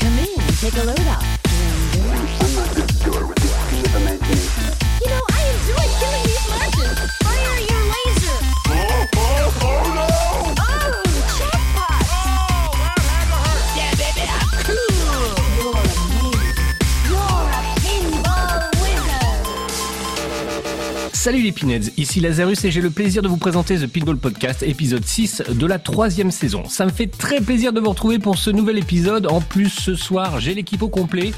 Come 0.00 0.18
in, 0.18 0.38
take 0.56 0.76
a 0.76 0.84
load 0.84 1.06
off. 1.08 1.41
Salut 21.22 21.42
les 21.42 21.52
Pinheads, 21.52 21.92
ici 21.96 22.18
Lazarus 22.18 22.64
et 22.64 22.72
j'ai 22.72 22.80
le 22.80 22.90
plaisir 22.90 23.22
de 23.22 23.28
vous 23.28 23.36
présenter 23.36 23.78
The 23.78 23.86
Pinball 23.86 24.16
Podcast, 24.16 24.64
épisode 24.64 25.04
6 25.04 25.44
de 25.50 25.66
la 25.66 25.78
troisième 25.78 26.32
saison. 26.32 26.64
Ça 26.68 26.84
me 26.84 26.90
fait 26.90 27.06
très 27.06 27.40
plaisir 27.40 27.72
de 27.72 27.78
vous 27.78 27.90
retrouver 27.90 28.18
pour 28.18 28.36
ce 28.38 28.50
nouvel 28.50 28.76
épisode. 28.76 29.28
En 29.28 29.40
plus, 29.40 29.68
ce 29.68 29.94
soir, 29.94 30.40
j'ai 30.40 30.52
l'équipe 30.52 30.82
au 30.82 30.88
complet 30.88 31.30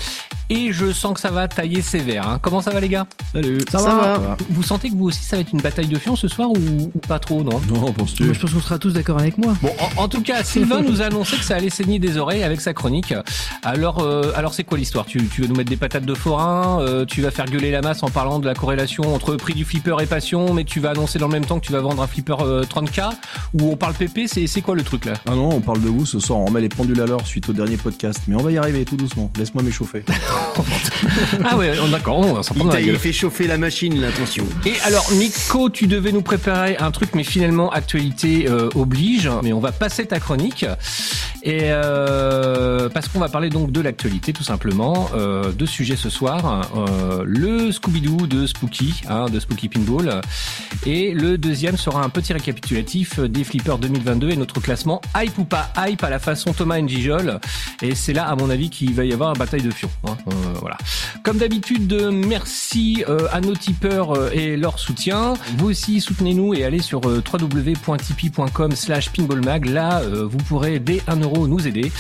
et 0.51 0.73
je 0.73 0.93
sens 0.93 1.15
que 1.15 1.21
ça 1.21 1.31
va 1.31 1.49
tailler 1.49 1.83
sévère. 1.83 2.29
hein. 2.29 2.39
Comment 2.43 2.61
ça 2.61 2.71
va 2.71 2.81
les 2.81 2.89
gars? 2.89 3.07
Salut. 3.33 3.59
Ça, 3.71 3.79
va, 3.79 4.37
Vous 4.51 4.63
sentez 4.63 4.91
que 4.91 4.95
vous 4.97 5.07
aussi 5.07 5.23
ça 5.25 5.37
va 5.37 5.43
être 5.43 5.53
une 5.53 5.61
bataille 5.61 5.87
de 5.87 5.99
fion 5.99 6.17
ce 6.17 6.29
soir 6.29 6.51
ou, 6.51 6.91
ou 6.95 6.99
pas 6.99 7.19
trop, 7.19 7.43
non? 7.43 7.61
Non, 7.73 7.93
penses-tu? 7.93 8.25
Moi, 8.25 8.33
je 8.35 8.41
pense 8.41 8.53
qu'on 8.53 8.61
sera 8.61 8.79
tous 8.79 8.93
d'accord 8.93 9.19
avec 9.19 9.39
moi. 9.39 9.55
Bon, 9.63 9.71
en, 9.99 10.03
en 10.05 10.09
tout 10.09 10.23
cas, 10.23 10.43
Sylvain 10.45 10.81
nous 10.87 11.03
a 11.03 11.07
annoncé 11.07 11.37
que 11.37 11.45
ça 11.45 11.57
allait 11.57 11.71
saigner 11.71 11.99
des 11.99 12.17
oreilles 12.17 12.43
avec 12.43 12.61
sa 12.61 12.73
chronique. 12.75 13.15
Alors, 13.63 14.01
euh, 14.01 14.33
alors 14.37 14.55
c'est 14.55 14.65
quoi 14.65 14.79
l'histoire? 14.79 15.07
Tu, 15.07 15.27
tu 15.29 15.43
veux 15.43 15.49
nous 15.49 15.55
mettre 15.57 15.71
des 15.71 15.77
patates 15.77 16.05
de 16.05 16.15
forain? 16.15 16.81
Euh, 16.81 17.05
Tu 17.07 17.23
vas 17.23 17.31
faire 17.31 17.47
gueuler 17.47 17.71
la 17.71 17.81
masse 17.83 18.03
en 18.03 18.09
parlant 18.11 18.39
de 18.39 18.47
la 18.47 18.55
corrélation 18.55 19.15
entre 19.15 19.37
prix 19.37 19.55
du 19.55 19.65
flipper 19.65 19.97
et 20.03 20.07
passion, 20.07 20.53
mais 20.55 20.65
tu 20.65 20.81
vas 20.81 20.91
annoncer 20.91 21.19
dans 21.19 21.27
le 21.29 21.33
même 21.33 21.45
temps 21.47 21.59
que 21.61 21.67
tu 21.67 21.73
vas 21.73 21.81
vendre 21.81 22.03
un 22.03 22.07
flipper 22.07 22.37
euh, 22.43 22.63
30K 22.65 23.11
Ou 23.61 23.71
on 23.73 23.77
parle 23.77 23.95
PP 23.95 24.23
C'est 24.27 24.47
c'est 24.47 24.61
quoi 24.63 24.75
le 24.75 24.83
truc 24.83 25.05
là? 25.07 25.15
Ah 25.27 25.35
non, 25.35 25.49
on 25.51 25.61
parle 25.61 25.81
de 25.81 25.89
vous 25.89 26.07
ce 26.07 26.19
soir, 26.21 26.39
on 26.39 26.47
remet 26.47 26.61
les 26.61 26.69
pendules 26.69 27.01
à 27.01 27.07
l'heure 27.07 27.27
suite 27.27 27.49
au 27.49 27.53
dernier 27.53 27.77
podcast. 27.77 28.21
Mais 28.29 28.35
on 28.37 28.43
va 28.43 28.51
y 28.53 28.59
arriver 28.59 28.85
tout 28.85 28.97
doucement, 28.97 29.31
laisse-moi 29.39 29.63
m'échauffer. 29.63 30.05
Ah 31.45 31.57
ouais, 31.57 31.73
d'accord, 31.91 32.19
on 32.19 32.35
va 32.35 32.43
s'en 32.43 32.55
la 32.65 32.81
Il 32.81 32.99
fait 32.99 33.13
chauffer 33.13 33.47
la 33.47 33.59
machine, 33.59 34.01
là, 34.01 34.09
attention. 34.09 34.45
Et 34.67 34.75
alors, 34.85 35.07
Nico, 35.13 35.71
tu 35.71 35.87
devais 35.87 36.13
nous 36.13 36.23
préparer 36.23 36.77
un 36.79 36.91
truc, 36.91 37.11
mais 37.15 37.25
finalement, 37.25 37.71
actualité 37.71 38.47
euh, 38.49 38.69
oblige. 38.75 39.31
Mais 39.43 39.53
on 39.53 39.61
va 39.61 39.73
passer 39.73 40.07
ta 40.07 40.21
chronique. 40.21 40.65
Et 41.43 41.65
euh, 41.65 42.89
parce 42.89 43.09
qu'on 43.09 43.19
va 43.19 43.29
parler 43.29 43.51
donc 43.51 43.71
de 43.71 43.81
l'actualité, 43.81 44.33
tout 44.33 44.43
simplement. 44.43 45.11
Euh, 45.15 45.53
deux 45.53 45.67
sujets 45.67 45.97
ce 45.97 46.09
soir. 46.09 46.71
Euh, 46.77 47.23
le 47.27 47.71
Scooby-Doo 47.71 48.27
de 48.27 48.47
Spooky, 48.47 49.03
hein, 49.09 49.27
de 49.27 49.39
Spooky 49.41 49.69
Pinball. 49.69 50.21
Et 50.87 51.13
le 51.13 51.37
deuxième 51.37 51.77
sera 51.77 52.03
un 52.03 52.09
petit 52.09 52.33
récapitulatif 52.33 53.21
des 53.21 53.45
flippers 53.45 53.79
2022 53.79 54.31
et 54.31 54.37
notre 54.37 54.61
classement 54.61 55.01
hype 55.17 55.37
ou 55.39 55.45
pas 55.45 55.71
hype 55.77 56.03
à 56.03 56.11
la 56.11 56.19
façon 56.19 56.53
Thomas 56.53 56.81
Njijol. 56.81 57.41
Et 57.83 57.95
c'est 57.95 58.13
là, 58.15 58.25
à 58.25 58.35
mon 58.37 58.49
avis, 58.49 58.71
qu'il 58.71 58.95
va 58.95 59.05
y 59.05 59.13
avoir 59.13 59.31
une 59.33 59.39
bataille 59.39 59.63
de 59.63 59.71
fion. 59.71 59.91
hein. 60.07 60.17
Euh, 60.29 60.33
voilà. 60.61 60.77
Comme 61.23 61.39
d'habitude, 61.39 61.95
merci 62.13 63.03
euh, 63.09 63.29
à 63.33 63.41
nos 63.41 63.55
tipeurs 63.55 64.13
euh, 64.13 64.29
et 64.31 64.59
leur 64.59 64.79
soutien. 64.79 65.33
Vous 65.57 65.71
aussi, 65.71 65.99
soutenez-nous 66.01 66.53
et 66.55 66.65
allez 66.65 66.81
sur 66.81 67.09
euh, 67.09 67.23
www.tipeee.com 67.33 68.73
slash 68.73 69.11
pinballmag. 69.11 69.65
Là, 69.67 70.03
vous 70.03 70.39
pourrez, 70.39 70.81
dès 70.81 71.01
1 71.07 71.21
euro, 71.21 71.47
nous 71.49 71.67
aider. 71.67 71.91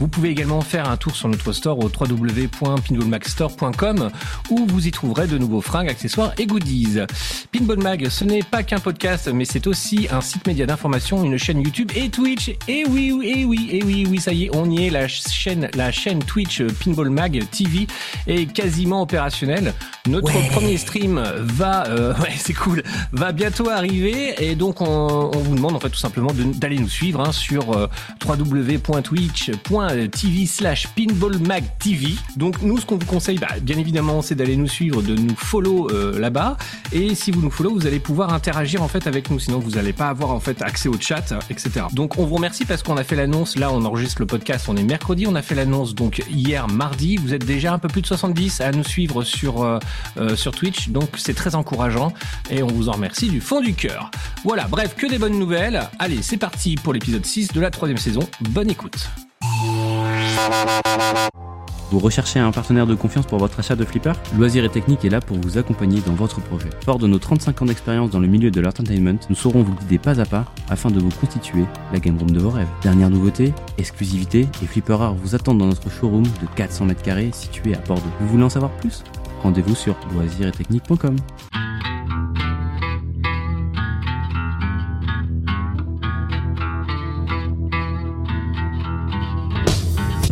Vous 0.00 0.08
pouvez 0.08 0.30
également 0.30 0.62
faire 0.62 0.88
un 0.88 0.96
tour 0.96 1.14
sur 1.14 1.28
notre 1.28 1.52
store 1.52 1.78
au 1.78 1.88
www.pinballmagstore.com 1.88 4.10
où 4.50 4.66
vous 4.66 4.88
y 4.88 4.90
trouverez 4.90 5.28
de 5.28 5.38
nouveaux 5.38 5.60
fringues, 5.60 5.88
accessoires 5.88 6.32
et 6.38 6.46
goodies. 6.46 6.98
Pinball 7.52 7.78
Mag, 7.78 8.08
ce 8.08 8.24
n'est 8.24 8.42
pas 8.42 8.64
qu'un 8.64 8.80
podcast, 8.80 9.30
mais 9.32 9.44
c'est 9.44 9.68
aussi 9.68 10.08
un 10.10 10.20
site 10.20 10.44
média 10.46 10.66
d'information, 10.66 11.24
une 11.24 11.38
chaîne 11.38 11.60
YouTube 11.60 11.92
et 11.94 12.08
Twitch. 12.08 12.48
Et 12.66 12.84
oui, 12.88 13.12
oui, 13.12 13.28
et 13.28 13.44
oui, 13.44 13.68
et 13.70 13.84
oui, 13.84 14.04
oui, 14.08 14.18
ça 14.18 14.32
y 14.32 14.46
est, 14.46 14.50
on 14.54 14.68
y 14.68 14.86
est. 14.86 14.90
La 14.90 15.06
chaîne, 15.08 15.70
la 15.74 15.92
chaîne 15.92 16.18
Twitch 16.18 16.62
Pinball 16.84 17.10
Mag 17.10 17.40
TV 17.50 17.71
est 18.26 18.52
quasiment 18.52 19.02
opérationnelle. 19.02 19.74
Notre 20.08 20.32
premier 20.50 20.78
stream 20.78 21.22
va, 21.38 21.86
euh, 21.86 22.12
ouais, 22.20 22.32
c'est 22.36 22.54
cool, 22.54 22.82
va 23.12 23.30
bientôt 23.32 23.68
arriver 23.68 24.34
et 24.38 24.56
donc 24.56 24.80
on, 24.80 25.30
on 25.34 25.38
vous 25.38 25.54
demande 25.54 25.76
en 25.76 25.80
fait 25.80 25.90
tout 25.90 25.98
simplement 25.98 26.30
d'aller 26.34 26.78
nous 26.78 26.88
suivre 26.88 27.20
hein, 27.20 27.30
sur 27.30 27.76
euh, 27.76 27.86
www.twitch.tv 28.26 30.46
slash 30.46 30.88
pinballmagtv. 30.88 32.16
Donc 32.36 32.62
nous, 32.62 32.78
ce 32.78 32.86
qu'on 32.86 32.96
vous 32.96 33.06
conseille, 33.06 33.38
bah, 33.38 33.46
bien 33.60 33.78
évidemment, 33.78 34.22
c'est 34.22 34.34
d'aller 34.34 34.56
nous 34.56 34.66
suivre, 34.66 35.02
de 35.02 35.14
nous 35.14 35.36
follow 35.36 35.88
euh, 35.90 36.18
là-bas. 36.18 36.56
Et 36.92 37.14
si 37.14 37.30
vous 37.30 37.40
nous 37.40 37.50
follow, 37.50 37.74
vous 37.74 37.86
allez 37.86 38.00
pouvoir 38.00 38.34
interagir 38.34 38.82
en 38.82 38.88
fait 38.88 39.06
avec 39.06 39.30
nous. 39.30 39.38
Sinon, 39.38 39.60
vous 39.60 39.70
n'allez 39.72 39.92
pas 39.92 40.08
avoir 40.08 40.30
en 40.30 40.40
fait 40.40 40.62
accès 40.62 40.88
au 40.88 40.98
chat, 40.98 41.32
etc. 41.48 41.86
Donc 41.92 42.18
on 42.18 42.26
vous 42.26 42.34
remercie 42.34 42.64
parce 42.64 42.82
qu'on 42.82 42.96
a 42.96 43.04
fait 43.04 43.14
l'annonce. 43.14 43.56
Là, 43.56 43.70
on 43.72 43.84
enregistre 43.84 44.20
le 44.20 44.26
podcast. 44.26 44.64
On 44.68 44.76
est 44.76 44.82
mercredi. 44.82 45.28
On 45.28 45.36
a 45.36 45.42
fait 45.42 45.54
l'annonce 45.54 45.94
donc 45.94 46.24
hier 46.28 46.66
mardi. 46.66 47.18
Vous 47.18 47.34
êtes 47.34 47.44
déjà 47.44 47.61
un 47.68 47.78
peu 47.78 47.88
plus 47.88 48.02
de 48.02 48.06
70 48.06 48.60
à 48.60 48.70
nous 48.72 48.84
suivre 48.84 49.22
sur 49.22 49.62
euh, 49.62 49.78
euh, 50.16 50.36
sur 50.36 50.52
Twitch. 50.52 50.88
Donc 50.88 51.10
c'est 51.16 51.34
très 51.34 51.54
encourageant 51.54 52.12
et 52.50 52.62
on 52.62 52.68
vous 52.68 52.88
en 52.88 52.92
remercie 52.92 53.28
du 53.28 53.40
fond 53.40 53.60
du 53.60 53.74
cœur. 53.74 54.10
Voilà. 54.44 54.66
Bref, 54.68 54.94
que 54.96 55.06
des 55.06 55.18
bonnes 55.18 55.38
nouvelles. 55.38 55.82
Allez, 55.98 56.22
c'est 56.22 56.36
parti 56.36 56.76
pour 56.76 56.92
l'épisode 56.92 57.24
6 57.24 57.52
de 57.52 57.60
la 57.60 57.70
troisième 57.70 57.98
saison. 57.98 58.22
Bonne 58.40 58.70
écoute. 58.70 59.08
Vous 61.92 61.98
recherchez 61.98 62.38
un 62.38 62.50
partenaire 62.52 62.86
de 62.86 62.94
confiance 62.94 63.26
pour 63.26 63.36
votre 63.36 63.58
achat 63.58 63.76
de 63.76 63.84
flipper 63.84 64.14
Loisir 64.38 64.64
et 64.64 64.70
Technique 64.70 65.04
est 65.04 65.10
là 65.10 65.20
pour 65.20 65.36
vous 65.36 65.58
accompagner 65.58 66.00
dans 66.00 66.14
votre 66.14 66.40
projet. 66.40 66.70
Fort 66.86 66.98
de 66.98 67.06
nos 67.06 67.18
35 67.18 67.60
ans 67.60 67.66
d'expérience 67.66 68.08
dans 68.08 68.18
le 68.18 68.28
milieu 68.28 68.50
de 68.50 68.62
l'entertainment, 68.62 69.18
nous 69.28 69.36
saurons 69.36 69.62
vous 69.62 69.74
guider 69.74 69.98
pas 69.98 70.18
à 70.18 70.24
pas 70.24 70.46
afin 70.70 70.90
de 70.90 70.98
vous 70.98 71.10
constituer 71.10 71.66
la 71.92 71.98
game 71.98 72.16
room 72.16 72.30
de 72.30 72.40
vos 72.40 72.48
rêves. 72.48 72.66
Dernière 72.82 73.10
nouveauté, 73.10 73.52
exclusivité 73.76 74.48
et 74.62 74.66
flipper 74.66 74.94
rares 74.94 75.14
vous 75.14 75.34
attendent 75.34 75.58
dans 75.58 75.66
notre 75.66 75.90
showroom 75.90 76.22
de 76.22 76.46
400 76.56 76.86
mètres 76.86 77.02
carrés 77.02 77.28
situé 77.34 77.74
à 77.74 77.78
Bordeaux. 77.80 78.08
Vous 78.20 78.28
voulez 78.28 78.44
en 78.44 78.48
savoir 78.48 78.70
plus? 78.78 79.04
Rendez-vous 79.42 79.74
sur 79.74 79.94
loisiretechnique.com. 80.14 81.16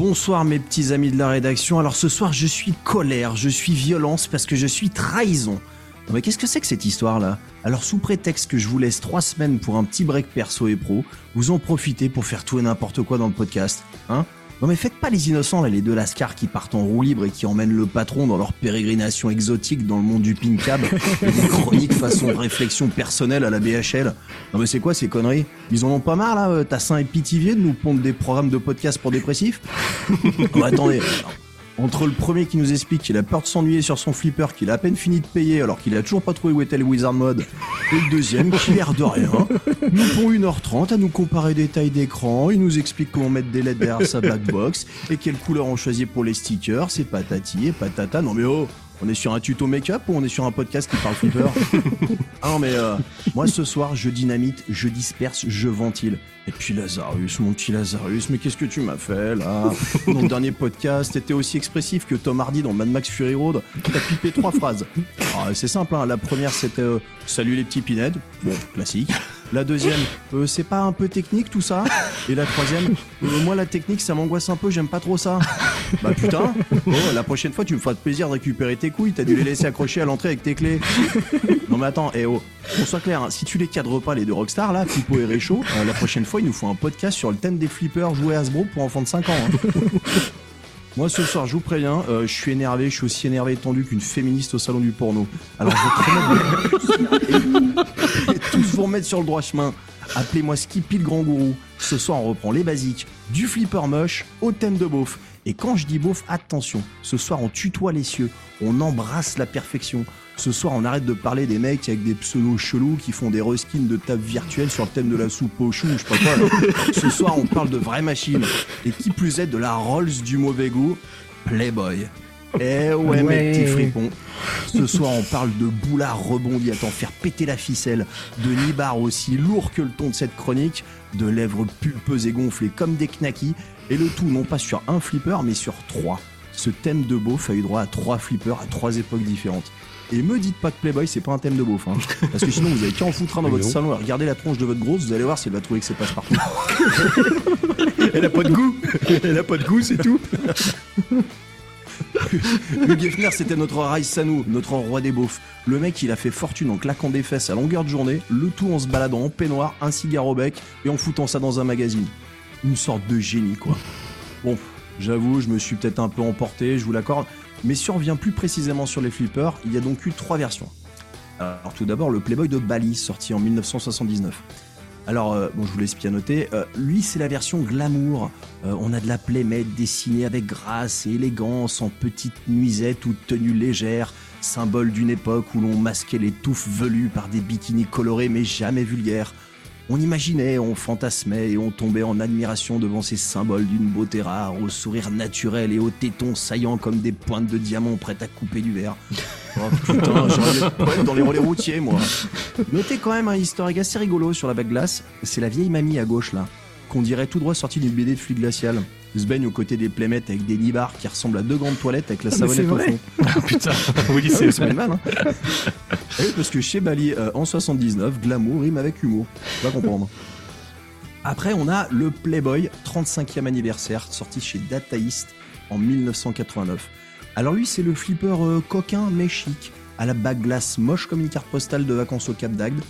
Bonsoir 0.00 0.47
mes 0.47 0.59
petits 0.59 0.94
amis 0.94 1.11
de 1.11 1.19
la 1.19 1.28
rédaction. 1.28 1.78
Alors 1.78 1.94
ce 1.94 2.09
soir, 2.09 2.33
je 2.33 2.47
suis 2.47 2.72
colère, 2.84 3.37
je 3.37 3.50
suis 3.50 3.75
violence 3.75 4.28
parce 4.28 4.47
que 4.47 4.56
je 4.56 4.66
suis 4.66 4.88
trahison. 4.88 5.61
Non 6.09 6.15
mais 6.15 6.22
qu'est-ce 6.22 6.38
que 6.38 6.47
c'est 6.47 6.62
que 6.62 6.66
cette 6.66 6.87
histoire 6.87 7.21
là 7.21 7.38
Alors 7.65 7.84
sous 7.84 7.99
prétexte 7.99 8.50
que 8.50 8.56
je 8.56 8.66
vous 8.66 8.78
laisse 8.78 9.03
trois 9.03 9.21
semaines 9.21 9.59
pour 9.59 9.77
un 9.77 9.84
petit 9.84 10.05
break 10.05 10.28
perso 10.28 10.69
et 10.69 10.77
pro, 10.77 11.05
vous 11.34 11.50
en 11.50 11.59
profitez 11.59 12.09
pour 12.09 12.25
faire 12.25 12.47
tout 12.47 12.59
et 12.59 12.62
n'importe 12.62 13.03
quoi 13.03 13.19
dans 13.19 13.27
le 13.27 13.34
podcast, 13.34 13.84
hein? 14.09 14.25
Non 14.60 14.69
mais 14.69 14.76
faites 14.76 14.94
pas 14.94 15.10
les 15.10 15.28
innocents 15.28 15.62
là, 15.62 15.69
les 15.69 15.81
deux 15.81 15.94
lascars 15.94 16.34
qui 16.34 16.47
partent 16.47 16.75
en 16.75 16.84
roue 16.84 17.03
libre 17.03 17.25
et 17.25 17.31
qui 17.31 17.47
emmènent 17.47 17.72
le 17.72 17.87
patron 17.87 18.26
dans 18.26 18.37
leur 18.37 18.53
pérégrination 18.53 19.31
exotique 19.31 19.87
dans 19.87 19.97
le 19.97 20.03
monde 20.03 20.22
du 20.22 20.34
pincab 20.34 20.81
et 21.22 21.26
des 21.26 21.48
chroniques 21.48 21.93
façon 21.93 22.34
réflexion 22.37 22.88
personnelle 22.88 23.44
à 23.44 23.50
la 23.50 23.60
BHL. 23.60 24.15
Non 24.53 24.60
mais 24.60 24.66
c'est 24.66 24.81
quoi 24.81 24.94
ces 24.94 25.09
conneries? 25.09 25.47
Ils 25.71 25.84
en 25.84 25.88
ont 25.88 26.00
pas 26.00 26.16
marre 26.16 26.34
là, 26.34 26.50
euh, 26.50 26.65
Tassin 26.65 26.98
et 26.98 27.04
Pitivier 27.04 27.54
de 27.54 27.60
nous 27.60 27.72
pondre 27.72 28.00
des 28.00 28.12
programmes 28.12 28.50
de 28.50 28.59
podcast 28.59 28.98
pour 28.98 29.10
dépressifs? 29.10 29.60
Oh, 30.54 30.62
attendez, 30.65 31.00
entre 31.82 32.06
le 32.06 32.12
premier 32.12 32.46
qui 32.46 32.56
nous 32.56 32.72
explique 32.72 33.02
qu'il 33.02 33.16
a 33.16 33.22
peur 33.22 33.42
de 33.42 33.46
s'ennuyer 33.46 33.82
sur 33.82 33.98
son 33.98 34.12
flipper, 34.12 34.54
qu'il 34.56 34.70
a 34.70 34.74
à 34.74 34.78
peine 34.78 34.96
fini 34.96 35.20
de 35.20 35.26
payer 35.26 35.62
alors 35.62 35.78
qu'il 35.78 35.96
a 35.96 36.02
toujours 36.02 36.22
pas 36.22 36.32
trouvé 36.32 36.52
où 36.52 36.62
était 36.62 36.78
le 36.78 36.84
Wizard 36.84 37.12
Mode, 37.12 37.41
et 37.92 37.94
le 37.94 38.10
deuxième 38.10 38.50
qui 38.50 38.72
l'air 38.72 38.94
de 38.94 39.04
rien, 39.04 39.30
nous 39.92 40.08
pond 40.14 40.30
1h30 40.30 40.94
à 40.94 40.96
nous 40.96 41.08
comparer 41.08 41.54
des 41.54 41.68
tailles 41.68 41.91
d'écran, 41.91 42.50
il 42.50 42.60
nous 42.60 42.78
explique 42.78 43.10
comment 43.10 43.30
mettre 43.30 43.50
des 43.50 43.62
LED 43.62 43.78
derrière 43.78 44.06
sa 44.06 44.20
black 44.20 44.42
box, 44.44 44.86
et 45.10 45.16
quelle 45.16 45.36
couleur 45.36 45.66
on 45.66 45.76
choisit 45.76 46.10
pour 46.10 46.24
les 46.24 46.34
stickers, 46.34 46.91
c'est 46.91 47.04
patati 47.04 47.68
et 47.68 47.72
patata, 47.72 48.22
non 48.22 48.34
mais 48.34 48.44
oh 48.44 48.68
on 49.03 49.09
est 49.09 49.15
sur 49.15 49.33
un 49.34 49.41
tuto 49.41 49.66
make-up 49.66 50.03
ou 50.09 50.16
on 50.16 50.25
est 50.25 50.28
sur 50.28 50.44
un 50.44 50.53
podcast 50.53 50.91
qui 50.91 50.97
parle 50.97 51.15
flipper 51.15 51.44
Ah 52.43 52.49
non 52.49 52.59
mais 52.59 52.75
euh, 52.75 52.97
moi 53.34 53.47
ce 53.47 53.65
soir 53.65 53.97
je 53.97 54.11
dynamite, 54.11 54.65
je 54.69 54.88
disperse, 54.88 55.44
je 55.49 55.69
ventile. 55.69 56.19
Et 56.49 56.53
puis 56.53 56.75
Lazarus, 56.75 57.39
mon 57.41 57.53
petit 57.53 57.71
Lazarus, 57.71 58.28
mais 58.30 58.39
qu'est-ce 58.39 58.57
que 58.57 58.65
tu 58.65 58.80
m'as 58.80 58.97
fait 58.97 59.36
là 59.36 59.71
Dans 60.07 60.22
le 60.22 60.28
dernier 60.28 60.53
podcast, 60.53 61.13
t'étais 61.13 61.34
aussi 61.34 61.57
expressif 61.59 62.07
que 62.07 62.15
Tom 62.15 62.41
Hardy 62.41 62.63
dans 62.63 62.72
Mad 62.72 62.89
Max 62.89 63.09
Fury 63.09 63.34
Road. 63.34 63.63
T'as 63.84 64.01
pipé 64.01 64.33
trois 64.33 64.51
phrases. 64.51 64.84
Ah, 65.36 65.48
c'est 65.54 65.69
simple, 65.69 65.95
hein. 65.95 66.07
la 66.07 66.16
première 66.16 66.51
c'était 66.51 66.83
euh, 66.83 66.98
Salut 67.27 67.54
les 67.54 67.65
petits 67.65 67.83
pinheads, 67.83 68.19
bon 68.42 68.54
classique. 68.74 69.10
La 69.52 69.64
deuxième, 69.64 69.98
euh, 70.32 70.47
c'est 70.47 70.62
pas 70.62 70.80
un 70.82 70.92
peu 70.92 71.08
technique 71.08 71.50
tout 71.50 71.60
ça 71.60 71.82
Et 72.28 72.36
la 72.36 72.47
troisième, 72.47 72.94
euh, 73.24 73.41
moi 73.42 73.56
la 73.56 73.66
technique 73.66 74.00
ça 74.00 74.14
m'angoisse 74.14 74.48
un 74.48 74.54
peu, 74.54 74.70
j'aime 74.70 74.86
pas 74.86 75.00
trop 75.00 75.16
ça. 75.16 75.41
Bah 76.04 76.10
putain, 76.16 76.54
oh, 76.86 76.92
la 77.12 77.22
prochaine 77.24 77.52
fois 77.52 77.64
tu 77.64 77.74
me 77.74 77.80
feras 77.80 77.94
de 77.94 77.98
plaisir 77.98 78.28
de 78.28 78.34
récupérer 78.34 78.76
tes 78.76 78.91
couilles, 78.91 79.12
t'as 79.12 79.24
dû 79.24 79.34
les 79.34 79.42
laisser 79.42 79.66
accrocher 79.66 80.02
à 80.02 80.04
l'entrée 80.04 80.28
avec 80.28 80.44
tes 80.44 80.54
clés. 80.54 80.80
Non 81.68 81.78
mais 81.78 81.86
attends, 81.86 82.12
eh 82.14 82.26
oh, 82.26 82.41
qu'on 82.76 82.84
soit 82.84 83.00
clair, 83.00 83.22
hein, 83.22 83.30
si 83.30 83.44
tu 83.44 83.58
les 83.58 83.66
cadres 83.66 83.98
pas 83.98 84.14
les 84.14 84.24
deux 84.24 84.32
rockstars 84.32 84.72
là, 84.72 84.84
Pipo 84.84 85.18
et 85.18 85.24
Réchaud, 85.24 85.64
euh, 85.78 85.84
la 85.84 85.94
prochaine 85.94 86.24
fois 86.24 86.41
il 86.41 86.47
nous 86.47 86.52
faut 86.52 86.68
un 86.68 86.76
podcast 86.76 87.18
sur 87.18 87.32
le 87.32 87.36
thème 87.36 87.58
des 87.58 87.66
flippers 87.66 88.14
joués 88.14 88.36
à 88.36 88.41
Hasbro 88.41 88.66
pour 88.72 88.84
enfants 88.84 89.02
de 89.02 89.08
5 89.08 89.28
ans. 89.28 89.32
hein. 89.32 89.80
Moi 90.97 91.08
ce 91.08 91.22
soir, 91.22 91.47
je 91.47 91.52
vous 91.52 91.60
préviens, 91.60 92.02
je 92.22 92.26
suis 92.26 92.50
énervé, 92.50 92.91
je 92.91 92.97
suis 92.97 93.04
aussi 93.04 93.28
énervé 93.28 93.52
et 93.52 93.56
tendu 93.56 93.84
qu'une 93.84 94.00
féministe 94.00 94.54
au 94.54 94.58
salon 94.58 94.80
du 94.80 94.91
porno. 94.91 95.26
Alors 95.60 95.72
je 95.76 95.82
vais 95.82 97.30
te 97.30 97.32
remettre 97.32 97.90
vous 98.86 99.03
sur 99.03 99.21
le 99.21 99.27
droit 99.27 99.42
chemin. 99.42 99.74
Appelez-moi 100.15 100.56
Skippy 100.56 100.98
le 100.98 101.04
grand 101.04 101.22
gourou. 101.22 101.54
Ce 101.78 101.98
soir, 101.98 102.22
on 102.22 102.30
reprend 102.30 102.50
les 102.50 102.65
basiques, 102.65 103.06
du 103.30 103.47
flipper 103.47 103.86
moche 103.86 104.24
au 104.41 104.53
thème 104.53 104.77
de 104.77 104.86
beauf. 104.86 105.18
Et 105.47 105.54
quand 105.54 105.77
je 105.77 105.86
dis 105.86 105.98
beauf, 105.98 106.24
attention, 106.28 106.82
ce 107.03 107.16
soir, 107.16 107.42
on 107.42 107.48
tutoie 107.48 107.92
les 107.92 108.03
cieux, 108.03 108.30
on 108.60 108.80
embrasse 108.80 109.38
la 109.38 109.47
perfection. 109.47 110.04
Ce 110.36 110.53
soir, 110.53 110.72
on 110.74 110.84
arrête 110.84 111.04
de 111.04 111.12
parler 111.12 111.47
des 111.47 111.59
mecs 111.59 111.88
avec 111.88 112.03
des 112.03 112.15
pseudos 112.15 112.59
chelous 112.59 112.97
qui 113.00 113.12
font 113.12 113.30
des 113.30 113.42
reskins 113.42 113.86
de 113.86 113.97
table 113.97 114.22
virtuelle 114.22 114.71
sur 114.71 114.84
le 114.84 114.91
thème 114.91 115.09
de 115.09 115.16
la 115.16 115.28
soupe 115.28 115.60
au 115.60 115.72
chou, 115.72 115.86
je 115.92 115.98
sais 115.98 116.04
pas. 116.04 116.92
Ce 116.92 117.10
soir, 117.10 117.38
on 117.38 117.47
parle 117.47 117.71
de 117.71 117.78
vraies 117.78 118.03
machines. 118.03 118.44
Et 118.86 118.91
qui 118.91 119.10
plus 119.10 119.38
est, 119.38 119.47
de 119.47 119.59
la 119.59 119.74
Rolls 119.74 120.22
du 120.24 120.38
mauvais 120.38 120.71
goût, 120.71 120.97
Playboy. 121.44 122.06
Eh 122.58 122.92
ouais, 122.94 123.22
mes 123.22 123.52
petits 123.52 123.66
fripons. 123.66 124.10
Ce 124.66 124.86
soir, 124.86 125.12
on 125.12 125.22
parle 125.22 125.50
de 125.58 125.66
boulard 125.66 126.22
rebondi 126.22 126.70
à 126.70 126.76
t'en 126.76 126.88
faire 126.88 127.12
péter 127.12 127.47
la 127.47 127.56
ficelle, 127.56 128.06
de 128.38 128.50
nibar 128.66 128.98
aussi 128.98 129.36
lourd 129.36 129.70
que 129.72 129.82
le 129.82 129.91
ton 129.91 130.10
de 130.10 130.14
cette 130.14 130.34
chronique, 130.36 130.84
de 131.14 131.26
lèvres 131.26 131.66
pulpeuses 131.80 132.26
et 132.26 132.32
gonflées 132.32 132.70
comme 132.74 132.97
des 132.97 133.08
knackis, 133.08 133.54
et 133.91 133.97
le 133.97 134.06
tout 134.08 134.24
non 134.24 134.44
pas 134.44 134.58
sur 134.58 134.82
un 134.88 135.00
flipper, 135.00 135.42
mais 135.44 135.54
sur 135.54 135.74
trois. 135.88 136.20
Ce 136.52 136.70
thème 136.70 137.04
de 137.04 137.16
beauf 137.16 137.50
a 137.50 137.54
eu 137.54 137.62
droit 137.62 137.82
à 137.82 137.86
trois 137.86 138.18
flippers 138.18 138.60
à 138.60 138.66
trois 138.66 138.97
époques 138.97 139.22
différentes. 139.22 139.70
Et 140.12 140.22
me 140.22 140.41
dites 140.41 140.56
pas 140.56 140.72
que 140.72 140.80
Playboy 140.80 141.06
c'est 141.06 141.20
pas 141.20 141.32
un 141.32 141.38
thème 141.38 141.56
de 141.56 141.62
beauf, 141.62 141.86
hein. 141.86 141.92
parce 142.32 142.44
que 142.44 142.50
sinon 142.50 142.70
vous 142.70 142.82
avez 142.82 142.92
qu'à 142.92 143.04
en 143.04 143.12
foutre 143.12 143.38
un 143.38 143.42
dans 143.42 143.48
votre 143.48 143.64
salon 143.64 143.94
et 143.94 143.97
regarder 143.97 144.26
la 144.26 144.34
tronche 144.34 144.58
de 144.58 144.64
votre 144.64 144.80
grosse, 144.80 145.04
vous 145.04 145.12
allez 145.12 145.22
voir 145.22 145.38
si 145.38 145.48
elle 145.48 145.54
va 145.54 145.60
trouver 145.60 145.80
que 145.80 145.86
c'est 145.86 145.94
passe 145.94 146.12
partout. 146.12 146.34
Elle 148.12 148.24
a 148.24 148.30
pas 148.30 148.42
de 148.42 148.50
goût. 148.50 148.74
Elle 149.22 149.38
a 149.38 149.44
pas 149.44 149.56
de 149.56 149.64
goût, 149.64 149.80
c'est 149.82 149.98
tout. 149.98 150.18
Hugh 152.32 153.04
Hefner, 153.04 153.30
c'était 153.30 153.56
notre 153.56 153.78
Rai 153.78 154.02
Sanou, 154.02 154.44
notre 154.48 154.72
roi 154.72 155.00
des 155.00 155.12
beaufs. 155.12 155.41
Le 155.66 155.78
mec, 155.78 156.02
il 156.02 156.10
a 156.10 156.16
fait 156.16 156.30
fortune 156.30 156.70
en 156.70 156.76
claquant 156.76 157.10
des 157.10 157.22
fesses 157.22 157.50
à 157.50 157.54
longueur 157.54 157.84
de 157.84 157.88
journée, 157.88 158.20
le 158.30 158.48
tout 158.48 158.72
en 158.72 158.78
se 158.78 158.88
baladant 158.88 159.22
en 159.22 159.28
peignoir, 159.28 159.74
un 159.80 159.91
cigare 159.91 160.26
au 160.26 160.34
bec 160.34 160.60
et 160.84 160.88
en 160.88 160.97
foutant 160.97 161.26
ça 161.26 161.38
dans 161.38 161.60
un 161.60 161.64
magazine. 161.64 162.06
Une 162.64 162.76
sorte 162.76 163.06
de 163.06 163.18
génie, 163.18 163.56
quoi. 163.56 163.76
Bon, 164.44 164.56
j'avoue, 164.98 165.41
je 165.41 165.48
me 165.48 165.58
suis 165.58 165.76
peut-être 165.76 165.98
un 165.98 166.08
peu 166.08 166.22
emporté, 166.22 166.78
je 166.78 166.84
vous 166.84 166.92
l'accorde, 166.92 167.26
mais 167.64 167.74
si 167.74 167.91
on 167.91 167.94
revient 167.94 168.16
plus 168.20 168.32
précisément 168.32 168.86
sur 168.86 169.00
les 169.00 169.10
flippers, 169.10 169.54
il 169.64 169.72
y 169.72 169.76
a 169.76 169.80
donc 169.80 170.06
eu 170.06 170.12
trois 170.12 170.36
versions. 170.36 170.68
Alors 171.38 171.72
tout 171.74 171.86
d'abord, 171.86 172.10
le 172.10 172.20
Playboy 172.20 172.48
de 172.48 172.58
Bali, 172.58 172.94
sorti 172.94 173.32
en 173.32 173.38
1979. 173.38 174.42
Alors, 175.10 175.33
euh, 175.33 175.48
je 175.60 175.72
vous 175.72 175.80
laisse 175.80 175.97
pianoter. 175.97 176.48
Euh, 176.53 176.65
lui, 176.78 177.03
c'est 177.03 177.18
la 177.18 177.27
version 177.27 177.59
glamour. 177.59 178.30
Euh, 178.65 178.77
on 178.78 178.92
a 178.92 179.01
de 179.01 179.09
la 179.09 179.18
playmate 179.18 179.66
dessinée 179.77 180.24
avec 180.24 180.47
grâce 180.47 181.04
et 181.04 181.10
élégance, 181.10 181.83
en 181.83 181.89
petites 181.89 182.47
nuisettes 182.47 183.04
ou 183.07 183.16
tenues 183.27 183.53
légères, 183.53 184.15
symbole 184.41 184.92
d'une 184.92 185.10
époque 185.10 185.53
où 185.57 185.60
l'on 185.60 185.77
masquait 185.77 186.18
les 186.18 186.30
touffes 186.30 186.68
velues 186.68 187.10
par 187.12 187.27
des 187.27 187.41
bikinis 187.41 187.86
colorés 187.86 188.28
mais 188.28 188.45
jamais 188.45 188.84
vulgaires. 188.84 189.34
On 189.92 190.01
imaginait, 190.01 190.57
on 190.60 190.77
fantasmait 190.77 191.51
et 191.51 191.59
on 191.59 191.72
tombait 191.72 192.04
en 192.04 192.21
admiration 192.21 192.78
devant 192.78 193.03
ces 193.03 193.16
symboles 193.16 193.66
d'une 193.66 193.89
beauté 193.89 194.22
rare, 194.22 194.54
au 194.63 194.69
sourire 194.69 195.10
naturel 195.10 195.72
et 195.72 195.81
aux 195.81 195.91
tétons 195.91 196.37
saillants 196.37 196.77
comme 196.77 197.01
des 197.01 197.10
pointes 197.10 197.48
de 197.48 197.59
diamant 197.59 197.97
prêtes 197.97 198.22
à 198.22 198.28
couper 198.28 198.60
du 198.60 198.72
verre. 198.72 198.95
Oh 199.57 199.63
putain, 199.84 200.28
j'aurais 200.28 200.71
poète 200.71 201.03
dans 201.03 201.15
les 201.15 201.22
relais 201.22 201.41
routiers, 201.41 201.81
moi. 201.81 201.98
Notez 202.72 202.98
quand 202.98 203.13
même 203.13 203.27
un 203.27 203.34
historique 203.34 203.78
assez 203.78 203.98
rigolo 203.98 204.33
sur 204.33 204.47
la 204.47 204.54
bague 204.54 204.69
glace. 204.69 205.03
C'est 205.25 205.41
la 205.41 205.48
vieille 205.48 205.71
mamie 205.71 205.98
à 205.98 206.04
gauche, 206.04 206.33
là, 206.34 206.47
qu'on 206.89 207.03
dirait 207.03 207.27
tout 207.27 207.41
droit 207.41 207.57
sortie 207.57 207.81
d'une 207.81 207.91
BD 207.91 208.15
de 208.15 208.21
fluide 208.21 208.39
glacial. 208.39 208.81
Se 209.16 209.24
baigne 209.24 209.47
aux 209.47 209.51
côtés 209.51 209.77
des 209.77 209.89
playmates 209.89 210.30
avec 210.30 210.47
des 210.47 210.57
nibards 210.57 210.92
qui 210.98 211.09
ressemblent 211.09 211.39
à 211.39 211.42
deux 211.42 211.57
grandes 211.57 211.78
toilettes 211.78 212.07
avec 212.09 212.22
la 212.22 212.30
savonnette 212.30 212.71
au 212.71 212.78
fond. 212.78 212.98
Putain, 213.47 213.72
oui, 214.10 214.30
C'est 214.30 214.72
mal, 214.72 214.92
hein 214.92 215.01
Eh 216.18 216.22
oui, 216.22 216.33
parce 216.36 216.48
que 216.48 216.60
chez 216.60 216.80
Bali, 216.80 217.12
euh, 217.12 217.30
en 217.34 217.45
79, 217.45 218.21
glamour 218.21 218.62
rime 218.62 218.77
avec 218.77 219.03
humour. 219.03 219.27
Tu 219.59 219.66
vas 219.66 219.72
comprendre. 219.72 220.09
Après, 221.24 221.53
on 221.53 221.68
a 221.68 221.89
le 221.91 222.10
Playboy 222.10 222.71
35e 222.86 223.47
anniversaire, 223.47 224.07
sorti 224.10 224.41
chez 224.41 224.59
Data 224.59 224.97
East 224.97 225.28
en 225.71 225.77
1989. 225.77 226.89
Alors 227.36 227.54
lui, 227.54 227.66
c'est 227.66 227.83
le 227.83 227.95
flipper 227.95 228.36
euh, 228.42 228.60
coquin 228.66 229.09
mais 229.10 229.28
chic, 229.28 229.72
à 229.98 230.07
la 230.07 230.15
bague 230.15 230.41
glace 230.41 230.78
moche 230.78 231.07
comme 231.07 231.21
une 231.21 231.28
carte 231.28 231.47
postale 231.47 231.84
de 231.84 231.95
vacances 231.95 232.28
au 232.28 232.33
Cap 232.33 232.53
d'Agde. 232.53 232.80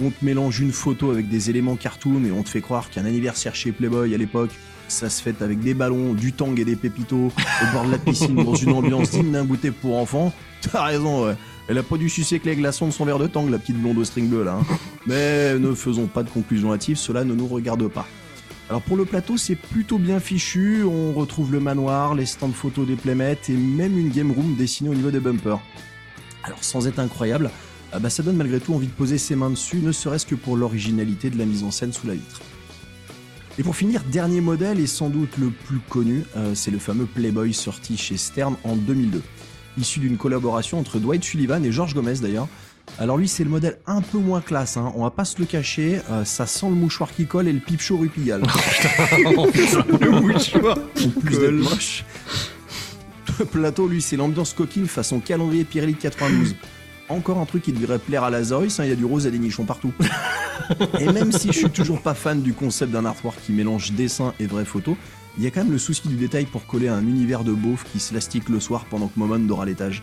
On 0.00 0.10
te 0.10 0.24
mélange 0.24 0.60
une 0.60 0.72
photo 0.72 1.10
avec 1.10 1.28
des 1.28 1.50
éléments 1.50 1.76
cartoon 1.76 2.24
et 2.24 2.30
on 2.30 2.42
te 2.42 2.48
fait 2.48 2.60
croire 2.60 2.88
qu'un 2.90 3.04
anniversaire 3.04 3.54
chez 3.54 3.72
Playboy 3.72 4.14
à 4.14 4.18
l'époque, 4.18 4.50
ça 4.92 5.10
se 5.10 5.22
fête 5.22 5.42
avec 5.42 5.60
des 5.60 5.74
ballons, 5.74 6.12
du 6.14 6.32
tang 6.32 6.54
et 6.58 6.64
des 6.64 6.76
pépitos 6.76 7.28
au 7.28 7.72
bord 7.72 7.84
de 7.84 7.90
la 7.92 7.98
piscine 7.98 8.36
dans 8.36 8.54
une 8.54 8.72
ambiance 8.72 9.10
digne 9.10 9.32
d'un 9.32 9.44
goûter 9.44 9.70
pour 9.70 9.96
enfants. 9.98 10.32
T'as 10.72 10.84
raison, 10.84 11.26
ouais. 11.26 11.34
Elle 11.68 11.78
a 11.78 11.82
pas 11.82 11.96
dû 11.96 12.08
sucer 12.08 12.38
que 12.38 12.48
les 12.48 12.56
glaçons 12.56 12.86
de 12.86 12.92
son 12.92 13.04
verre 13.04 13.18
de 13.18 13.26
tang, 13.26 13.48
la 13.48 13.58
petite 13.58 13.80
blonde 13.80 13.98
au 13.98 14.04
string 14.04 14.28
bleu 14.28 14.44
là. 14.44 14.58
hein. 14.60 14.76
Mais 15.06 15.58
ne 15.58 15.74
faisons 15.74 16.06
pas 16.06 16.22
de 16.22 16.28
conclusion 16.30 16.72
hâtive, 16.72 16.96
cela 16.96 17.24
ne 17.24 17.34
nous 17.34 17.46
regarde 17.46 17.86
pas. 17.88 18.06
Alors 18.68 18.82
pour 18.82 18.96
le 18.96 19.04
plateau, 19.04 19.36
c'est 19.36 19.54
plutôt 19.56 19.98
bien 19.98 20.20
fichu. 20.20 20.84
On 20.84 21.12
retrouve 21.12 21.52
le 21.52 21.60
manoir, 21.60 22.14
les 22.14 22.26
stands 22.26 22.52
photos 22.52 22.86
des 22.86 22.96
playmates 22.96 23.50
et 23.50 23.54
même 23.54 23.98
une 23.98 24.10
game 24.10 24.30
room 24.30 24.54
dessinée 24.56 24.90
au 24.90 24.94
niveau 24.94 25.10
des 25.10 25.20
bumpers. 25.20 25.60
Alors 26.44 26.62
sans 26.62 26.86
être 26.86 26.98
incroyable, 26.98 27.50
ah 27.92 27.98
bah, 27.98 28.10
ça 28.10 28.22
donne 28.22 28.36
malgré 28.36 28.58
tout 28.60 28.74
envie 28.74 28.86
de 28.86 28.92
poser 28.92 29.18
ses 29.18 29.36
mains 29.36 29.50
dessus, 29.50 29.78
ne 29.82 29.92
serait-ce 29.92 30.26
que 30.26 30.34
pour 30.34 30.56
l'originalité 30.56 31.30
de 31.30 31.38
la 31.38 31.44
mise 31.44 31.62
en 31.64 31.70
scène 31.70 31.92
sous 31.92 32.06
la 32.06 32.14
vitre. 32.14 32.40
Et 33.58 33.62
pour 33.62 33.76
finir, 33.76 34.02
dernier 34.10 34.40
modèle 34.40 34.80
et 34.80 34.86
sans 34.86 35.10
doute 35.10 35.36
le 35.36 35.50
plus 35.50 35.78
connu, 35.90 36.24
euh, 36.36 36.54
c'est 36.54 36.70
le 36.70 36.78
fameux 36.78 37.04
Playboy 37.04 37.52
sorti 37.52 37.98
chez 37.98 38.16
Stern 38.16 38.56
en 38.64 38.76
2002. 38.76 39.22
Issu 39.78 40.00
d'une 40.00 40.16
collaboration 40.16 40.78
entre 40.78 40.98
Dwight 40.98 41.22
Sullivan 41.22 41.62
et 41.64 41.70
George 41.70 41.94
Gomez 41.94 42.14
d'ailleurs. 42.20 42.48
Alors 42.98 43.16
lui 43.16 43.28
c'est 43.28 43.44
le 43.44 43.50
modèle 43.50 43.78
un 43.86 44.00
peu 44.00 44.18
moins 44.18 44.40
classe, 44.40 44.76
hein. 44.76 44.92
on 44.96 45.04
va 45.04 45.10
pas 45.10 45.24
se 45.24 45.38
le 45.38 45.44
cacher, 45.44 46.00
euh, 46.10 46.24
ça 46.24 46.46
sent 46.46 46.66
le 46.68 46.74
mouchoir 46.74 47.12
qui 47.12 47.26
colle 47.26 47.46
et 47.46 47.52
le 47.52 47.60
pipe 47.60 47.80
chaud 47.80 47.98
rupigal. 47.98 48.42
Le 48.42 50.20
mouchoir. 50.20 50.78
En 51.04 51.20
plus 51.20 51.38
d'être 51.38 51.52
moche. 51.52 52.04
Le 53.38 53.44
plateau, 53.44 53.88
lui, 53.88 54.02
c'est 54.02 54.16
l'ambiance 54.16 54.52
coquine 54.52 54.86
façon 54.86 55.20
calendrier 55.20 55.64
Pirelli 55.64 55.94
de 55.94 55.98
92. 55.98 56.54
Encore 57.08 57.38
un 57.38 57.44
truc 57.44 57.62
qui 57.62 57.72
devrait 57.72 57.98
plaire 57.98 58.24
à 58.24 58.30
la 58.30 58.42
Zoïs, 58.42 58.78
hein, 58.80 58.84
il 58.84 58.90
y 58.90 58.92
a 58.92 58.96
du 58.96 59.04
rose 59.04 59.26
et 59.26 59.30
des 59.30 59.38
nichons 59.38 59.64
partout. 59.64 59.92
et 61.00 61.06
même 61.12 61.32
si 61.32 61.48
je 61.48 61.58
suis 61.58 61.70
toujours 61.70 62.00
pas 62.00 62.14
fan 62.14 62.40
du 62.42 62.54
concept 62.54 62.92
d'un 62.92 63.04
artwork 63.04 63.38
qui 63.44 63.52
mélange 63.52 63.92
dessin 63.92 64.34
et 64.40 64.46
vraie 64.46 64.64
photo, 64.64 64.96
il 65.36 65.44
y 65.44 65.46
a 65.46 65.50
quand 65.50 65.62
même 65.62 65.72
le 65.72 65.78
souci 65.78 66.08
du 66.08 66.16
détail 66.16 66.46
pour 66.46 66.66
coller 66.66 66.88
un 66.88 67.06
univers 67.06 67.44
de 67.44 67.52
beauf 67.52 67.84
qui 67.90 68.00
se 68.00 68.14
lastique 68.14 68.48
le 68.48 68.60
soir 68.60 68.84
pendant 68.90 69.08
que 69.08 69.18
Momon 69.18 69.40
dort 69.40 69.62
à 69.62 69.66
l'étage. 69.66 70.02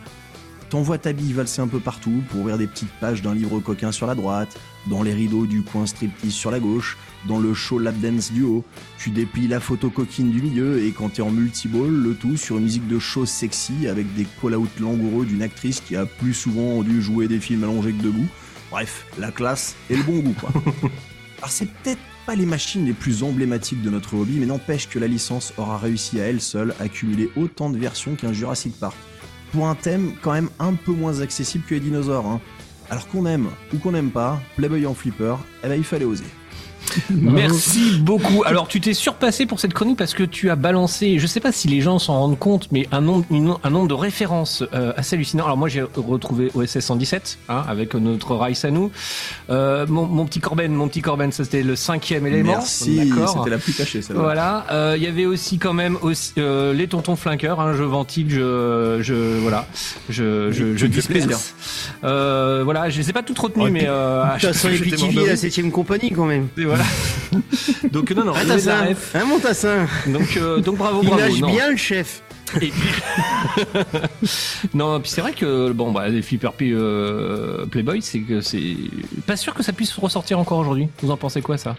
T'envoies 0.69 0.99
ta 0.99 1.13
bille 1.13 1.33
valser 1.33 1.61
un 1.61 1.67
peu 1.67 1.79
partout 1.79 2.21
pour 2.29 2.41
ouvrir 2.41 2.57
des 2.57 2.67
petites 2.67 2.91
pages 2.99 3.21
d'un 3.21 3.33
livre 3.33 3.59
coquin 3.59 3.91
sur 3.91 4.05
la 4.05 4.13
droite, 4.13 4.59
dans 4.87 5.01
les 5.01 5.13
rideaux 5.13 5.47
du 5.47 5.63
coin 5.63 5.87
striptease 5.87 6.31
sur 6.31 6.51
la 6.51 6.59
gauche, 6.59 6.97
dans 7.27 7.39
le 7.39 7.53
show 7.53 7.79
lap 7.79 7.99
dance 7.99 8.31
du 8.31 8.43
haut. 8.43 8.63
Tu 8.97 9.09
déplies 9.09 9.47
la 9.47 9.59
photo 9.59 9.89
coquine 9.89 10.31
du 10.31 10.41
milieu 10.41 10.83
et 10.83 10.91
quand 10.91 11.09
t'es 11.09 11.21
en 11.21 11.31
multiball, 11.31 11.91
le 11.91 12.13
tout 12.15 12.37
sur 12.37 12.57
une 12.57 12.63
musique 12.63 12.87
de 12.87 12.99
show 12.99 13.25
sexy 13.25 13.87
avec 13.87 14.13
des 14.15 14.25
call-out 14.41 14.69
langoureux 14.79 15.25
d'une 15.25 15.41
actrice 15.41 15.81
qui 15.81 15.95
a 15.95 16.05
plus 16.05 16.33
souvent 16.33 16.81
dû 16.83 17.01
jouer 17.01 17.27
des 17.27 17.39
films 17.39 17.63
allongés 17.63 17.93
que 17.93 18.03
debout. 18.03 18.27
Bref, 18.71 19.05
la 19.17 19.31
classe 19.31 19.75
et 19.89 19.97
le 19.97 20.03
bon 20.03 20.19
goût 20.19 20.35
quoi. 20.39 20.51
Alors 21.39 21.51
c'est 21.51 21.65
peut-être 21.71 22.01
pas 22.25 22.35
les 22.35 22.45
machines 22.45 22.85
les 22.85 22.93
plus 22.93 23.23
emblématiques 23.23 23.81
de 23.81 23.89
notre 23.89 24.13
hobby, 24.15 24.37
mais 24.39 24.45
n'empêche 24.45 24.87
que 24.87 24.99
la 24.99 25.07
licence 25.07 25.53
aura 25.57 25.77
réussi 25.77 26.19
à 26.19 26.25
elle 26.25 26.41
seule 26.41 26.75
à 26.79 26.87
cumuler 26.87 27.29
autant 27.35 27.69
de 27.69 27.77
versions 27.79 28.15
qu'un 28.15 28.33
Jurassic 28.33 28.77
Park. 28.79 28.95
Pour 29.51 29.67
un 29.67 29.73
thème 29.75 30.13
quand 30.21 30.33
même 30.33 30.49
un 30.59 30.73
peu 30.73 30.91
moins 30.91 31.21
accessible 31.21 31.63
que 31.67 31.73
les 31.73 31.79
dinosaures. 31.79 32.27
hein. 32.27 32.39
Alors 32.91 33.07
qu'on 33.07 33.25
aime 33.25 33.47
ou 33.73 33.77
qu'on 33.77 33.91
n'aime 33.91 34.11
pas, 34.11 34.41
Playboy 34.55 34.85
en 34.85 34.93
flipper, 34.93 35.35
eh 35.63 35.67
ben 35.67 35.75
il 35.75 35.83
fallait 35.83 36.05
oser. 36.05 36.25
Merci 37.09 37.99
beaucoup. 38.01 38.43
Alors, 38.45 38.67
tu 38.67 38.81
t'es 38.81 38.93
surpassé 38.93 39.45
pour 39.45 39.59
cette 39.59 39.73
chronique 39.73 39.97
parce 39.97 40.13
que 40.13 40.23
tu 40.23 40.49
as 40.49 40.55
balancé, 40.55 41.19
je 41.19 41.27
sais 41.27 41.39
pas 41.39 41.51
si 41.51 41.67
les 41.67 41.81
gens 41.81 41.99
s'en 41.99 42.13
rendent 42.19 42.39
compte, 42.39 42.67
mais 42.71 42.87
un 42.91 43.01
nombre, 43.01 43.25
une- 43.31 43.55
un 43.63 43.69
nombre 43.69 43.87
de 43.87 43.93
références 43.93 44.63
euh, 44.73 44.93
assez 44.97 45.15
hallucinant. 45.15 45.45
Alors, 45.45 45.57
moi, 45.57 45.69
j'ai 45.69 45.83
retrouvé 45.95 46.51
OSS 46.55 46.79
117 46.79 47.37
hein, 47.49 47.63
avec 47.67 47.93
notre 47.95 48.35
Raisanu. 48.35 48.89
Euh, 49.49 49.85
mon, 49.87 50.05
mon 50.05 50.25
petit 50.25 50.39
Corben, 50.39 50.71
mon 50.73 50.87
petit 50.87 51.01
Corben, 51.01 51.31
ça 51.31 51.43
c'était 51.43 51.63
le 51.63 51.75
cinquième 51.75 52.25
élément. 52.27 52.53
Merci, 52.53 53.11
c'était 53.27 53.49
la 53.49 53.57
plus 53.57 53.73
cachée 53.73 54.01
celle-là. 54.01 54.21
Voilà, 54.21 54.65
euh, 54.71 54.93
il 54.97 55.03
y 55.03 55.07
avait 55.07 55.25
aussi 55.25 55.57
quand 55.57 55.73
même 55.73 55.97
aussi, 56.01 56.33
euh, 56.37 56.73
les 56.73 56.87
tontons 56.87 57.15
flanqueurs. 57.15 57.59
Hein, 57.59 57.73
je 57.77 57.83
ventile, 57.83 58.27
je, 58.29 58.99
je 59.01 59.13
voilà, 59.39 59.67
je, 60.09 60.51
je, 60.51 60.75
je 60.75 60.85
disperse. 60.87 61.07
plaisir. 61.27 61.37
Euh, 62.03 62.61
voilà, 62.63 62.89
je 62.89 62.97
les 62.99 63.09
ai 63.09 63.13
pas 63.13 63.23
toutes 63.23 63.39
retenues, 63.39 63.65
Ouais, 63.65 63.71
mais 63.71 63.85
euh, 63.87 64.23
à 64.23 64.37
chaque 64.39 64.53
sent 64.53 64.59
fois, 64.59 64.69
les 64.71 64.91
de 64.91 65.15
la 65.15 65.23
rire. 65.23 65.33
7ème 65.33 65.71
compagnie 65.71 66.11
quand 66.11 66.25
même. 66.25 66.47
Et 66.57 66.65
voilà. 66.69 66.83
donc 67.91 68.11
non, 68.11 68.25
non, 68.25 68.35
Un 68.35 68.41
il 68.43 68.47
tassin. 68.47 68.87
Un 69.13 69.25
mon 69.25 69.39
tassin. 69.39 69.85
Donc, 70.07 70.37
euh, 70.37 70.59
donc 70.59 70.77
bravo, 70.77 71.01
Il 71.03 71.07
bravo. 71.09 71.21
nage 71.21 71.39
non. 71.41 71.51
bien 71.51 71.69
le 71.71 71.77
chef. 71.77 72.21
Et 72.55 72.71
puis- 72.71 72.73
non, 74.73 74.99
puis 74.99 75.11
c'est 75.11 75.21
vrai 75.21 75.33
que 75.33 75.71
bon, 75.71 75.91
bah, 75.91 76.07
les 76.07 76.21
flipper 76.21 76.49
P- 76.57 76.71
euh, 76.73 77.65
Playboy, 77.67 78.01
c'est 78.01 78.19
que 78.21 78.41
c'est 78.41 78.75
pas 79.27 79.37
sûr 79.37 79.53
que 79.53 79.61
ça 79.63 79.73
puisse 79.73 79.93
ressortir 79.93 80.39
encore 80.39 80.59
aujourd'hui. 80.59 80.87
Vous 81.03 81.11
en 81.11 81.17
pensez 81.17 81.41
quoi 81.41 81.57
ça? 81.57 81.75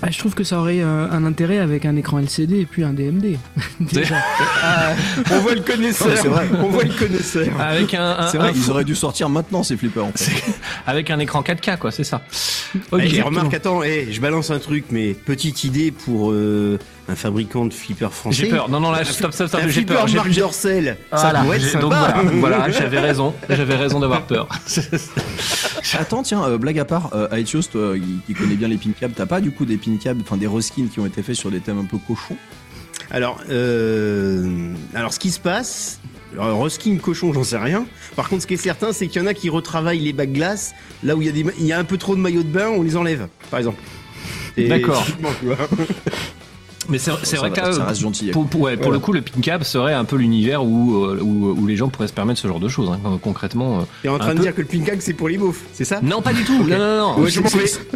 Ah, 0.00 0.10
je 0.12 0.18
trouve 0.18 0.34
que 0.34 0.44
ça 0.44 0.60
aurait 0.60 0.80
euh, 0.80 1.10
un 1.10 1.24
intérêt 1.24 1.58
avec 1.58 1.84
un 1.84 1.96
écran 1.96 2.20
LCD 2.20 2.60
et 2.60 2.66
puis 2.66 2.84
un 2.84 2.92
DMD. 2.92 3.36
Déjà. 3.80 4.14
On 5.32 5.38
voit 5.40 5.54
le 5.54 5.60
connaisseur. 5.62 6.08
Non, 6.24 6.30
vrai. 6.30 6.46
On 6.56 6.68
voit 6.68 6.84
le 6.84 6.92
connaisseur. 6.94 7.46
Avec 7.60 7.94
un, 7.94 8.10
un- 8.18 8.28
C'est 8.28 8.38
vrai, 8.38 8.48
un 8.50 8.52
ils 8.52 8.58
fou- 8.60 8.70
auraient 8.70 8.84
dû 8.84 8.94
sortir 8.94 9.28
maintenant 9.28 9.64
ces 9.64 9.76
flippers. 9.76 10.04
En 10.04 10.12
fait. 10.14 10.44
avec 10.86 11.10
un 11.10 11.18
écran 11.18 11.42
4K, 11.42 11.78
quoi, 11.78 11.90
c'est 11.90 12.04
ça. 12.04 12.22
Ok. 12.92 13.02
Eh, 13.12 13.22
remarque, 13.22 13.52
attends, 13.54 13.82
eh, 13.82 14.06
je 14.12 14.20
balance 14.20 14.50
un 14.52 14.60
truc, 14.60 14.84
mais 14.90 15.14
petite 15.14 15.64
idée 15.64 15.90
pour 15.90 16.30
euh, 16.30 16.78
un 17.08 17.16
fabricant 17.16 17.64
de 17.64 17.72
flippers 17.72 18.12
français. 18.12 18.44
J'ai 18.44 18.48
peur. 18.50 18.68
Non, 18.68 18.80
non, 18.80 18.90
là, 18.90 19.04
stop, 19.04 19.32
stop, 19.32 19.48
stop. 19.48 19.60
J'ai 19.64 19.70
flipper 19.70 19.94
peur. 19.94 20.06
J'ai 20.06 20.16
Marc 20.16 20.30
j'ai- 20.30 20.40
Dorcel. 20.40 20.96
Voilà, 21.10 21.30
ça 21.32 21.40
pourrait 21.40 21.56
être 21.56 21.68
sympa. 21.68 21.80
donc 21.80 22.32
voilà, 22.34 22.58
voilà, 22.58 22.70
j'avais 22.78 23.00
raison, 23.00 23.34
j'avais 23.48 23.76
raison 23.76 24.00
d'avoir 24.00 24.22
peur. 24.22 24.48
Attends, 25.98 26.22
tiens, 26.22 26.44
euh, 26.44 26.58
blague 26.58 26.78
à 26.78 26.84
part, 26.84 27.10
euh, 27.14 27.28
Aetios, 27.30 27.62
toi 27.72 27.94
qui, 27.96 28.18
qui 28.26 28.34
connais 28.34 28.54
bien 28.56 28.68
les 28.68 28.76
pin 28.76 28.90
cabs, 28.98 29.12
t'as 29.14 29.26
pas 29.26 29.40
du 29.40 29.50
coup 29.50 29.64
des 29.64 29.78
pin 29.78 29.96
cabs, 29.96 30.18
enfin 30.20 30.36
des 30.36 30.46
reskins 30.46 30.86
qui 30.92 31.00
ont 31.00 31.06
été 31.06 31.22
faits 31.22 31.34
sur 31.34 31.50
des 31.50 31.60
thèmes 31.60 31.78
un 31.78 31.84
peu 31.84 31.96
cochons? 31.96 32.36
Alors, 33.10 33.40
euh, 33.50 34.74
alors 34.94 35.14
ce 35.14 35.18
qui 35.18 35.30
se 35.30 35.40
passe, 35.40 36.00
alors, 36.34 36.62
Ruskin 36.62 36.98
cochon, 36.98 37.32
j'en 37.32 37.42
sais 37.42 37.56
rien. 37.56 37.86
Par 38.14 38.28
contre, 38.28 38.42
ce 38.42 38.46
qui 38.46 38.54
est 38.54 38.58
certain, 38.58 38.92
c'est 38.92 39.08
qu'il 39.08 39.22
y 39.22 39.24
en 39.24 39.26
a 39.26 39.32
qui 39.32 39.48
retravaillent 39.48 40.00
les 40.00 40.12
bacs 40.12 40.32
glaces 40.32 40.74
là 41.02 41.16
où 41.16 41.22
il 41.22 41.26
y 41.26 41.28
a 41.30 41.32
des, 41.32 41.44
il 41.58 41.64
y 41.64 41.72
a 41.72 41.78
un 41.78 41.84
peu 41.84 41.96
trop 41.96 42.14
de 42.14 42.20
maillots 42.20 42.42
de 42.42 42.48
bain, 42.48 42.68
on 42.68 42.82
les 42.82 42.96
enlève, 42.96 43.28
par 43.50 43.58
exemple. 43.58 43.80
D'accord. 44.56 45.06
Mais 46.88 46.98
c'est 46.98 47.10
vrai 47.36 47.50
que 47.50 47.72
ça 47.72 47.84
reste 47.84 48.00
gentil. 48.00 48.28
pour, 48.30 48.46
pour- 48.46 48.62
ouais, 48.62 48.74
pour 48.76 48.84
Voilà. 48.86 48.94
le 48.96 49.00
coup, 49.00 49.12
le 49.12 49.20
pin 49.22 49.40
cab 49.40 49.62
serait 49.62 49.94
un 49.94 50.04
peu 50.04 50.16
l'univers 50.16 50.64
où, 50.64 51.04
euh, 51.04 51.20
où, 51.22 51.48
où 51.60 51.66
les 51.66 51.76
gens 51.76 51.88
pourraient 51.88 52.08
se 52.08 52.12
permettre 52.12 52.40
ce 52.40 52.48
genre 52.48 52.60
de 52.60 52.68
choses. 52.68 52.90
hein, 52.90 53.18
concrètement. 53.22 53.80
euh. 53.80 53.82
T'es 54.02 54.08
en 54.08 54.18
train 54.18 54.30
de 54.32 54.36
peu. 54.38 54.42
dire 54.42 54.54
que 54.54 54.60
le 54.62 54.66
ping 54.66 54.84
c'est 55.00 55.12
pour 55.12 55.28
les 55.28 55.36
beaufs, 55.38 55.62
c'est 55.72 55.84
ça? 55.84 56.00
Non, 56.02 56.22
pas 56.22 56.32
du 56.32 56.44
tout. 56.44 56.64
Non, 56.68 56.78
non, 56.78 57.16
non. 57.16 57.22
Ouais, 57.22 57.30
je 57.30 57.40
m'en 57.40 57.48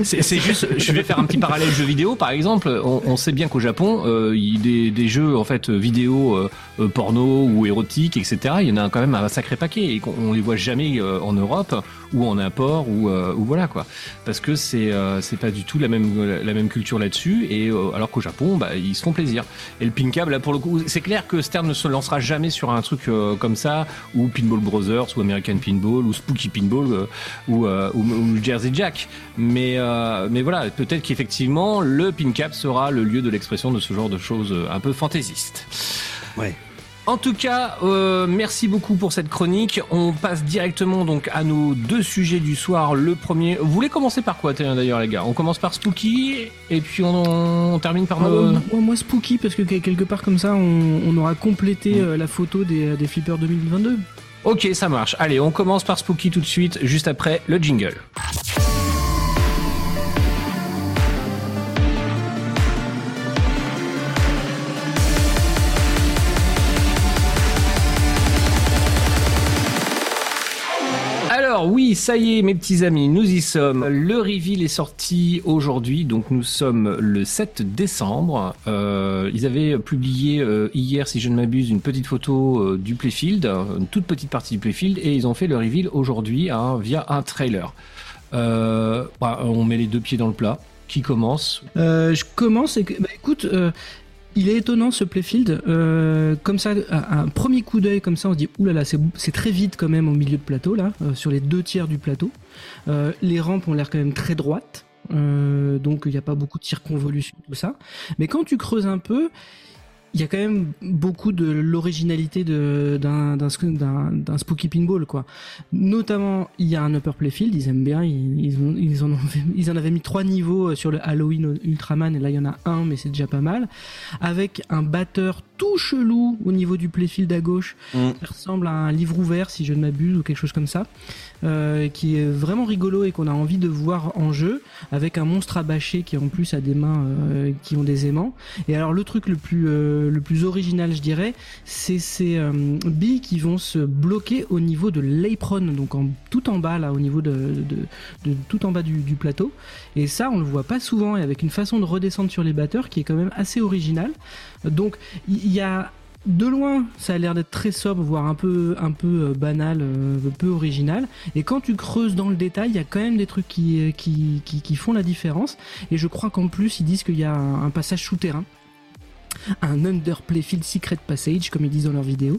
C'est- 0.02 0.38
juste, 0.38 0.66
je 0.76 0.92
vais 0.92 1.02
faire 1.02 1.18
un 1.18 1.24
petit 1.24 1.38
parallèle 1.38 1.70
jeu 1.70 1.84
vidéo, 1.84 2.14
par 2.16 2.30
exemple. 2.30 2.80
On, 2.84 3.02
on 3.06 3.16
sait 3.16 3.32
bien 3.32 3.48
qu'au 3.48 3.60
Japon, 3.60 4.02
euh, 4.06 4.32
il 4.36 4.54
y 4.54 4.56
a 4.56 4.60
des, 4.60 4.90
des 4.90 5.08
jeux 5.08 5.36
en 5.36 5.44
fait 5.44 5.70
vidéo 5.70 6.36
euh, 6.80 6.88
porno 6.88 7.46
ou 7.46 7.66
érotiques, 7.66 8.16
etc. 8.16 8.56
Il 8.60 8.68
y 8.68 8.72
en 8.72 8.76
a 8.76 8.88
quand 8.88 9.00
même 9.00 9.14
un 9.14 9.28
sacré 9.28 9.56
paquet 9.56 9.94
et 9.94 10.00
qu'on 10.00 10.14
on 10.18 10.32
les 10.32 10.40
voit 10.40 10.56
jamais 10.56 11.00
euh, 11.00 11.20
en 11.20 11.32
Europe 11.32 11.74
ou 12.14 12.26
en 12.26 12.38
import 12.38 12.88
ou, 12.88 13.08
euh, 13.08 13.34
ou 13.34 13.44
voilà 13.44 13.66
quoi. 13.66 13.86
Parce 14.24 14.40
que 14.40 14.54
c'est 14.54 14.92
euh, 14.92 15.20
c'est 15.20 15.38
pas 15.38 15.50
du 15.50 15.64
tout 15.64 15.78
la 15.78 15.88
même 15.88 16.42
la 16.42 16.54
même 16.54 16.68
culture 16.68 16.98
là-dessus 16.98 17.46
et 17.50 17.68
euh, 17.68 17.92
alors 17.94 18.10
qu'au 18.10 18.20
Japon, 18.20 18.56
bah, 18.56 18.74
ils 18.76 18.94
se 18.94 19.02
font 19.02 19.12
plaisir. 19.12 19.44
Et 19.80 19.84
le 19.84 19.90
Pincab, 19.90 20.28
là 20.28 20.40
pour 20.40 20.52
le 20.52 20.58
coup, 20.58 20.80
c'est 20.86 21.00
clair 21.00 21.26
que 21.26 21.42
Stern 21.42 21.66
ne 21.66 21.74
se 21.74 21.88
lancera 21.88 22.20
jamais 22.20 22.50
sur 22.50 22.70
un 22.70 22.82
truc 22.82 23.02
comme 23.38 23.56
ça 23.56 23.86
ou 24.14 24.28
Pinball 24.28 24.60
Brothers 24.60 25.16
ou 25.16 25.20
American 25.20 25.56
Pinball 25.56 26.06
ou 26.06 26.12
Spooky 26.12 26.48
Pinball 26.48 27.08
ou, 27.48 27.66
ou, 27.66 27.66
ou 27.66 28.36
Jersey 28.42 28.70
Jack. 28.72 29.08
Mais, 29.36 29.78
mais 30.30 30.42
voilà, 30.42 30.70
peut-être 30.70 31.02
qu'effectivement, 31.02 31.80
le 31.80 32.12
pin 32.12 32.32
cap 32.32 32.54
sera 32.54 32.90
le 32.90 33.04
lieu 33.04 33.22
de 33.22 33.30
l'expression 33.30 33.70
de 33.70 33.80
ce 33.80 33.92
genre 33.92 34.08
de 34.08 34.18
choses 34.18 34.54
un 34.70 34.80
peu 34.80 34.92
fantaisistes. 34.92 35.66
Ouais. 36.36 36.54
En 37.04 37.16
tout 37.16 37.34
cas, 37.34 37.78
euh, 37.82 38.28
merci 38.28 38.68
beaucoup 38.68 38.94
pour 38.94 39.12
cette 39.12 39.28
chronique. 39.28 39.80
On 39.90 40.12
passe 40.12 40.44
directement 40.44 41.04
donc 41.04 41.28
à 41.32 41.42
nos 41.42 41.74
deux 41.74 42.00
sujets 42.00 42.38
du 42.38 42.54
soir. 42.54 42.94
Le 42.94 43.16
premier, 43.16 43.56
vous 43.60 43.72
voulez 43.72 43.88
commencer 43.88 44.22
par 44.22 44.36
quoi 44.36 44.52
d'ailleurs 44.52 45.00
les 45.00 45.08
gars? 45.08 45.24
On 45.24 45.32
commence 45.32 45.58
par 45.58 45.74
Spooky 45.74 46.36
et 46.70 46.80
puis 46.80 47.02
on, 47.02 47.74
on 47.74 47.78
termine 47.80 48.06
par 48.06 48.18
Ah, 48.24 48.28
nos... 48.28 48.52
moi, 48.52 48.60
moi, 48.80 48.94
Spooky, 48.96 49.38
parce 49.38 49.56
que 49.56 49.62
quelque 49.62 50.04
part 50.04 50.22
comme 50.22 50.38
ça, 50.38 50.54
on, 50.54 51.00
on 51.04 51.16
aura 51.16 51.34
complété 51.34 51.96
Mm. 51.96 52.04
euh, 52.04 52.16
la 52.16 52.28
photo 52.28 52.62
des, 52.62 52.96
des 52.96 53.06
flippers 53.08 53.36
2022. 53.36 53.98
Ok, 54.44 54.68
ça 54.72 54.88
marche. 54.88 55.16
Allez, 55.18 55.40
on 55.40 55.50
commence 55.50 55.82
par 55.82 55.98
Spooky 55.98 56.30
tout 56.30 56.40
de 56.40 56.46
suite, 56.46 56.78
juste 56.82 57.08
après 57.08 57.42
le 57.48 57.58
jingle. 57.58 57.96
Alors 71.62 71.74
oui, 71.74 71.94
ça 71.94 72.16
y 72.16 72.40
est 72.40 72.42
mes 72.42 72.56
petits 72.56 72.84
amis, 72.84 73.08
nous 73.08 73.22
y 73.22 73.40
sommes. 73.40 73.86
Le 73.86 74.18
reveal 74.18 74.64
est 74.64 74.66
sorti 74.66 75.42
aujourd'hui, 75.44 76.04
donc 76.04 76.32
nous 76.32 76.42
sommes 76.42 76.96
le 76.98 77.24
7 77.24 77.62
décembre. 77.76 78.56
Euh, 78.66 79.30
ils 79.32 79.46
avaient 79.46 79.78
publié 79.78 80.40
euh, 80.40 80.70
hier, 80.74 81.06
si 81.06 81.20
je 81.20 81.28
ne 81.28 81.36
m'abuse, 81.36 81.70
une 81.70 81.80
petite 81.80 82.08
photo 82.08 82.58
euh, 82.58 82.78
du 82.78 82.96
playfield, 82.96 83.46
une 83.46 83.86
toute 83.86 84.06
petite 84.06 84.28
partie 84.28 84.54
du 84.54 84.58
playfield, 84.58 84.98
et 84.98 85.14
ils 85.14 85.24
ont 85.24 85.34
fait 85.34 85.46
le 85.46 85.56
reveal 85.56 85.88
aujourd'hui 85.92 86.50
hein, 86.50 86.78
via 86.82 87.06
un 87.08 87.22
trailer. 87.22 87.72
Bah, 88.32 89.38
on 89.44 89.62
met 89.62 89.76
les 89.76 89.86
deux 89.86 90.00
pieds 90.00 90.18
dans 90.18 90.26
le 90.26 90.34
plat. 90.34 90.58
Qui 90.88 91.00
commence? 91.00 91.62
Je 91.76 92.24
commence 92.34 92.76
et 92.76 92.82
que, 92.82 93.00
bah, 93.00 93.08
écoute, 93.14 93.46
il 94.34 94.48
est 94.48 94.56
étonnant 94.56 94.90
ce 94.90 95.04
playfield. 95.04 95.62
Euh, 95.66 96.36
comme 96.42 96.58
ça, 96.58 96.74
un 96.90 97.28
premier 97.28 97.62
coup 97.62 97.80
d'œil 97.80 98.00
comme 98.00 98.16
ça, 98.16 98.28
on 98.28 98.32
se 98.32 98.38
dit 98.38 98.48
oulala, 98.58 98.84
c'est 98.84 98.98
c'est 99.14 99.32
très 99.32 99.50
vite 99.50 99.76
quand 99.76 99.88
même 99.88 100.08
au 100.08 100.12
milieu 100.12 100.36
de 100.36 100.42
plateau 100.42 100.74
là, 100.74 100.92
euh, 101.02 101.14
sur 101.14 101.30
les 101.30 101.40
deux 101.40 101.62
tiers 101.62 101.88
du 101.88 101.98
plateau. 101.98 102.30
Euh, 102.88 103.12
les 103.22 103.40
rampes 103.40 103.68
ont 103.68 103.74
l'air 103.74 103.90
quand 103.90 103.98
même 103.98 104.12
très 104.14 104.34
droites. 104.34 104.84
donc 105.10 106.02
il 106.06 106.12
n'y 106.12 106.18
a 106.18 106.22
pas 106.22 106.34
beaucoup 106.34 106.58
de 106.58 106.64
circonvolution 106.64 107.36
tout 107.46 107.54
ça 107.54 107.74
mais 108.18 108.28
quand 108.28 108.44
tu 108.44 108.56
creuses 108.56 108.86
un 108.86 108.98
peu 108.98 109.30
il 110.14 110.20
y 110.20 110.24
a 110.24 110.26
quand 110.26 110.36
même 110.38 110.72
beaucoup 110.82 111.32
de 111.32 111.46
l'originalité 111.50 112.44
de- 112.44 112.98
d'un 113.00 113.36
d'un 113.36 113.48
d'un- 113.62 114.12
d'un 114.12 114.38
spooky 114.38 114.68
pinball 114.68 115.06
quoi. 115.06 115.24
Notamment 115.72 116.50
il 116.58 116.66
y 116.68 116.76
a 116.76 116.82
un 116.82 116.94
upper 116.94 117.12
playfield 117.16 117.54
ils 117.54 117.68
aiment 117.68 117.84
bien 117.84 118.04
ils, 118.04 118.44
ils, 118.44 118.58
ont- 118.58 118.74
ils 118.76 119.02
en 119.04 119.10
ont 119.10 119.16
fait- 119.16 119.40
ils 119.56 119.70
en 119.70 119.76
avaient 119.76 119.90
mis 119.90 120.00
trois 120.02 120.22
niveaux 120.24 120.70
euh, 120.70 120.74
sur 120.74 120.90
le 120.90 120.98
Halloween 121.06 121.58
Ultraman 121.64 122.14
et 122.14 122.18
là 122.18 122.28
il 122.30 122.34
y 122.34 122.38
en 122.38 122.44
a 122.44 122.58
un 122.66 122.84
mais 122.84 122.96
c'est 122.96 123.08
déjà 123.08 123.26
pas 123.26 123.40
mal. 123.40 123.68
Avec 124.20 124.62
un 124.68 124.82
batteur 124.82 125.42
tout 125.56 125.78
chelou 125.78 126.38
au 126.44 126.52
niveau 126.52 126.76
du 126.76 126.88
playfield 126.88 127.32
à 127.32 127.40
gauche 127.40 127.76
Mm. 127.94 128.10
qui 128.18 128.24
ressemble 128.24 128.66
à 128.66 128.70
un 128.72 128.92
livre 128.92 129.18
ouvert 129.18 129.48
si 129.50 129.64
je 129.64 129.72
ne 129.74 129.80
m'abuse 129.80 130.16
ou 130.18 130.22
quelque 130.22 130.36
chose 130.36 130.52
comme 130.52 130.66
ça 130.66 130.86
euh, 131.44 131.88
qui 131.88 132.16
est 132.16 132.26
vraiment 132.30 132.64
rigolo 132.64 133.04
et 133.04 133.12
qu'on 133.12 133.26
a 133.26 133.32
envie 133.32 133.58
de 133.58 133.68
voir 133.68 134.12
en 134.16 134.32
jeu 134.32 134.62
avec 134.90 135.18
un 135.18 135.24
monstre 135.24 135.56
abâché 135.56 136.02
qui 136.02 136.16
en 136.16 136.28
plus 136.28 136.54
a 136.54 136.60
des 136.60 136.74
mains 136.74 137.04
euh, 137.06 137.52
qui 137.62 137.76
ont 137.76 137.82
des 137.84 138.06
aimants. 138.06 138.34
Et 138.68 138.76
alors 138.76 138.92
le 138.92 139.04
truc 139.04 139.26
le 139.28 139.36
plus 139.36 139.64
euh, 139.68 140.10
le 140.10 140.20
plus 140.20 140.44
original 140.44 140.92
je 140.94 141.00
dirais 141.00 141.34
c'est 141.64 141.98
ces 141.98 142.36
euh, 142.36 142.52
billes 142.86 143.20
qui 143.20 143.38
vont 143.38 143.58
se 143.58 143.78
bloquer 143.78 144.46
au 144.50 144.60
niveau 144.60 144.90
de 144.90 145.00
l'apron 145.00 145.60
donc 145.60 145.94
en 145.94 146.06
tout 146.30 146.48
en 146.48 146.58
bas 146.58 146.78
là 146.78 146.92
au 146.92 147.00
niveau 147.00 147.22
de, 147.22 147.32
de, 147.32 147.76
de- 148.30 148.36
tout 148.48 148.64
en 148.66 148.72
bas 148.72 148.82
du, 148.82 148.94
du 148.98 149.14
plateau. 149.14 149.52
Et 149.96 150.06
ça 150.06 150.30
on 150.30 150.38
le 150.38 150.44
voit 150.44 150.64
pas 150.64 150.80
souvent 150.80 151.16
et 151.16 151.22
avec 151.22 151.42
une 151.42 151.50
façon 151.50 151.78
de 151.78 151.84
redescendre 151.84 152.30
sur 152.30 152.42
les 152.42 152.52
batteurs 152.52 152.88
qui 152.88 153.00
est 153.00 153.04
quand 153.04 153.14
même 153.14 153.30
assez 153.36 153.60
originale. 153.60 154.12
Donc 154.64 154.96
il 155.28 155.52
y 155.52 155.60
a 155.60 155.90
de 156.26 156.46
loin, 156.46 156.86
ça 156.98 157.14
a 157.14 157.18
l'air 157.18 157.34
d'être 157.34 157.50
très 157.50 157.72
sobre, 157.72 158.02
voire 158.02 158.26
un 158.26 158.34
peu, 158.34 158.76
un 158.78 158.92
peu 158.92 159.30
euh, 159.30 159.34
banal, 159.34 159.78
euh, 159.80 160.18
peu 160.38 160.48
original. 160.48 161.08
Et 161.34 161.42
quand 161.42 161.60
tu 161.60 161.74
creuses 161.74 162.14
dans 162.14 162.28
le 162.28 162.36
détail, 162.36 162.70
il 162.70 162.76
y 162.76 162.78
a 162.78 162.84
quand 162.84 163.00
même 163.00 163.16
des 163.16 163.26
trucs 163.26 163.48
qui, 163.48 163.80
euh, 163.80 163.90
qui, 163.90 164.42
qui, 164.44 164.60
qui 164.60 164.76
font 164.76 164.92
la 164.92 165.02
différence. 165.02 165.58
Et 165.90 165.96
je 165.96 166.06
crois 166.06 166.30
qu'en 166.30 166.48
plus, 166.48 166.80
ils 166.80 166.84
disent 166.84 167.02
qu'il 167.02 167.18
y 167.18 167.24
a 167.24 167.34
un 167.34 167.70
passage 167.70 168.04
souterrain. 168.04 168.44
Un 169.60 169.84
underplayfield 169.84 170.64
secret 170.64 170.98
passage, 171.06 171.50
comme 171.50 171.64
ils 171.64 171.70
disent 171.70 171.84
dans 171.84 171.92
leur 171.92 172.02
vidéo. 172.02 172.38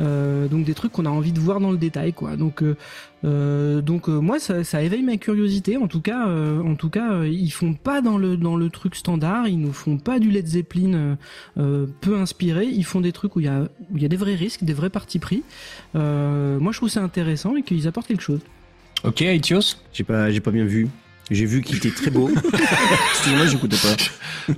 Euh, 0.00 0.48
donc 0.48 0.64
des 0.64 0.74
trucs 0.74 0.92
qu'on 0.92 1.06
a 1.06 1.10
envie 1.10 1.32
de 1.32 1.40
voir 1.40 1.60
dans 1.60 1.70
le 1.70 1.78
détail, 1.78 2.12
quoi. 2.12 2.36
Donc, 2.36 2.62
euh, 2.62 2.76
euh, 3.24 3.80
donc 3.80 4.08
euh, 4.08 4.20
moi, 4.20 4.38
ça, 4.38 4.64
ça 4.64 4.82
éveille 4.82 5.02
ma 5.02 5.16
curiosité. 5.16 5.76
En 5.76 5.86
tout 5.86 6.00
cas, 6.00 6.28
euh, 6.28 6.60
en 6.62 6.74
tout 6.74 6.90
cas, 6.90 7.12
euh, 7.12 7.28
ils 7.28 7.50
font 7.50 7.74
pas 7.74 8.00
dans 8.02 8.18
le 8.18 8.36
dans 8.36 8.56
le 8.56 8.68
truc 8.70 8.94
standard. 8.96 9.48
Ils 9.48 9.60
nous 9.60 9.72
font 9.72 9.98
pas 9.98 10.18
du 10.18 10.30
Led 10.30 10.46
Zeppelin 10.46 10.94
euh, 10.94 11.14
euh, 11.58 11.86
peu 12.00 12.16
inspiré. 12.18 12.66
Ils 12.66 12.84
font 12.84 13.00
des 13.00 13.12
trucs 13.12 13.36
où 13.36 13.40
il 13.40 13.46
y 13.46 13.48
a 13.48 13.62
où 13.90 13.96
il 13.96 14.02
y 14.02 14.06
a 14.06 14.08
des 14.08 14.16
vrais 14.16 14.34
risques, 14.34 14.64
des 14.64 14.74
vrais 14.74 14.90
partis 14.90 15.18
pris. 15.18 15.42
Euh, 15.96 16.58
moi, 16.58 16.72
je 16.72 16.78
trouve 16.78 16.88
ça 16.88 17.02
intéressant 17.02 17.56
et 17.56 17.62
qu'ils 17.62 17.86
apportent 17.88 18.08
quelque 18.08 18.22
chose. 18.22 18.40
Ok, 19.04 19.22
Aetios 19.22 19.76
J'ai 19.92 20.04
pas, 20.04 20.30
j'ai 20.30 20.40
pas 20.40 20.50
bien 20.52 20.64
vu. 20.64 20.88
J'ai 21.30 21.46
vu 21.46 21.62
qu'il 21.62 21.76
était 21.76 21.90
très 21.90 22.10
beau. 22.10 22.30
Excusez-moi, 23.12 23.46
j'écoutais 23.46 23.76
pas. 23.76 23.96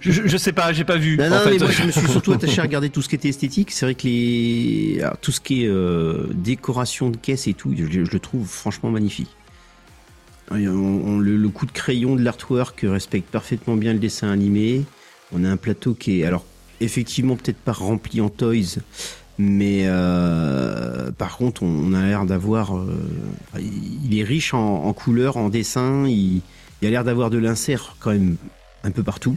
je, 0.00 0.10
je- 0.26 0.36
sais 0.36 0.52
pas, 0.52 0.72
j'ai 0.72 0.84
pas 0.84 0.96
vu. 0.96 1.16
Non, 1.16 1.26
en 1.26 1.30
non, 1.30 1.38
fait. 1.40 1.50
mais 1.52 1.58
moi 1.58 1.70
je 1.70 1.82
me 1.84 1.90
suis 1.92 2.08
surtout 2.08 2.32
attaché 2.38 2.58
à 2.60 2.62
regarder 2.62 2.90
tout 2.90 3.02
ce 3.02 3.08
qui 3.08 3.14
était 3.14 3.28
esthétique. 3.28 3.70
C'est 3.70 3.86
vrai 3.86 3.94
que 3.94 4.04
les, 4.06 4.98
alors, 5.00 5.16
tout 5.18 5.30
ce 5.30 5.40
qui 5.40 5.64
est 5.64 5.68
euh, 5.68 6.26
décoration 6.32 7.10
de 7.10 7.16
caisse 7.16 7.46
et 7.46 7.54
tout, 7.54 7.74
je, 7.76 7.84
je 8.04 8.10
le 8.10 8.18
trouve 8.18 8.46
franchement 8.48 8.90
magnifique. 8.90 9.28
On- 10.50 10.56
on- 10.66 11.18
le, 11.18 11.36
le 11.36 11.48
coup 11.48 11.66
de 11.66 11.72
crayon 11.72 12.16
de 12.16 12.22
l'artwork 12.22 12.80
respecte 12.84 13.30
parfaitement 13.30 13.76
bien 13.76 13.92
le 13.92 13.98
dessin 13.98 14.30
animé. 14.30 14.84
On 15.32 15.44
a 15.44 15.48
un 15.50 15.56
plateau 15.56 15.94
qui 15.94 16.20
est, 16.20 16.24
alors 16.24 16.44
effectivement 16.80 17.36
peut-être 17.36 17.58
pas 17.58 17.72
rempli 17.72 18.20
en 18.20 18.28
toys, 18.30 18.78
mais 19.38 19.82
euh, 19.86 21.10
par 21.10 21.36
contre 21.36 21.62
on, 21.62 21.92
a 21.92 22.02
l'air 22.06 22.24
d'avoir, 22.24 22.76
euh, 22.76 22.86
il 23.58 24.18
est 24.18 24.22
riche 24.22 24.54
en, 24.54 24.92
couleurs, 24.92 25.36
en 25.36 25.48
dessin. 25.48 26.06
Il, 26.06 26.42
a 26.82 26.90
l'air 26.90 27.04
d'avoir 27.04 27.30
de 27.30 27.38
l'insert 27.38 27.96
quand 27.98 28.12
même 28.12 28.36
un 28.84 28.90
peu 28.90 29.02
partout. 29.02 29.36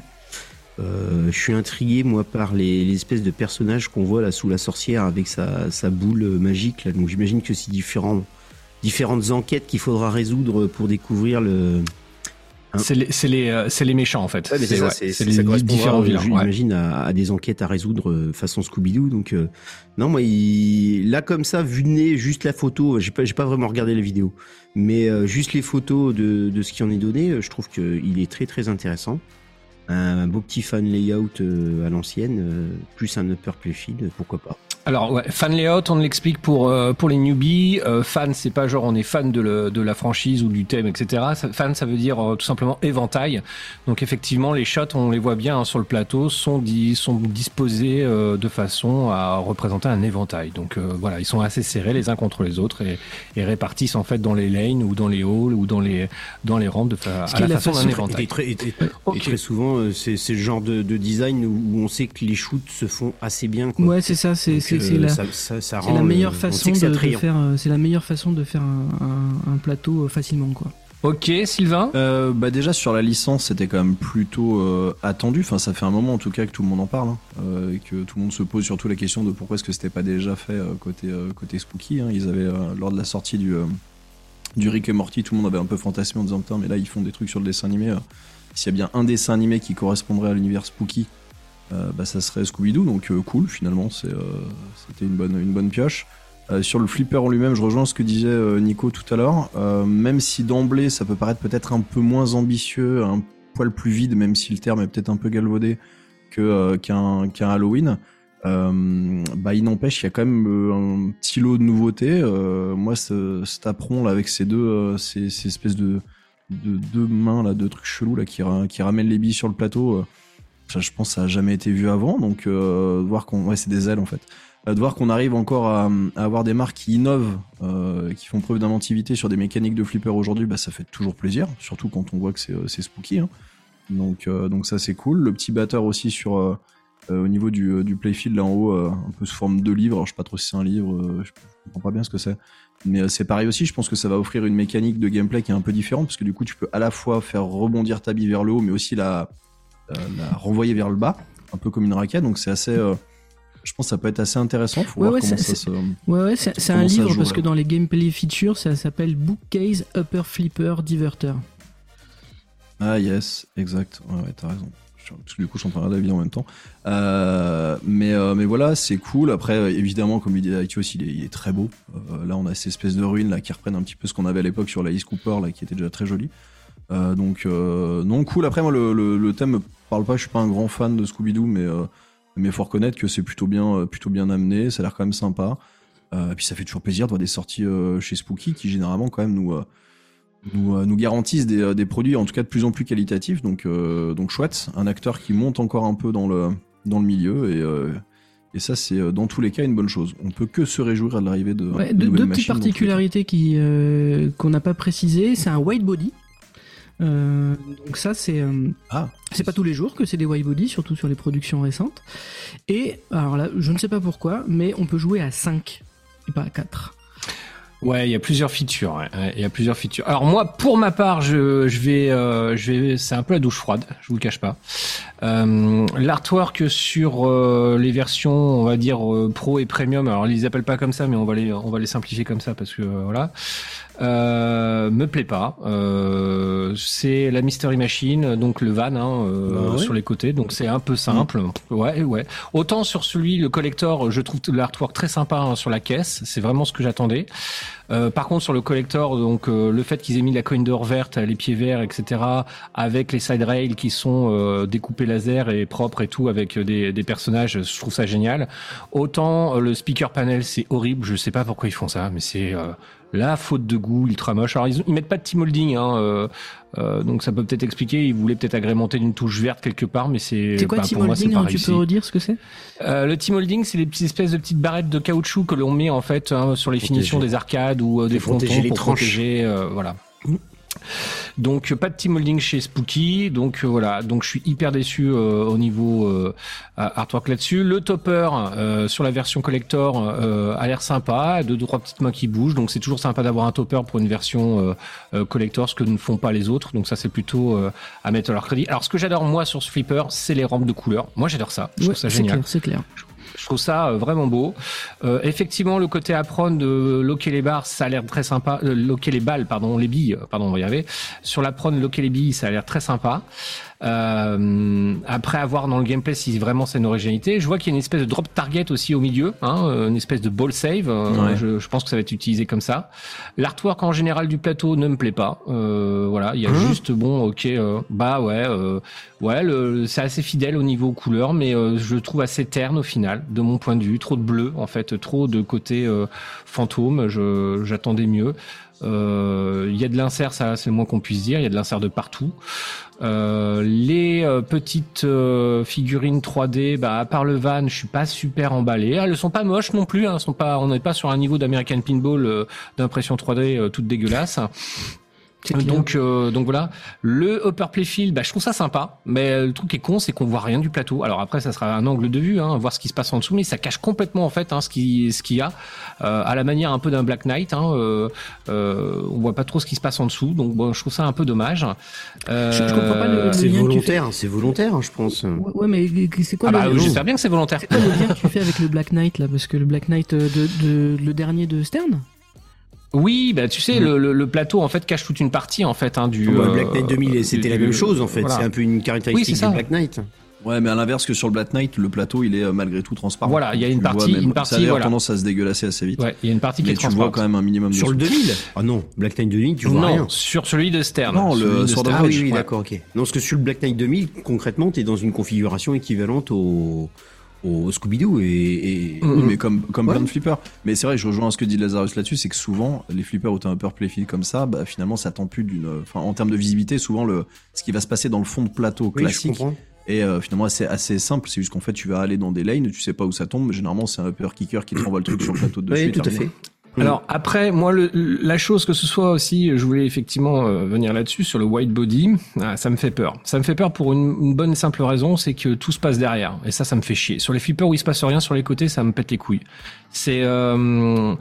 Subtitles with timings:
[0.80, 4.60] Euh, je suis intrigué moi par les, espèces de personnages qu'on voit là sous la
[4.60, 6.92] sorcière avec sa, boule magique là.
[6.92, 11.82] Donc j'imagine que c'est différentes enquêtes qu'il faudra résoudre pour découvrir le
[12.76, 14.48] C'est les, c'est les, euh, c'est les méchants en fait.
[14.48, 16.20] C'est ouais, ça les différents vilains.
[16.20, 16.26] ouais.
[16.26, 19.10] j'imagine, à, à des enquêtes à résoudre euh, façon Scooby-Doo.
[19.10, 19.48] Donc, euh,
[19.98, 23.68] non, moi, il, là, comme ça, vu de nez, juste la photo, j'ai pas, vraiment
[23.68, 24.34] regardé la vidéo,
[24.76, 28.20] mais euh, juste les photos de, de ce qui en est donné, je trouve qu'il
[28.20, 29.20] est très, très intéressant.
[29.90, 31.32] Un beau petit fan layout
[31.86, 34.58] à l'ancienne, plus un upper playfield, pourquoi pas.
[34.88, 37.82] Alors, ouais, fan layout, on l'explique pour euh, pour les newbies.
[37.86, 40.64] Euh, fan, c'est pas genre on est fan de, le, de la franchise ou du
[40.64, 41.24] thème, etc.
[41.36, 43.42] Ça- fan, ça veut dire euh, tout simplement éventail.
[43.86, 47.16] Donc effectivement, les shots, on les voit bien hein, sur le plateau, sont di- sont
[47.16, 50.52] disposés euh, de façon à représenter un éventail.
[50.52, 52.98] Donc euh, voilà, ils sont assez serrés les uns contre les autres et,
[53.36, 56.08] et répartissent en fait dans les lanes ou dans les halls ou dans les
[56.46, 58.28] dans les rampes de fa- Ce à la la façon d'un façon- Et, éventail.
[58.28, 58.74] très, et- et-
[59.06, 59.18] Ok.
[59.18, 62.24] et très souvent, euh, c'est, c'est le genre de, de design où, on sait que
[62.24, 63.72] les shoots se font assez bien.
[63.74, 63.86] Quoi.
[63.86, 66.08] Ouais, c'est ça, c'est Donc, c'est- euh, la, ça, ça, ça c'est rend la le-
[66.08, 67.36] meilleure façon de, faire.
[67.38, 70.72] euh, C'est la meilleure façon de faire un, un- un plateau euh, facilement, quoi.
[71.04, 71.92] Ok, Sylvain?
[71.94, 75.86] Euh, bah déjà sur la licence c'était quand même plutôt euh, attendu, enfin ça fait
[75.86, 77.98] un moment en tout cas que tout le monde en parle hein, euh, et que
[78.04, 80.36] tout le monde se pose surtout la question de pourquoi est-ce que c'était pas déjà
[80.36, 82.02] fait euh, côté, euh, côté Spooky.
[82.02, 82.08] hein.
[82.12, 83.66] Ils avaient euh, lors de la sortie du, euh,
[84.58, 86.68] du Rick et Morty tout le monde avait un peu fantasmé en disant putain mais
[86.68, 87.90] là ils font des trucs sur le dessin animé.
[87.92, 87.98] euh.
[88.56, 91.06] S'il y a bien un dessin animé qui correspondrait à l'univers Spooky,
[91.72, 94.14] bah ça serait Scooby-Doo donc euh, cool finalement euh,
[94.88, 96.06] c'était une bonne, une bonne pioche.
[96.50, 99.18] Euh, sur le flipper en lui-même, je rejoins ce que disait euh, Nico tout à
[99.18, 99.50] l'heure.
[99.58, 103.22] Euh, même si d'emblée, ça peut paraître peut-être un peu moins ambitieux, un
[103.54, 105.78] poil plus vide, même si le terme est peut-être un peu galvaudé
[106.32, 107.98] que euh, qu'un qu'un Halloween.
[108.46, 112.22] Euh, bah, il n'empêche, il y a quand même euh, un petit lot de nouveautés.
[112.24, 116.00] Euh, moi, ce, cet apron là avec ces deux, euh, ces, ces espèces de,
[116.50, 119.50] de deux mains là, deux trucs chelous là qui, ra- qui ramènent les billes sur
[119.50, 120.06] le plateau.
[120.68, 122.18] Ça, je pense, que ça a jamais été vu avant.
[122.20, 124.22] Donc, euh, voir qu'on, ouais, c'est des ailes en fait.
[124.68, 128.42] Euh, de voir qu'on arrive encore à, avoir des marques qui innovent, euh, qui font
[128.42, 132.14] preuve d'inventivité sur des mécaniques de flipper aujourd'hui, bah, ça fait toujours plaisir, surtout quand
[132.14, 133.20] on voit que c'est euh, spooky.
[133.20, 133.30] hein.
[133.90, 135.20] Donc, euh, donc ça c'est cool.
[135.20, 136.58] Le petit batteur aussi sur
[137.10, 139.96] au niveau du, playfield là en haut, un peu sous forme de livre.
[139.96, 141.32] Alors, je sais pas trop si c'est un livre, je
[141.64, 142.36] comprends pas bien ce que c'est.
[142.86, 145.52] Mais c'est pareil aussi, je pense que ça va offrir une mécanique de gameplay qui
[145.52, 148.02] est un peu différente, parce que du coup tu peux à la fois faire rebondir
[148.02, 149.30] ta bille vers le haut, mais aussi la,
[149.90, 151.18] la, la renvoyer vers le bas,
[151.54, 152.24] un peu comme une raquette.
[152.24, 152.72] Donc c'est assez...
[152.72, 152.96] euh,
[153.64, 154.84] je pense que ça peut être assez intéressant.
[154.84, 155.70] Faut Ouais, voir ouais, comment c'est- ça se...
[155.70, 159.86] Ouais, ouais, c'est un livre joue, parce que dans les gameplay features, ça s'appelle Bookcase
[159.96, 161.34] Upper Flipper Diverter.
[162.80, 164.02] Ah yes, exact.
[164.10, 164.70] Ouais, ouais, t'as raison.
[165.24, 166.46] Parce que du coup, je suis en train vidéo en même temps.
[166.86, 169.32] Euh, mais, euh, mais voilà, c'est cool.
[169.32, 171.70] Après, euh, évidemment, comme il dit Aitios, il est, il est très beau.
[172.12, 174.14] Euh, là, on a ces espèces de ruines là qui reprennent un petit peu ce
[174.14, 176.30] qu'on avait à l'époque sur la Ice Cooper, là, qui était déjà très jolie.
[176.92, 178.46] Euh, donc, euh, non, cool.
[178.46, 180.16] Après, moi, le, le, le thème me parle pas.
[180.16, 181.84] Je suis pas un grand fan de Scooby-Doo, mais euh,
[182.36, 184.70] mais faut reconnaître que c'est plutôt bien, plutôt bien amené.
[184.70, 185.58] Ça a l'air quand même sympa.
[186.14, 187.66] Et puis, ça fait toujours plaisir de voir des sorties
[188.00, 189.54] chez Spooky qui généralement quand même nous
[190.54, 193.42] nous, nous garantissent des, des produits en tout cas de plus en plus qualitatifs.
[193.42, 196.50] Donc, euh, donc chouette, un acteur qui monte encore un peu dans le,
[196.86, 197.94] dans le milieu et, euh,
[198.54, 200.14] et ça c'est dans tous les cas une bonne chose.
[200.24, 204.30] On peut que se réjouir de l'arrivée de, Ouais, de deux, petites particularités qui euh,
[204.38, 205.36] qu'on n'a pas précisées.
[205.36, 206.14] C'est un white body.
[207.00, 207.54] Euh,
[207.86, 210.68] donc ça c'est euh, Ah, c'est pas tous les jours que c'est des white body,
[210.68, 212.02] surtout sur les productions récentes.
[212.68, 215.84] Et alors là, je ne sais pas pourquoi, mais on peut jouer à 5
[216.28, 216.96] et pas à 4.
[217.84, 218.96] Ouais, il y a plusieurs features.
[218.96, 220.08] ouais, ouais, Il y a plusieurs features.
[220.08, 223.40] Alors moi, pour ma part, je, je vais, euh, je vais, c'est un peu la
[223.40, 223.86] douche froide.
[224.02, 224.58] Je vous le cache pas.
[225.22, 229.00] Euh, L'artwork sur euh, les versions, on va dire
[229.36, 230.08] pro et premium.
[230.08, 232.24] Alors ils les appellent pas comme ça, mais on va les, on va les simplifier
[232.24, 233.32] comme ça parce que voilà.
[234.00, 235.58] Euh, me plaît pas.
[235.66, 239.78] Euh, c'est la Mystery Machine, donc le van hein, euh, Bah ouais.
[239.80, 241.42] sur les côtés, donc c'est un peu simple.
[241.70, 242.26] Ouais, ouais.
[242.54, 246.22] Autant sur celui, le collector, je trouve l'artwork très sympa hein, sur la caisse.
[246.26, 247.26] C'est vraiment ce que j'attendais.
[247.90, 250.60] Euh, par contre, sur le collector, donc euh, le fait qu'ils aient mis la coin
[250.60, 252.22] d'or verte, les pieds verts, etc.,
[252.74, 256.92] avec les side rails qui sont euh, découpés laser et propres et tout, avec des,
[256.92, 258.48] des personnages, je trouve ça génial.
[258.92, 261.06] Autant euh, le speaker panel, c'est horrible.
[261.06, 262.68] Je sais pas pourquoi ils font ça, mais c'est euh,
[263.14, 264.56] la faute de goût, ultra moche.
[264.56, 266.28] Alors ils, ils mettent pas de team holding, hein, euh,
[266.78, 268.06] euh, donc ça peut peut-être expliquer.
[268.06, 270.98] Ils voulaient peut-être agrémenter d'une touche verte quelque part, mais c'est C'est quoi bah, Team
[270.98, 272.36] pour moi, c'est Holding pas hein, Tu peux redire ce que c'est?
[272.82, 275.72] Euh, le team holding, c'est les petites espèces de petites barrettes de caoutchouc que l'on
[275.72, 276.94] met en fait hein, sur les Protéger.
[276.96, 279.00] finitions des arcades ou euh, des protéger frontons les pour tranches.
[279.00, 279.96] protéger, euh, voilà.
[281.38, 285.08] Donc pas de team holding chez Spooky, donc euh, voilà, donc je suis hyper déçu
[285.08, 286.34] euh, au niveau euh,
[286.78, 287.64] artwork là-dessus.
[287.64, 292.12] Le topper euh, sur la version collector euh, a l'air sympa, deux trois petites mains
[292.12, 294.76] qui bougent, donc c'est toujours sympa d'avoir un topper pour une version
[295.30, 297.72] collector, ce que ne font pas les autres, donc ça c'est plutôt euh,
[298.04, 298.66] à mettre à leur crédit.
[298.68, 301.08] Alors ce que j'adore moi sur ce flipper, c'est les rampes de couleurs.
[301.16, 302.38] Moi j'adore ça, je Ouais, trouve ça c'est génial.
[302.38, 302.82] clair, c'est clair.
[303.36, 304.54] Je trouve ça euh, vraiment beau.
[305.04, 308.60] Euh, effectivement, le côté apron de loquer les barres, ça a l'air très sympa.
[308.64, 310.86] Euh, loquer les balles, pardon, les billes, pardon, on va y.
[311.22, 313.22] Sur l'apron, loquer les billes, ça a l'air très sympa.
[313.84, 317.74] Euh, après avoir dans le gameplay si vraiment c'est une originalité, je vois qu'il y
[317.74, 320.52] a une espèce de drop target aussi au milieu, hein, euh, une espèce de ball
[320.54, 320.90] save.
[320.90, 321.36] euh, Ouais.
[321.38, 322.90] je, je pense que ça va être utilisé comme ça.
[323.38, 325.40] L'artwork en général du plateau ne me plaît pas.
[325.48, 328.80] Euh, voilà, il y a Hein juste bon, ok, euh, bah ouais, euh,
[329.22, 332.84] ouais, le- c'est assez fidèle au niveau couleur, mais je le trouve assez terne au
[332.84, 334.00] final, de mon point de vue.
[334.00, 336.06] Trop de bleu, en fait, trop de côté euh,
[336.46, 337.08] fantôme.
[337.08, 338.34] Je j'attendais mieux.
[338.84, 341.40] Euh, Il y a de l'insert, ça c'est le moins qu'on puisse dire.
[341.40, 342.32] Il y a de l'insert de partout.
[343.02, 348.06] Euh, les euh, petites euh, figurines 3D, bah, à part le van, je suis pas
[348.06, 348.92] super emballé.
[348.92, 350.08] Elles sont pas moches non plus.
[350.08, 352.46] Hein, sont pas, on n'est pas sur un niveau d'American Pinball
[352.78, 354.40] d'impression 3D euh, toute dégueulasse.
[355.76, 356.70] Donc, euh, donc voilà.
[357.02, 360.12] Le Upper Playfield, bah, je trouve ça sympa, mais le truc qui est con, c'est
[360.12, 361.04] qu'on voit rien du plateau.
[361.04, 363.20] Alors après, ça sera un angle de vue, hein, voir ce qui se passe en
[363.20, 365.52] dessous, mais ça cache complètement en fait hein, ce qui, ce qu'il y a,
[366.02, 367.54] euh, à la manière un peu d'un Black Knight.
[367.54, 368.10] Hein, euh,
[368.50, 370.94] euh, on voit pas trop ce qui se passe en dessous, donc bon, je trouve
[370.94, 371.66] ça un peu dommage.
[372.30, 375.24] Euh, Je- je comprends pas le- C'est volontaire, c'est volontaire, je pense.
[375.24, 375.88] Ouais, ouais, mais
[376.24, 377.60] c'est quoi Ah bah, le j'espère bien que c'est volontaire.
[377.62, 379.28] c'est quoi le lien que tu fais avec le Black Knight là?
[379.28, 382.00] Parce que le Black Knight euh, de, de- le dernier de Stern?
[383.02, 385.74] Oui, bah tu sais, le, le, le plateau en fait cache toute une partie en
[385.74, 386.28] fait hein, du.
[386.30, 388.22] Ouais, euh, Black Knight 2000, du- c'était la même chose en fait.
[388.22, 388.36] voilà.
[388.38, 390.00] C'est un peu une caractéristique du Black Knight.
[390.46, 392.82] Ouais, mais à l'inverse que sur le Black Knight, le plateau, il est euh, malgré
[392.82, 393.30] tout transparent.
[393.30, 394.86] Voilà, il y a une le partie- même- une partie, Ça a voilà.
[394.86, 396.02] tendance à se dégueulasser assez vite.
[396.02, 397.16] Ouais, il y a une partie qui mais est tu le vois transparente.
[397.16, 398.14] quand même un minimum Sur le dessous.
[398.14, 400.06] 2000 Ah non, Black Knight 2000, tu vois non, rien.
[400.10, 401.16] sur celui de Stern.
[401.16, 401.96] Non, le Celui de Stern.
[402.00, 402.32] Ah oui, oui, ouais.
[402.32, 402.72] d'accord, ok.
[402.96, 406.32] Non, parce que sur le Black Knight 2000, concrètement, tu es dans une configuration équivalente
[406.32, 406.90] au,
[407.44, 409.12] au Scooby-Doo et, et- Mm.
[409.12, 409.94] Oui, mais comme, comme Ouais.
[409.96, 410.38] plein de flippers.
[410.66, 413.32] Mais c'est vrai, je rejoins ce que dit Lazarus là-dessus, c'est que souvent, les flippers
[413.32, 415.68] où t'as un upper playfield comme ça, bah, finalement, ça tend plus d'une.
[415.82, 418.44] Enfin, en termes de visibilité, souvent, le, ce qui va se passer dans le fond
[418.44, 419.42] de plateau classique
[419.88, 421.30] est euh, finalement assez, assez simple.
[421.30, 423.26] C'est juste qu'en fait, tu vas aller dans des lanes, tu sais pas où ça
[423.28, 423.52] tombe.
[423.54, 425.84] Généralement, c'est un upper kicker qui te renvoie le truc sur le plateau de dessus.
[425.84, 426.26] Oui, et tout à terminé.
[426.26, 426.32] fait.
[426.80, 430.94] Alors après, moi, le, la chose que ce soit aussi, je voulais effectivement euh, venir
[430.94, 433.14] là-dessus sur le white body, ah, ça me fait peur.
[433.24, 435.80] Ça me fait peur pour une, une bonne et simple raison, c'est que tout se
[435.80, 437.20] passe derrière, et ça, ça me fait chier.
[437.20, 439.18] Sur les flippers où il se passe rien, sur les côtés, ça me pète les
[439.18, 439.42] couilles.
[439.90, 441.16] C'est euh,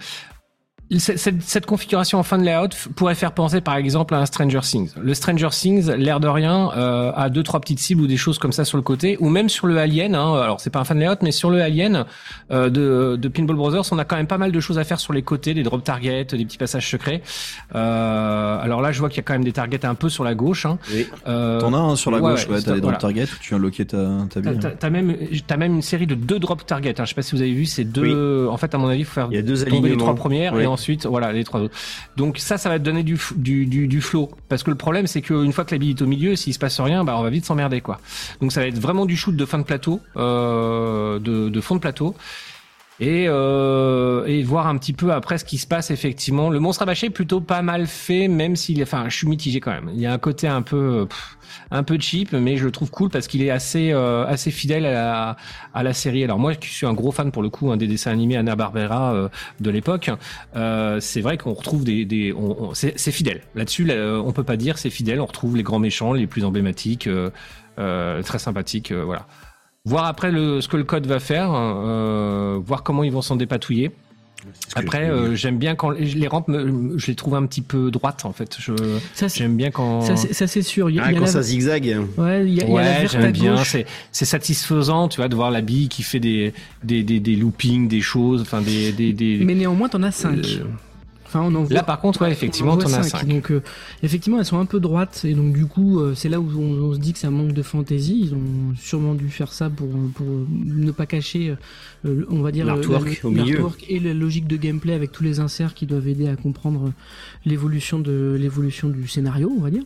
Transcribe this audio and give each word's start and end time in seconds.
cette, 0.98 1.42
cette- 1.42 1.66
configuration 1.66 2.18
en 2.18 2.22
fin 2.22 2.38
de 2.38 2.44
layout 2.44 2.68
pourrait 2.94 3.14
faire 3.16 3.32
penser 3.32 3.60
par 3.60 3.74
exemple 3.76 4.14
à 4.14 4.18
un 4.20 4.26
Stranger 4.26 4.60
Things. 4.62 4.90
Le 5.00 5.14
Stranger 5.14 5.48
Things, 5.50 5.90
l'air 5.90 6.20
de 6.20 6.28
rien, 6.28 6.70
euh, 6.76 7.10
a 7.16 7.28
deux 7.28 7.42
trois 7.42 7.60
petites 7.60 7.80
cibles 7.80 8.02
ou 8.02 8.06
des 8.06 8.16
choses 8.16 8.38
comme 8.38 8.52
ça 8.52 8.64
sur 8.64 8.76
le 8.78 8.82
côté, 8.82 9.16
ou 9.20 9.28
même 9.28 9.48
sur 9.48 9.66
le 9.66 9.76
Alien. 9.78 10.14
Hein, 10.14 10.34
alors 10.40 10.60
c'est 10.60 10.70
pas 10.70 10.78
un 10.78 10.84
fan 10.84 10.98
layout, 10.98 11.16
mais 11.22 11.32
sur 11.32 11.50
le 11.50 11.60
Alien 11.60 12.04
euh, 12.52 12.70
de, 12.70 13.16
de 13.16 13.28
Pinball 13.28 13.56
Brothers, 13.56 13.82
on 13.90 13.98
a 13.98 14.04
quand 14.04 14.16
même 14.16 14.28
pas 14.28 14.38
mal 14.38 14.52
de 14.52 14.60
choses 14.60 14.78
à 14.78 14.84
faire 14.84 15.00
sur 15.00 15.12
les 15.12 15.22
côtés, 15.22 15.54
des 15.54 15.62
drop 15.64 15.82
targets, 15.82 16.24
des 16.24 16.44
petits 16.44 16.58
passages 16.58 16.88
secrets. 16.88 17.20
Euh, 17.74 18.58
alors 18.60 18.80
là, 18.80 18.92
je 18.92 19.00
vois 19.00 19.08
qu'il 19.08 19.18
y 19.18 19.20
a 19.20 19.22
quand 19.24 19.34
même 19.34 19.44
des 19.44 19.52
targets 19.52 19.84
un 19.84 19.94
peu 19.94 20.08
sur 20.08 20.24
la 20.24 20.34
gauche. 20.34 20.66
Hein. 20.66 20.78
Oui. 20.92 21.06
Euh, 21.26 21.60
T'en 21.60 21.74
as 21.74 21.78
un 21.78 21.96
sur 21.96 22.10
la 22.10 22.18
ouais, 22.18 22.30
gauche, 22.30 22.46
ouais, 22.48 22.54
ouais, 22.56 22.62
t'as 22.62 22.74
les 22.74 22.80
drop 22.80 22.92
voilà. 22.92 22.98
targets 22.98 23.26
tu 23.40 23.50
viens 23.50 23.58
loquer 23.58 23.84
ta, 23.86 23.98
ta 24.30 24.40
bille. 24.40 24.58
t'as- 24.78 24.90
même, 24.90 25.16
t'as 25.46 25.56
même 25.56 25.74
une 25.74 25.82
série 25.82 26.06
de 26.06 26.14
deux 26.14 26.38
drop 26.38 26.64
targets. 26.64 27.00
Hein. 27.00 27.04
Je 27.04 27.08
sais 27.10 27.14
pas 27.14 27.22
si 27.22 27.34
vous 27.34 27.42
avez 27.42 27.52
vu 27.52 27.66
ces 27.66 27.84
deux. 27.84 28.46
En 28.50 28.56
fait, 28.56 28.74
à 28.74 28.78
mon 28.78 28.88
avis, 28.88 29.00
il 29.00 29.04
faut 29.04 29.14
faire 29.14 29.28
Il 29.30 29.36
y 29.36 29.38
a 29.38 29.42
deux 29.42 29.64
les 29.64 29.96
trois 29.96 30.14
premières 30.14 30.54
Oui. 30.54 30.62
et 30.62 30.66
ensuite 30.76 31.06
voilà 31.06 31.32
les 31.32 31.44
trois 31.44 31.60
autres. 31.60 31.74
Donc 32.16 32.38
ça, 32.38 32.58
ça 32.58 32.68
va 32.68 32.78
te 32.78 32.84
donner 32.84 33.02
du 33.02 33.16
du 33.36 33.66
du, 33.66 33.88
du 33.88 34.00
flow 34.00 34.30
parce 34.48 34.62
que 34.62 34.70
le 34.70 34.76
problème 34.76 35.06
c'est 35.06 35.22
qu'une 35.22 35.52
fois 35.52 35.64
que 35.64 35.74
la 35.74 35.78
bille 35.78 35.94
est 35.96 36.02
au 36.02 36.06
milieu, 36.06 36.36
s'il 36.36 36.54
se 36.54 36.58
passe 36.58 36.78
rien, 36.80 37.04
bah 37.04 37.14
on 37.18 37.22
va 37.22 37.30
vite 37.30 37.46
s'emmerder 37.46 37.80
quoi. 37.80 37.96
Donc 38.40 38.52
ça 38.52 38.60
va 38.60 38.66
être 38.66 38.78
vraiment 38.78 39.06
du 39.06 39.16
shoot 39.16 39.34
de 39.34 39.46
fin 39.46 39.58
de 39.58 39.64
plateau, 39.64 40.00
euh, 40.16 41.18
de, 41.18 41.48
de 41.48 41.60
fond 41.60 41.74
de 41.74 41.80
plateau. 41.80 42.14
Et, 42.98 43.26
euh, 43.28 44.24
et 44.24 44.42
voir 44.42 44.66
un 44.66 44.78
petit 44.78 44.94
peu 44.94 45.12
après 45.12 45.36
ce 45.36 45.44
qui 45.44 45.58
se 45.58 45.66
passe 45.66 45.90
effectivement. 45.90 46.48
Le 46.48 46.60
monstre 46.60 46.82
abaché 46.82 47.08
est 47.08 47.10
plutôt 47.10 47.42
pas 47.42 47.60
mal 47.60 47.86
fait, 47.86 48.26
même 48.26 48.56
s'il 48.56 48.80
est, 48.80 48.84
enfin, 48.84 49.04
je 49.08 49.16
suis 49.16 49.28
mitigé 49.28 49.60
quand 49.60 49.70
même. 49.70 49.90
Il 49.92 50.00
y 50.00 50.06
a 50.06 50.12
un 50.14 50.18
côté 50.18 50.48
un 50.48 50.62
peu, 50.62 51.06
pff, 51.06 51.36
un 51.70 51.82
peu 51.82 51.98
cheap, 52.00 52.32
mais 52.32 52.56
je 52.56 52.64
le 52.64 52.70
trouve 52.70 52.90
cool 52.90 53.10
parce 53.10 53.26
qu'il 53.26 53.42
est 53.42 53.50
assez, 53.50 53.92
euh, 53.92 54.24
assez 54.26 54.50
fidèle 54.50 54.86
à 54.86 54.92
la, 54.92 55.36
à 55.74 55.82
la 55.82 55.92
série. 55.92 56.24
Alors 56.24 56.38
moi, 56.38 56.54
qui 56.54 56.68
suis 56.68 56.86
un 56.86 56.94
gros 56.94 57.12
fan 57.12 57.32
pour 57.32 57.42
le 57.42 57.50
coup 57.50 57.70
hein, 57.70 57.76
des 57.76 57.86
dessins 57.86 58.12
animés 58.12 58.36
Anna 58.38 58.56
Barbera 58.56 59.12
euh, 59.12 59.28
de 59.60 59.70
l'époque, 59.70 60.10
euh, 60.56 60.98
c'est 60.98 61.20
vrai 61.20 61.36
qu'on 61.36 61.52
retrouve 61.52 61.84
des, 61.84 62.06
des 62.06 62.32
on, 62.32 62.72
c'est 62.72 62.96
fidèle. 63.12 63.42
Là-dessus, 63.54 63.84
là, 63.84 64.22
on 64.24 64.32
peut 64.32 64.42
pas 64.44 64.56
dire 64.56 64.78
c'est 64.78 64.88
fidèle. 64.88 65.20
On 65.20 65.26
retrouve 65.26 65.54
les 65.54 65.62
grands 65.62 65.78
méchants, 65.78 66.14
les 66.14 66.26
plus 66.26 66.44
emblématiques, 66.46 67.08
euh, 67.08 67.30
euh, 67.78 68.22
très 68.22 68.38
sympathiques, 68.38 68.90
euh, 68.90 69.04
voilà. 69.04 69.26
Voir 69.86 70.04
après 70.04 70.30
le, 70.30 70.60
ce 70.60 70.68
que 70.68 70.76
le 70.76 70.84
code 70.84 71.06
va 71.06 71.20
faire, 71.20 71.50
euh, 71.54 72.58
voir 72.62 72.82
comment 72.82 73.02
ils 73.04 73.12
vont 73.12 73.22
s'en 73.22 73.36
dépatouiller. 73.36 73.92
Après, 74.76 75.08
euh, 75.10 75.34
j'aime 75.34 75.58
bien 75.58 75.74
quand 75.74 75.90
les 75.90 76.04
les 76.06 76.28
rampes, 76.28 76.46
je 76.48 77.06
les 77.06 77.14
trouve 77.16 77.34
un 77.34 77.44
petit 77.46 77.62
peu 77.62 77.90
droites 77.90 78.24
en 78.24 78.32
fait. 78.32 78.56
Je 78.60 78.72
Ça, 79.14 79.28
c'est- 79.28 79.38
j'aime 79.38 79.56
bien 79.56 79.70
quand. 79.72 80.02
ça, 80.02 80.14
c'est 80.14 80.32
ça, 80.32 80.46
c'est 80.46 80.62
sûr. 80.62 80.88
Il 80.88 80.96
y 80.96 81.00
a, 81.00 81.04
Ah, 81.04 81.10
il 81.10 81.14
y 81.14 81.16
a 81.16 81.18
quand 81.18 81.26
la- 81.26 81.32
ça 81.32 81.42
zigzague. 81.42 81.96
Ouais, 82.16 82.44
il 82.46 82.54
y 82.54 82.62
a, 82.62 82.66
Ouais, 82.66 83.06
j'aime 83.10 83.32
bien. 83.32 83.56
C'est 83.64 83.86
c'est 84.12 84.24
satisfaisant, 84.24 85.08
tu 85.08 85.16
vois, 85.16 85.28
de 85.28 85.34
voir 85.34 85.50
la 85.50 85.62
bille 85.62 85.88
qui 85.88 86.02
fait 86.04 86.20
des 86.20 86.52
des 86.84 87.02
des, 87.02 87.18
des 87.18 87.34
loopings, 87.34 87.88
des 87.88 88.00
choses, 88.00 88.40
enfin 88.42 88.60
des 88.60 88.92
des 88.92 89.12
des. 89.12 89.38
Mais 89.44 89.54
néanmoins, 89.54 89.88
t'en 89.88 90.02
as 90.04 90.12
5. 90.12 90.38
Euh, 90.46 90.64
Enfin, 91.26 91.40
on 91.42 91.54
en 91.54 91.64
voit. 91.64 91.74
Là, 91.74 91.82
par 91.82 92.00
contre, 92.00 92.22
ouais, 92.22 92.30
effectivement, 92.32 92.74
on 92.74 92.82
en 92.82 92.86
cinq. 92.88 93.02
5. 93.02 93.26
Donc, 93.28 93.50
euh, 93.50 93.60
effectivement, 94.02 94.38
elles 94.38 94.44
sont 94.44 94.58
un 94.58 94.64
peu 94.64 94.80
droites. 94.80 95.22
Et 95.24 95.34
donc, 95.34 95.52
du 95.54 95.66
coup, 95.66 95.98
euh, 96.00 96.14
c'est 96.14 96.28
là 96.28 96.38
où 96.40 96.48
on, 96.56 96.84
on 96.84 96.94
se 96.94 96.98
dit 96.98 97.12
que 97.12 97.18
ça 97.18 97.30
manque 97.30 97.52
de 97.52 97.62
fantaisie. 97.62 98.20
Ils 98.24 98.34
ont 98.34 98.74
sûrement 98.76 99.14
dû 99.14 99.28
faire 99.28 99.52
ça 99.52 99.68
pour, 99.68 99.88
pour 100.14 100.26
ne 100.50 100.90
pas 100.92 101.06
cacher, 101.06 101.54
euh, 102.06 102.24
on 102.30 102.40
va 102.42 102.52
dire, 102.52 102.64
L'artwork 102.64 103.06
la- 103.22 103.28
au 103.28 103.30
milieu. 103.32 103.44
l'artwork 103.54 103.84
et 103.88 103.98
la 103.98 104.14
logique 104.14 104.46
de 104.46 104.56
gameplay 104.56 104.92
avec 104.94 105.12
tous 105.12 105.24
les 105.24 105.40
inserts 105.40 105.74
qui 105.74 105.86
doivent 105.86 106.08
aider 106.08 106.28
à 106.28 106.36
comprendre 106.36 106.92
l'évolution 107.44 107.98
de 107.98 108.36
l'évolution 108.40 108.88
du 108.88 109.08
scénario, 109.08 109.52
on 109.56 109.60
va 109.62 109.70
dire. 109.70 109.82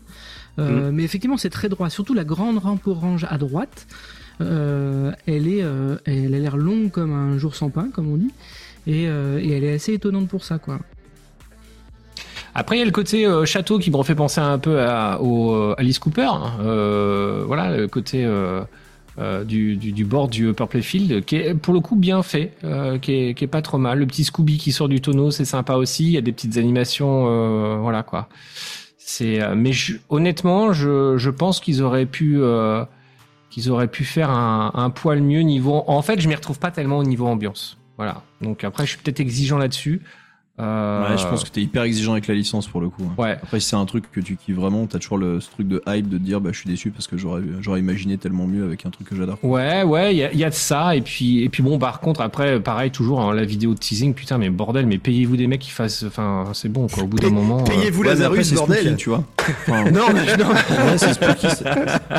Euh, 0.58 0.90
Mais 0.92 1.04
effectivement, 1.04 1.36
c'est 1.38 1.48
très 1.50 1.68
droit. 1.68 1.88
Surtout 1.90 2.12
la 2.14 2.24
grande 2.24 2.58
rampe 2.58 2.86
orange 2.86 3.26
à 3.30 3.38
droite. 3.38 3.86
euh, 4.42 5.12
elle 5.26 5.48
est, 5.48 5.62
euh, 5.62 5.96
elle 6.06 6.34
a 6.34 6.38
l'air 6.38 6.56
longue 6.56 6.90
comme 6.90 7.12
un 7.12 7.36
jour 7.38 7.54
sans 7.54 7.68
pain, 7.70 7.88
comme 7.92 8.08
on 8.10 8.16
dit. 8.16 8.30
Et, 8.86 9.06
euh, 9.06 9.38
et 9.38 9.50
elle 9.50 9.64
est 9.64 9.74
assez 9.74 9.92
étonnante 9.92 10.28
pour 10.28 10.44
ça, 10.44 10.58
quoi. 10.58 10.80
Après, 12.60 12.76
il 12.76 12.80
y 12.80 12.82
a 12.82 12.84
le 12.84 12.90
côté 12.90 13.24
euh, 13.24 13.46
château 13.46 13.78
qui 13.78 13.90
me 13.90 13.96
refait 13.96 14.14
penser 14.14 14.38
un 14.38 14.58
peu 14.58 14.80
à, 14.82 15.18
euh, 15.22 15.74
Alice 15.78 15.98
Cooper. 15.98 16.28
hein. 16.30 16.52
Euh, 16.60 17.42
voilà, 17.46 17.74
le 17.74 17.88
côté 17.88 18.28
du, 19.46 19.76
du, 19.76 19.92
du 19.92 20.04
bord 20.04 20.28
du 20.28 20.50
Upper 20.50 20.66
Playfield, 20.66 21.24
qui 21.24 21.36
est 21.36 21.54
pour 21.54 21.72
le 21.72 21.80
coup 21.80 21.96
bien 21.96 22.22
fait, 22.22 22.52
qui, 23.00 23.12
est, 23.12 23.46
pas 23.46 23.62
trop 23.62 23.78
mal. 23.78 23.98
Le 23.98 24.06
petit 24.06 24.24
Scooby 24.24 24.58
qui 24.58 24.72
sort 24.72 24.90
du 24.90 25.00
tonneau, 25.00 25.30
c'est 25.30 25.46
sympa 25.46 25.76
aussi. 25.76 26.04
Il 26.04 26.10
y 26.10 26.18
a 26.18 26.20
des 26.20 26.32
petites 26.32 26.58
animations, 26.58 27.78
voilà 27.80 28.02
quoi. 28.02 28.28
C'est, 28.98 29.40
mais 29.56 29.70
honnêtement, 30.10 30.74
je, 30.74 31.30
pense 31.30 31.60
qu'ils 31.60 31.82
auraient 31.82 32.04
pu, 32.04 32.40
qu'ils 33.48 33.70
auraient 33.70 33.88
pu 33.88 34.04
faire 34.04 34.28
un, 34.28 34.70
un 34.74 34.90
poil 34.90 35.22
mieux 35.22 35.40
niveau. 35.40 35.82
En 35.86 36.02
fait, 36.02 36.20
je 36.20 36.28
m'y 36.28 36.34
retrouve 36.34 36.58
pas 36.58 36.70
tellement 36.70 36.98
au 36.98 37.04
niveau 37.04 37.26
ambiance. 37.26 37.78
Voilà. 37.96 38.22
Donc 38.42 38.64
après, 38.64 38.84
je 38.84 38.90
suis 38.90 38.98
peut-être 38.98 39.20
exigeant 39.20 39.56
là-dessus. 39.56 40.02
Euh, 40.60 41.10
Ouais, 41.10 41.18
je 41.18 41.26
pense 41.26 41.42
que 41.44 41.48
t'es 41.50 41.62
hyper 41.62 41.82
exigeant 41.84 42.12
avec 42.12 42.26
la 42.26 42.34
licence 42.34 42.66
pour 42.68 42.80
le 42.80 42.88
coup. 42.88 43.02
hein. 43.08 43.14
Ouais. 43.22 43.38
Après, 43.42 43.60
si 43.60 43.68
c'est 43.68 43.76
un 43.76 43.86
truc 43.86 44.04
que 44.12 44.20
tu 44.20 44.36
kiffes 44.36 44.54
vraiment, 44.56 44.86
t'as 44.86 44.98
toujours 44.98 45.18
le, 45.18 45.40
ce 45.40 45.50
truc 45.50 45.66
de 45.68 45.82
hype 45.88 46.08
de 46.08 46.18
te 46.18 46.22
dire 46.22 46.40
bah 46.40 46.50
je 46.52 46.58
suis 46.58 46.68
déçu 46.68 46.90
parce 46.90 47.06
que 47.06 47.16
j'aurais 47.16 47.42
j'aurais 47.60 47.80
imaginé 47.80 48.18
tellement 48.18 48.46
mieux 48.46 48.64
avec 48.64 48.84
un 48.86 48.90
truc 48.90 49.08
que 49.08 49.16
j'adore. 49.16 49.38
Ouais, 49.42 49.82
ouais, 49.82 50.14
il 50.14 50.18
y 50.18 50.24
a, 50.24 50.32
y 50.34 50.44
a 50.44 50.50
de 50.50 50.54
ça. 50.54 50.94
Et 50.96 51.00
puis, 51.00 51.42
et 51.42 51.48
puis 51.48 51.62
bon, 51.62 51.78
par 51.78 52.00
contre, 52.00 52.20
après, 52.20 52.60
pareil, 52.60 52.90
toujours 52.90 53.20
hein, 53.20 53.34
la 53.34 53.44
vidéo 53.44 53.74
de 53.74 53.78
teasing. 53.78 54.14
Putain, 54.14 54.38
mais 54.38 54.50
bordel, 54.50 54.86
mais 54.86 54.98
payez-vous 54.98 55.36
des 55.36 55.46
mecs 55.46 55.60
qui 55.60 55.70
fassent. 55.70 56.04
Enfin, 56.06 56.44
c'est 56.52 56.68
bon, 56.68 56.86
quoi. 56.88 57.02
Au 57.04 57.06
bout 57.06 57.18
d'un 57.18 57.30
moment. 57.30 57.60
euh, 57.60 57.64
Payez-vous 57.64 58.02
Ouais, 58.02 58.14
mais 58.16 58.24
après, 58.24 58.36
Lazarus, 58.38 58.48
c'est 58.48 58.56
spooky, 58.56 58.72
bordel 58.72 58.96
tu 58.96 59.08
vois. 59.08 59.24
Enfin, 59.66 59.90
Non, 59.90 60.04
mais, 60.14 60.36
non, 60.36 60.50
ouais, 60.50 60.98
c'est 60.98 61.14
spooky. 61.14 61.48
ça- 61.50 61.74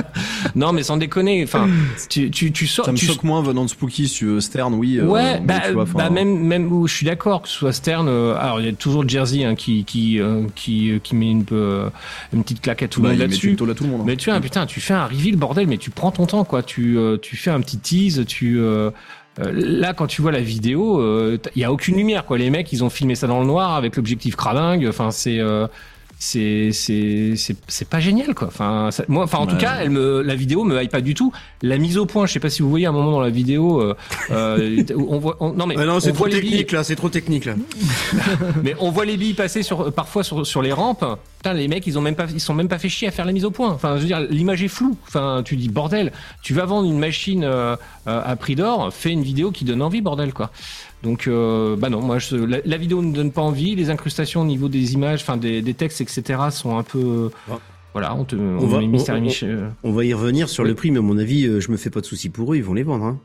non, 0.56 0.74
mais 0.74 0.84
sans 0.84 0.98
déconner. 0.98 1.44
Enfin, 1.44 1.68
tu, 2.10 2.30
tu, 2.32 2.52
tu 2.52 2.68
sors. 2.68 2.86
Ça 2.86 2.92
me 2.92 2.98
tu- 2.98 3.06
choque 3.06 3.24
moins 3.24 3.42
venant 3.42 3.64
de 3.66 3.70
Spooky, 3.70 4.08
si 4.08 4.16
tu 4.16 4.26
veux. 4.26 4.42
Stern, 4.42 4.74
oui. 4.74 4.98
euh, 5.00 5.06
Ouais, 5.06 5.40
mais 5.40 5.46
bah, 5.46 5.60
tu 5.68 5.74
vois, 5.74 5.84
enfin, 5.84 5.98
bah 5.98 6.10
même 6.10 6.38
même 6.40 6.72
où 6.72 6.88
je 6.88 6.94
suis 6.96 7.06
d'accord 7.06 7.42
que 7.42 7.48
ce 7.50 7.56
soit 7.56 7.74
Stern. 7.74 8.08
Euh, 8.32 8.40
alors 8.40 8.60
il 8.60 8.66
y 8.66 8.70
a 8.70 8.74
toujours 8.74 9.08
Jersey 9.08 9.44
hein, 9.44 9.56
qui 9.56 9.84
qui 9.84 10.20
euh, 10.20 10.44
qui 10.56 11.00
qui 11.04 11.16
met 11.16 11.32
une 11.32 11.46
euh, 11.52 11.90
une 12.34 12.44
petite 12.44 12.62
claque 12.62 12.84
à 12.84 12.88
tout 12.88 13.02
le 13.02 13.04
bah, 13.04 13.10
monde 13.12 13.20
là-dessus. 13.20 13.48
plutôt 13.50 13.66
là 13.66 13.74
tout 13.74 13.84
le 13.84 13.90
monde. 13.92 14.02
hein. 14.02 14.06
Mais 14.08 14.16
tu 14.18 14.30
vois, 14.30 14.40
putain, 14.40 14.66
tu 14.66 14.80
fais 14.82 14.94
un 14.94 15.06
reveal, 15.06 15.36
bordel, 15.36 15.68
mais 15.68 15.78
tu 15.78 15.90
prends 15.90 16.12
ton 16.12 16.26
temps, 16.26 16.44
quoi. 16.44 16.64
Tu, 16.64 16.98
euh, 16.98 17.18
tu 17.22 17.36
fais 17.36 17.52
un 17.52 17.62
petit 17.62 17.78
tease, 17.80 18.26
tu. 18.28 18.60
euh, 18.60 18.92
euh, 19.40 19.52
là, 19.54 19.94
quand 19.94 20.08
tu 20.08 20.22
vois 20.22 20.32
la 20.32 20.42
vidéo, 20.42 21.02
il 21.56 21.62
y 21.62 21.64
a 21.64 21.72
aucune 21.72 21.96
lumière, 21.96 22.26
quoi. 22.26 22.38
Les 22.38 22.50
mecs, 22.50 22.72
ils 22.74 22.84
ont 22.84 22.90
filmé 22.90 23.16
ça 23.16 23.28
dans 23.28 23.40
le 23.40 23.46
noir 23.46 23.76
avec 23.76 23.96
l'objectif 23.96 24.36
cradingue. 24.36 24.86
Enfin, 24.88 25.12
c'est. 25.12 25.40
euh, 25.40 25.68
c'est 26.24 26.70
c'est 26.72 27.34
c'est 27.36 27.56
c'est 27.68 27.90
pas 27.90 28.00
génial 28.00 28.36
quoi 28.36 28.48
enfin 28.48 28.90
ça- 28.92 29.04
moi 29.08 29.24
enfin 29.24 29.40
en 29.40 29.48
tout 29.48 29.58
cas 29.58 29.78
elle 29.82 29.90
me 29.90 30.22
la 30.22 30.36
vidéo 30.36 30.64
me 30.64 30.80
hype 30.80 30.92
pas 30.92 31.02
du 31.02 31.16
tout 31.16 31.32
la 31.64 31.80
mise 31.80 31.98
au 31.98 32.06
point 32.06 32.28
je 32.28 32.34
sais 32.34 32.40
pas 32.40 32.52
si 32.52 32.62
vous 32.62 32.70
voyez 32.70 32.86
à 32.86 32.90
un 32.90 32.92
moment 32.92 33.10
dans 33.10 33.22
la 33.22 33.32
vidéo 33.32 33.82
euh, 33.82 33.96
euh, 34.30 34.84
on 35.10 35.18
voit 35.18 35.38
on- 35.40 35.54
non 35.54 35.66
mais 35.66 35.74
Ah 35.80 35.86
non, 35.86 36.00
c'est 36.00 36.12
on 36.12 36.14
trop 36.14 36.28
les 36.28 36.40
billes 36.40 36.52
technique 36.52 36.72
là, 36.74 36.84
c'est 36.84 36.96
trop 36.96 37.10
technique 37.10 37.46
là. 37.46 37.56
mais 38.64 38.76
on 38.80 38.92
voit 38.92 39.06
les 39.06 39.18
billes 39.18 39.34
passer 39.34 39.64
sur, 39.64 39.82
euh, 39.88 39.92
parfois 39.92 40.24
sur, 40.24 40.46
sur 40.46 40.62
les 40.62 40.72
rampes. 40.72 41.04
Putain, 41.38 41.54
les 41.54 41.68
mecs, 41.68 41.88
ils 41.88 41.98
ont 41.98 42.02
même 42.02 42.14
pas, 42.16 42.28
ils 42.32 42.40
sont 42.40 42.54
même 42.54 42.68
pas 42.68 42.78
fait 42.78 42.88
chier 42.90 43.08
à 43.08 43.12
faire 43.12 43.26
la 43.26 43.32
mise 43.32 43.46
au 43.46 43.52
point. 43.52 43.70
Enfin, 43.72 43.96
je 43.96 44.02
veux 44.02 44.08
dire, 44.08 44.20
l'image 44.30 44.62
est 44.62 44.68
floue. 44.68 44.96
Enfin, 45.08 45.42
tu 45.44 45.56
dis 45.58 45.70
bordel. 45.70 46.12
Tu 46.44 46.54
vas 46.54 46.66
vendre 46.66 46.88
une 46.88 47.00
machine 47.00 47.44
euh, 47.44 47.76
euh, 48.08 48.22
à 48.24 48.36
prix 48.36 48.54
d'or, 48.56 48.94
fais 48.94 49.10
une 49.10 49.24
vidéo 49.24 49.50
qui 49.52 49.66
donne 49.66 49.82
envie, 49.82 50.02
bordel 50.02 50.34
quoi. 50.34 50.52
Donc, 51.04 51.28
euh, 51.28 51.76
bah 51.76 51.90
non, 51.90 52.02
moi, 52.02 52.20
je, 52.20 52.36
la, 52.36 52.58
la 52.64 52.78
vidéo 52.78 53.02
ne 53.02 53.12
donne 53.12 53.32
pas 53.32 53.42
envie. 53.42 53.76
Les 53.76 53.90
incrustations 53.90 54.42
au 54.42 54.46
niveau 54.46 54.70
des 54.70 54.94
images, 54.94 55.22
enfin 55.24 55.38
des, 55.38 55.62
des 55.62 55.74
textes, 55.74 56.00
etc. 56.02 56.40
sont 56.52 56.78
un 56.78 56.84
peu, 56.84 57.32
voilà, 57.94 58.14
on 58.16 58.24
te, 58.24 58.36
on, 58.36 58.68
va- 58.68 58.80
met 58.80 58.88
Mister 58.88 59.14
on- 59.14 59.16
on- 59.18 59.22
Michel. 59.22 59.72
On 59.84 59.92
va 59.94 60.06
y 60.06 60.14
revenir 60.14 60.48
sur 60.48 60.64
Oui. 60.64 60.70
le 60.70 60.76
prix, 60.76 60.92
mais 60.92 61.00
à 61.00 61.02
mon 61.02 61.18
avis, 61.18 61.46
euh, 61.48 61.60
je 61.60 61.72
me 61.72 61.78
fais 61.78 61.90
pas 61.90 62.02
de 62.02 62.06
soucis 62.06 62.30
pour 62.30 62.54
eux, 62.54 62.58
ils 62.58 62.64
vont 62.64 62.74
les 62.76 62.84
vendre. 62.84 63.06
Hein. 63.06 63.20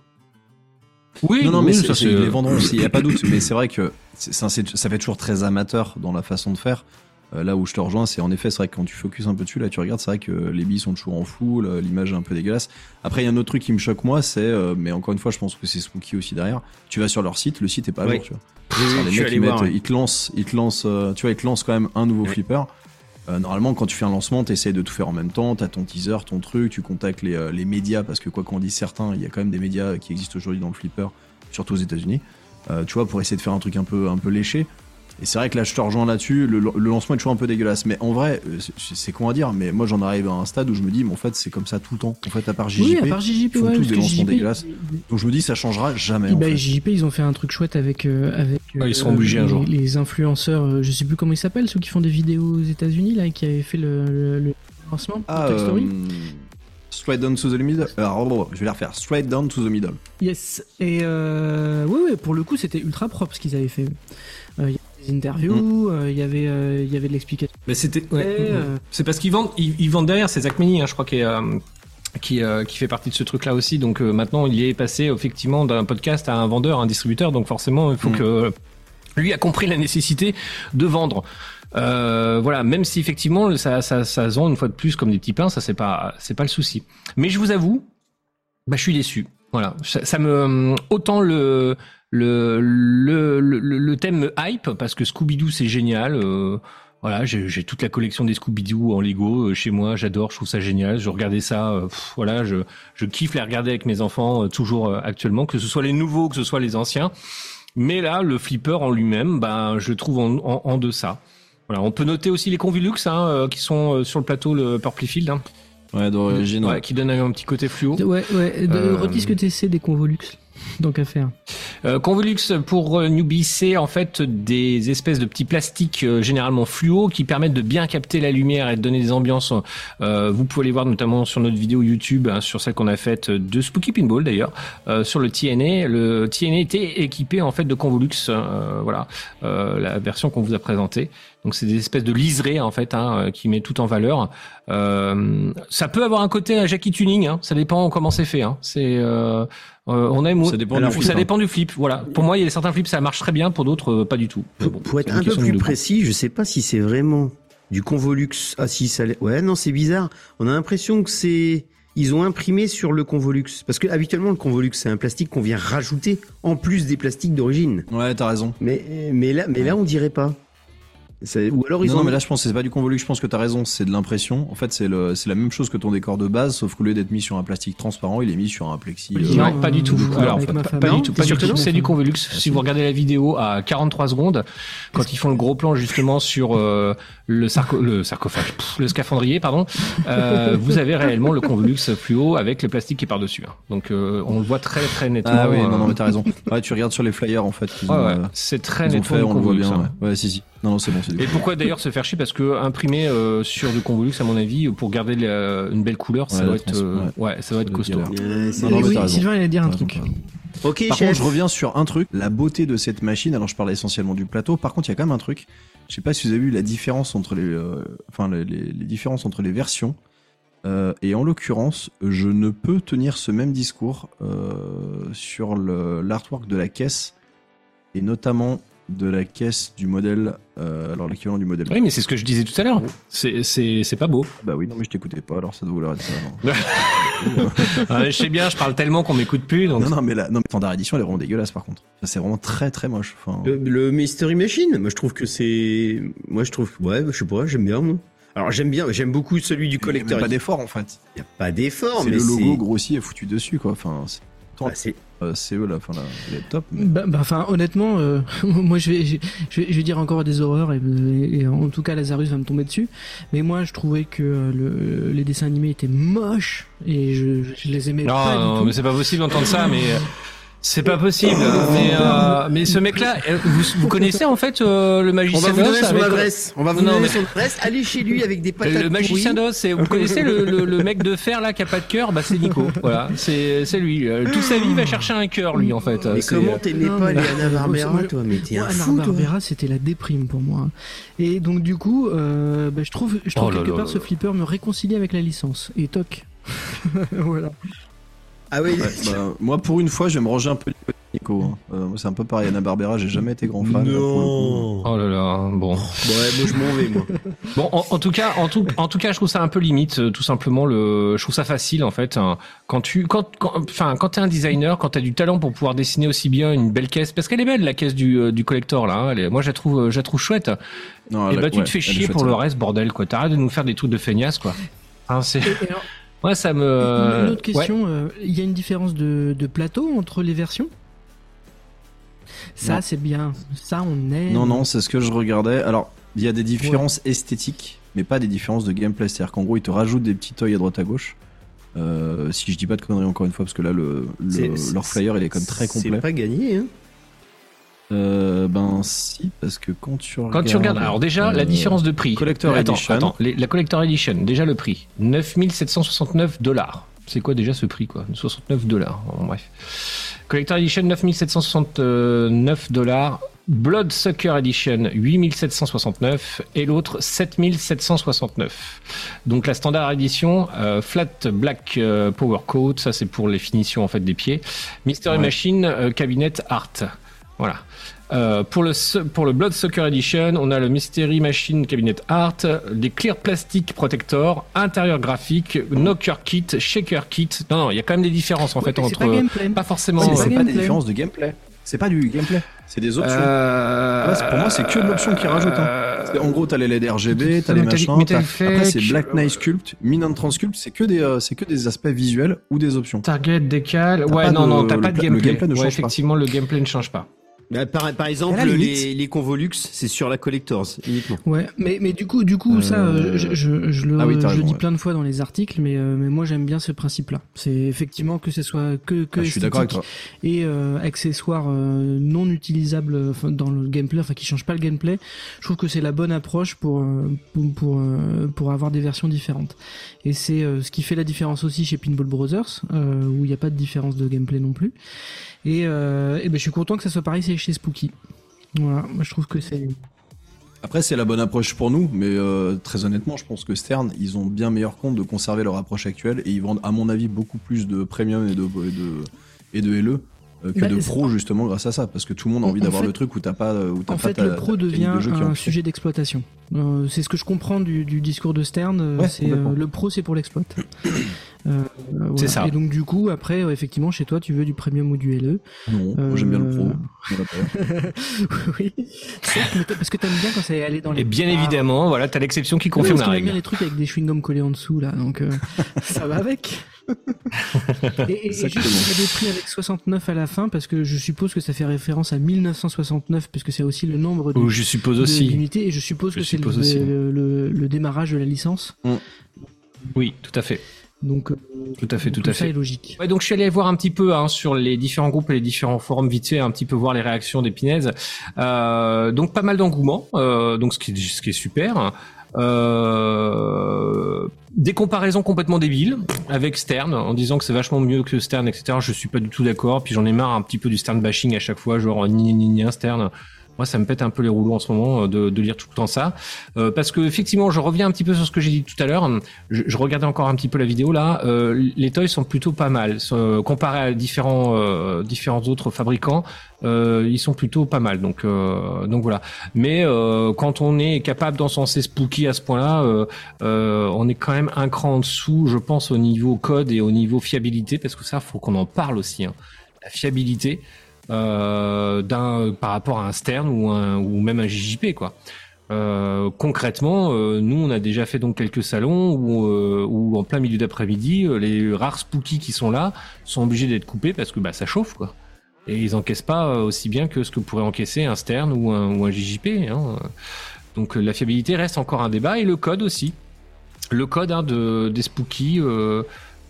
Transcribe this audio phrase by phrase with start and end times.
[1.23, 2.85] Oui, Non, non, mais oui, c'est- ça, c'est- c'est- ils les vendront aussi, il y
[2.85, 3.23] a pas de doute.
[3.31, 6.53] Mais c'est vrai que c'est- ça, c'est- ça fait toujours très amateur dans la façon
[6.53, 6.85] de faire.
[7.35, 9.27] Euh, là où je te rejoins, c'est en effet, c'est vrai que quand tu focuses
[9.27, 11.61] un peu dessus, là, tu regardes, c'est vrai que les billes sont toujours en flou,
[11.61, 12.69] le- l'image est un peu dégueulasse.
[13.03, 15.13] Après, il y a un autre truc qui me choque moi, c'est, euh, mais encore
[15.13, 16.61] une fois, je pense que c'est spooky aussi derrière.
[16.89, 18.41] Tu vas sur leur site, le site est pas à jour, tu vois.
[18.79, 19.55] Oui, les mecs, ils, voir.
[19.63, 19.75] mettent- ouais.
[19.75, 22.07] ils te lancent, ils te lancent, euh, tu vois, ils te lancent quand même un
[22.07, 22.63] nouveau flipper.
[23.29, 25.57] Euh, normalement, quand tu fais un lancement, tu essayes de tout faire en même temps.
[25.57, 28.45] Tu as ton teaser, ton truc, tu contactes les, euh, les médias, parce que quoi
[28.45, 30.75] qu'on dise certains, il y a quand même des médias qui existent aujourd'hui dans le
[30.75, 31.09] flipper,
[31.51, 32.21] surtout aux États-Unis.
[32.71, 34.67] Euh, tu vois, pour essayer de faire un truc un peu, un peu léché.
[35.23, 36.47] Et c'est vrai que là, je te rejoins là-dessus.
[36.47, 37.87] Le, le lancement est toujours un peu dégueulasse.
[37.87, 40.69] Mais en vrai, euh, c'est- con à dire, mais moi, j'en arrive à un stade
[40.69, 42.17] où je me dis, mais en fait, c'est comme ça tout le temps.
[42.27, 44.09] En fait, à part JJP, Oui, à part JJP, ils font ouais, tous des lancements
[44.09, 44.67] JJP, dégueulasses.
[45.09, 46.33] donc je me dis, ça changera jamais.
[46.33, 46.57] en bah, fait.
[46.59, 48.61] JJP, ils ont fait un truc chouette avec euh, avec.
[48.79, 49.65] Ah, ils seront obligés un les, jour.
[49.67, 52.63] Les influenceurs, euh, je sais plus comment ils s'appellent, ceux qui font des vidéos aux
[52.63, 54.55] États-Unis là, et qui avaient fait le, le, le
[54.91, 55.23] lancement.
[55.29, 55.85] Ah, Story.
[55.85, 56.09] euh,
[56.91, 57.87] straight down to the middle.
[57.97, 58.95] Alors, je vais la refaire.
[58.95, 59.95] Straight down to the middle.
[60.21, 60.63] Yes.
[60.79, 63.87] Et euh, ouais, ouais, pour le coup, c'était ultra propre ce qu'ils avaient fait.
[64.59, 67.13] Euh, Il y avait des interviews, euh, il y avait, euh, il y avait de
[67.13, 67.55] l'explication.
[67.67, 68.03] Mais c'était.
[68.13, 68.23] ouais.
[68.23, 70.93] Et, euh, C'est parce qu'ils vendent, ils, ils vendent derrière, c'est Zach Meny, hein, je
[70.93, 71.41] crois, qui est, euh,
[72.21, 73.79] qui, euh, qui fait partie de ce truc-là aussi.
[73.79, 77.33] Donc euh, maintenant, il est passé effectivement d'un podcast à un vendeur, un distributeur.
[77.33, 78.17] Donc forcément, il faut Mm.
[78.17, 78.53] que
[79.17, 80.35] lui a compris la nécessité
[80.75, 81.25] de vendre.
[81.75, 85.11] Euh, voilà, même si effectivement ça, ça, ça se vend une fois de plus comme
[85.11, 86.85] des petits pains, ça c'est pas, c'est pas le souci.
[87.17, 87.85] Mais je vous avoue,
[88.67, 89.27] bah je suis déçu.
[89.53, 91.77] Voilà, ça, ça me autant le
[92.11, 96.15] le, le le le thème me hype parce que Scooby Doo c'est génial.
[96.15, 96.59] euh,
[97.03, 100.37] voilà, j'ai j'ai toute la collection des Scooby-Doo en Lego euh, chez moi, j'adore, je
[100.37, 100.99] trouve ça génial.
[100.99, 102.57] Je regardais ça, euh, pff, voilà, je,
[102.95, 105.93] je kiffe les regarder avec mes enfants euh, toujours euh, actuellement, que ce soit les
[105.93, 107.13] nouveaux, que ce soit les anciens.
[107.77, 111.21] Mais là, le flipper en lui-même, ben, je le trouve en, en, en deçà.
[111.69, 114.55] Voilà, on peut noter aussi les Convolux hein, euh, qui sont euh, sur le plateau,
[114.55, 115.43] le Purple Field, hein,
[115.93, 116.65] Ouais, d'origine.
[116.65, 117.95] ouais, qui donne un petit côté fluo.
[118.03, 118.67] Ouais, ouais.
[118.69, 120.19] Euh, Redis ce que t'essaies des Convolux.
[120.81, 121.31] Donc à faire.
[121.85, 126.65] Euh, Convolux pour euh, newbie, c'est en fait des espèces de petits plastiques euh, généralement
[126.65, 129.53] fluo qui permettent de bien capter la lumière et de donner des ambiances.
[130.01, 132.97] Euh, vous pouvez les voir notamment sur notre vidéo YouTube, hein, sur celle qu'on a
[132.97, 134.53] faite de Spooky Pinball d'ailleurs,
[134.89, 135.89] euh, sur le TNA.
[135.89, 139.07] Le TNA était équipé en fait de Convolux, euh, voilà,
[139.43, 141.11] la version qu'on vous a présentée.
[141.45, 144.31] Donc c'est des espèces de liserés en fait hein, qui met tout en valeur.
[144.69, 148.43] Ça peut avoir un côté à Jackie Tuning, hein, ça dépend comment c'est fait.
[148.43, 148.57] Hein.
[148.63, 149.01] C'est
[149.89, 151.17] euh, on aime Ça dépend Alors, du flip, ça hein.
[151.17, 151.73] dépend du flip.
[151.77, 152.05] Voilà.
[152.13, 154.17] Pour moi, il y a certains flips ça marche très bien, pour d'autres euh, pas
[154.17, 154.45] du tout.
[154.59, 157.31] Pour, bon, pour être un peu plus précis, je sais pas si c'est vraiment
[157.71, 158.55] du Convolux.
[158.59, 159.21] Ah si, ça l'est.
[159.21, 160.11] Ouais, non, c'est bizarre.
[160.39, 161.67] On a l'impression que c'est...
[161.99, 163.63] Ils ont imprimé sur le Convolux.
[163.67, 167.35] Parce que habituellement, le Convolux, c'est un plastique qu'on vient rajouter en plus des plastiques
[167.35, 167.85] d'origine.
[167.91, 168.53] Ouais, t'as raison.
[168.61, 170.35] Mais, mais, là, mais là, on dirait pas.
[171.23, 171.99] C'est- Ou alors ils non, ont...
[171.99, 172.99] non, mais là, je pense que c'est pas du convolu.
[172.99, 173.65] Je pense que t'as raison.
[173.65, 174.47] C'est de l'impression.
[174.51, 176.85] En fait, c'est le, c'est la même chose que ton décor de base, sauf qu'au
[176.85, 179.15] lieu d'être mis sur un plastique transparent, il est mis sur un plexi.
[179.17, 179.97] euh, Non, pas du tout.
[180.19, 181.13] Alors, pas, pas- Non, du tout.
[181.15, 181.57] Pas du tout.
[181.57, 182.13] c'est du Convolux.
[182.17, 184.45] Si vous regardez la vidéo à 43 secondes,
[184.93, 186.95] quand ils font le gros plan justement sur euh,
[187.27, 189.65] le, sarco le sarcophage, pff, le scaphandrier, pardon,
[190.09, 193.45] euh, vous avez réellement le Convolux fluo avec le plastique qui est par-dessus.
[193.49, 193.53] hein.
[193.71, 195.33] Donc, euh, on le voit très très nettement.
[195.35, 196.25] Ah oui, non, euh, non, mais t'as raison.
[196.51, 197.67] Ouais, tu regardes sur les flyers, en fait.
[197.75, 199.89] qu'ils ouais, euh, C'est très nettement fait, on le voit bien.
[200.01, 200.09] Ouais.
[200.09, 200.43] ouais, si, si.
[200.67, 203.71] Non, non, c'est bon, Et pourquoi d'ailleurs se faire chier Parce que imprimer euh, sur
[203.71, 206.75] du Convolux, à mon avis, pour garder la- une belle couleur, ça Ouais, doit être,
[206.83, 208.53] euh, ouais, ça doit être Ça doit être costaud.
[208.53, 209.09] c'est- Non, non, oui.
[209.09, 209.93] Sylvain allait dire un truc.
[209.95, 210.15] t'as raison.
[210.65, 211.09] Ok, Par chef.
[211.09, 213.35] contre, je reviens sur un truc, la beauté de cette machine.
[213.37, 214.57] Alors, je parle essentiellement du plateau.
[214.57, 215.47] Par contre, il y a quand même un truc.
[215.89, 218.73] Je sais pas si vous avez vu la différence entre les, euh, enfin, les, les-
[218.73, 219.95] les différences entre les versions.
[220.65, 226.57] Euh, et en l'occurrence, je ne peux tenir ce même discours euh, sur l'artwork de
[226.57, 227.15] la caisse
[227.95, 231.67] et notamment de la caisse du modèle, euh, alors l'équivalent du modèle.
[231.71, 232.81] Oui, mais c'est ce que je disais tout à l'heure.
[233.09, 234.25] C'est, c'est, c'est pas beau.
[234.45, 236.13] Bah oui, non mais je t'écoutais pas, alors ça doit vouloir dire ça.
[236.45, 237.51] non.
[237.89, 239.67] Ah, je sais bien, je parle tellement qu'on m'écoute plus.
[239.69, 239.83] Donc...
[239.83, 241.83] Non, non, mais la non, mais standard édition, elle est vraiment dégueulasse par contre.
[242.01, 243.17] Ça, C'est vraiment très très moche.
[243.25, 247.13] Enfin, Le, le Mystery Machine, moi je trouve que c'est, moi je trouve, ouais, je
[247.19, 247.81] sais pas, j'aime bien.
[247.81, 247.97] Moi.
[248.35, 250.19] Alors j'aime bien, j'aime beaucoup celui du il y a collecteur.
[250.21, 251.01] pas d'effort en fait.
[251.17, 253.73] Il y a pas d'effort, C'est mais le logo c'est, grossi et foutu dessus quoi.
[253.73, 254.21] Enfin, c'est
[254.61, 256.03] bah, c'est- euh, c'est eux là, enfin là,
[256.51, 256.65] top.
[256.73, 259.17] mais- Bah, bah, enfin, honnêtement, euh, moi, je vais, je,
[259.51, 260.81] je vais, je vais dire encore des horreurs et,
[261.33, 262.89] et en tout cas, Lazarus va me tomber dessus.
[263.33, 267.69] Mais moi, je trouvais que euh, le, les dessins animés étaient moches et je, je
[267.69, 268.65] les aimais Non, pas non, du tout.
[268.67, 269.99] mais c'est pas possible d'entendre ça, mais euh,
[270.63, 271.37] c'est pas possible.
[271.73, 275.41] mais, euh, mais ce mec-là, euh, vous, vous connaissez en fait euh, le On magicien
[275.41, 276.55] va vous donner d'Oz son avec- adresse.
[276.57, 277.57] On va vous Non, donner mais- son adresse.
[277.63, 278.83] Allez chez lui avec des patates.
[278.83, 281.67] Le magicien d'Oz, c'est vous connaissez le, le, le mec de fer là qui a
[281.67, 282.67] pas de cœur, bah c'est Nico.
[282.83, 284.09] Voilà, c'est c'est lui.
[284.09, 286.05] Euh, Toute sa vie, il va chercher un cœur lui en fait.
[286.07, 288.97] Mais comment t'aimais pas les Anna Barbera, toi Mais t'es un Anna fou.
[288.97, 290.69] Barbera, c'était la déprime pour moi.
[291.19, 293.91] Et donc du coup, euh, bah, je trouve, je trouve Oh quelque là part là
[293.93, 294.05] ce là.
[294.05, 295.71] flipper me réconcilie avec la licence.
[295.77, 296.25] Et toc.
[297.13, 297.51] voilà.
[298.51, 298.73] Ah oui.
[298.73, 301.19] Ouais, bah, moi pour une fois, je vais me ranger un peu du côté de
[301.19, 301.43] Nico.
[301.43, 301.59] hein.
[301.75, 302.47] Euh, moi, c'est un peu pareil.
[302.49, 303.85] Anna Barbera, j'ai jamais été grand fan.
[303.85, 303.91] là.
[303.99, 304.83] Non.
[304.87, 305.75] Oh là là, bon.
[305.75, 305.79] Ouais,
[306.39, 307.07] moi je m'en vais moi.
[307.57, 309.59] Bon, en, en tout cas, en tout, en tout cas, je trouve ça un peu
[309.59, 310.65] limite, euh, tout simplement.
[310.65, 312.17] Le, je trouve ça facile en fait.
[312.19, 312.39] hein.
[312.69, 315.75] Quand tu, quand, quand- enfin, quand t'es un designer, quand t'as du talent pour pouvoir
[315.75, 318.45] dessiner aussi bien une belle caisse, parce qu'elle est belle la caisse du, euh, du
[318.45, 318.95] collector là.
[318.95, 320.51] hein, elle est- moi, je la trouve, euh, je la trouve chouette.
[321.11, 323.07] Non, Et là, bah, tu ouais, te fais chier chouette, pour le reste, bordel quoi.
[323.07, 324.55] T'arrêtes de nous faire des trucs de feignasse quoi.
[325.09, 325.41] Hein, c'est,
[326.27, 326.65] moi, ça me.
[326.65, 327.53] une autre ouais.
[327.55, 330.69] question, euh, il y a une différence de, de plateau entre les versions?
[332.57, 333.33] Ça, c'est bien.
[333.55, 334.33] Ça, on aime.
[334.33, 335.63] Non, non, c'est ce que je regardais.
[335.63, 339.07] Alors, il y a des différences esthétiques, mais pas des différences de gameplay.
[339.07, 341.15] C'est-à-dire qu'en gros, ils te rajoutent des petits toys à droite à gauche.
[341.77, 344.09] Euh, si je dis pas de conneries encore une fois, parce que là, le,
[344.75, 345.91] leur flyer, il est comme très complet.
[345.93, 346.67] C'est pas gagné, hein.
[347.93, 350.33] Euh, ben si, parce que quand tu regardes...
[350.45, 352.15] Quand tu regardes, alors déjà, la euh, différence de prix.
[352.15, 352.95] Collector attends, Edition.
[352.95, 354.89] Attends, les- la Collector Edition, déjà le prix.
[354.99, 356.87] 9769 dollars.
[357.07, 358.05] C'est quoi déjà ce prix, quoi?
[358.13, 359.01] 69 dollars.
[359.07, 359.49] Bon, bref.
[360.27, 363.21] Collector Edition, 9769 dollars.
[363.49, 366.43] Blood Sucker Edition, 8769.
[366.57, 368.81] Et l'autre, 7769.
[369.27, 373.85] Donc la standard édition, euh, Flat Black euh, Power Coat, ça c'est pour les finitions
[373.85, 374.41] en fait des pieds.
[374.85, 375.23] Mystery Ouais.
[375.23, 376.73] Machine, euh, Cabinet Art.
[377.39, 377.57] Voilà.
[378.13, 378.73] Euh, pour, le,
[379.09, 382.37] pour le Blood Sucker Edition, on a le Mystery Machine Cabinet Art,
[382.73, 387.29] des Clear Plastic Protector, intérieur graphique, Knocker Kit, Shaker Kit.
[387.51, 388.99] Non, non, il y a quand même des différences en Ouais, fait entre.
[388.99, 389.49] pas gameplay.
[389.49, 390.03] Pas forcément.
[390.03, 390.53] C'est pas des gameplay.
[390.53, 391.35] différences de gameplay.
[391.65, 392.41] C'est pas du gameplay.
[392.69, 393.13] C'est des options.
[393.19, 395.67] Euh, Ouais, c'est- pour moi, c'est que de l'option qu'ils rajoutent, hein.
[395.67, 397.91] euh, C'est- En gros, t'as les LED RGB, t'as les machins.
[398.15, 401.89] Après, c'est Black Knight Sculpt, Minant Transculpt, c'est que des, euh, c'est que des aspects
[401.89, 403.01] visuels ou des options.
[403.01, 404.05] Target, décal.
[404.07, 405.27] Ouais, non, de- non, t'as le pas de le gameplay.
[405.33, 405.81] gameplay ne ouais, change pas.
[405.81, 407.09] effectivement, le gameplay ne change pas.
[407.51, 411.17] Bah, par, par exemple, les, les Convolux, c'est sur la Collectors uniquement.
[411.27, 414.07] Ouais, mais, mais du coup, du coup, ça, Euh, euh, je, je, je le, ah
[414.07, 414.59] oui, je le raison, dis ouais.
[414.59, 417.21] plein de fois dans les articles, mais, euh, mais moi j'aime bien ce principe-là.
[417.37, 419.83] C'est effectivement que ce soit que, que Ah, je suis avec toi.
[420.25, 424.55] et euh, accessoires euh, non utilisables euh, enfin, dans le gameplay, enfin qui changent pas
[424.55, 424.99] le gameplay.
[425.39, 428.81] Je trouve que c'est la bonne approche pour euh, pour pour, euh, pour avoir des
[428.81, 429.57] versions différentes.
[430.05, 433.29] Et c'est euh, ce qui fait la différence aussi chez Pinball Brothers, euh, où il
[433.29, 434.73] n'y a pas de différence de gameplay non plus.
[435.47, 437.93] Et, euh, et ben je suis content que ça soit pareil chez Spooky.
[438.59, 439.69] Voilà, moi je trouve que c'est
[440.63, 443.93] Après, c'est la bonne approche pour nous, mais euh, très honnêtement, je pense que Stern,
[443.99, 446.89] ils ont bien meilleur compte de conserver leur approche actuelle et ils vendent, à mon
[446.89, 449.05] avis, beaucoup plus de premium et de, et de,
[449.55, 450.01] et de LE
[450.53, 451.87] que Bah, de pro, justement, grâce à ça.
[451.87, 453.33] Parce que tout le monde a En- envie en d'avoir fait- le truc où t'as
[453.33, 456.23] pas, euh, où En pas fait, ta- le pro devient de est un sujet d'exploitation.
[456.55, 458.81] Euh, c'est ce que je comprends du, du discours de Stern.
[458.81, 459.51] euh, Ouais, c'est complètement.
[459.51, 460.43] euh, le pro, c'est pour l'exploit.
[461.49, 462.13] Euh, voilà.
[462.17, 462.45] C'est ça.
[462.49, 465.17] Et donc du coup, après, euh, effectivement, chez toi, tu veux du premium ou du
[465.17, 465.39] LE.
[465.71, 466.69] Non, moi, j'aime bien le pro.
[467.61, 467.81] Euh,
[468.59, 468.75] oui,
[469.69, 471.03] parce que t'aimes bien quand c'est allé dans les.
[471.03, 473.37] Et bien évidemment, voilà, t'as l'exception qui Oui, confirme parce la aime bien règle.
[473.37, 475.31] les trucs avec des chewing-gums collés en dessous là, donc euh,
[475.83, 476.65] ça va avec.
[478.09, 481.35] Et, et, et juste, des prix avec 69 à la fin parce que je suppose
[481.35, 485.03] que ça fait référence à 1969 puisque c'est aussi le nombre de, je suppose de-
[485.03, 485.27] aussi.
[485.27, 486.79] d'unités et je suppose Je que c'est le, suppose aussi.
[486.79, 488.77] le, le- le démarrage de la licence.
[489.95, 490.61] Oui, tout à fait.
[491.03, 491.37] Donc euh,
[491.79, 492.51] Tout à fait, tout à ça fait.
[492.51, 492.97] est logique.
[492.99, 495.35] Ouais, donc je suis allé voir un petit peu hein, sur les différents groupes et
[495.35, 497.91] les différents forums vite fait, un petit peu voir les réactions des pinaises.
[498.39, 501.93] Euh, donc pas mal d'engouement, euh, donc ce qui, est- ce qui est super.
[502.37, 508.49] Euh, des comparaisons complètement débiles avec Stern en disant que c'est vachement mieux que Stern,
[508.49, 508.79] etc.
[508.81, 509.85] Je suis pas du tout d'accord.
[509.85, 512.33] Puis j'en ai marre un petit peu du Stern bashing à chaque fois, genre ni
[512.35, 513.11] ni ni Stern.
[513.59, 515.57] Moi, ça me pète un peu les rouleaux en ce moment euh, de, de lire
[515.57, 516.15] tout le temps ça,
[516.57, 518.81] Euh, parce que effectivement, je reviens un petit peu sur ce que j'ai dit tout
[518.83, 519.09] à l'heure.
[519.51, 521.21] Je, je regardais encore un petit peu la vidéo là.
[521.25, 526.23] Euh, les toys sont plutôt pas mal Euh, comparés à différents euh, différents autres fabricants.
[526.65, 528.01] Euh, ils sont plutôt pas mal.
[528.01, 529.21] Donc donc voilà.
[529.55, 529.85] Mais
[530.37, 532.73] quand on est capable d'encenser Spooky à ce point-là,
[533.41, 536.91] on est quand même un cran en dessous, je pense, au niveau code et au
[536.91, 539.25] niveau fiabilité, parce que ça, faut qu'on en parle aussi.
[539.25, 539.35] Hein.
[539.85, 540.61] La fiabilité
[541.09, 545.15] d'un par rapport à un Stern ou un ou même un JJP quoi.
[545.73, 550.23] Euh, concrètement, euh, nous on a déjà fait donc quelques salons où, euh, où en
[550.23, 552.93] plein milieu d'après-midi, euh, les rares spookies qui sont là
[553.25, 555.15] sont obligés d'être coupés parce que bah ça chauffe quoi.
[555.67, 558.71] Et ils encaissent pas euh, aussi bien que ce que pourrait encaisser un Stern ou
[558.71, 559.69] un, ou un JJP.
[559.69, 559.99] Hein.
[560.77, 563.13] Donc euh, la fiabilité reste encore un débat et le code aussi.
[563.91, 565.61] Le code hein, de des spookies.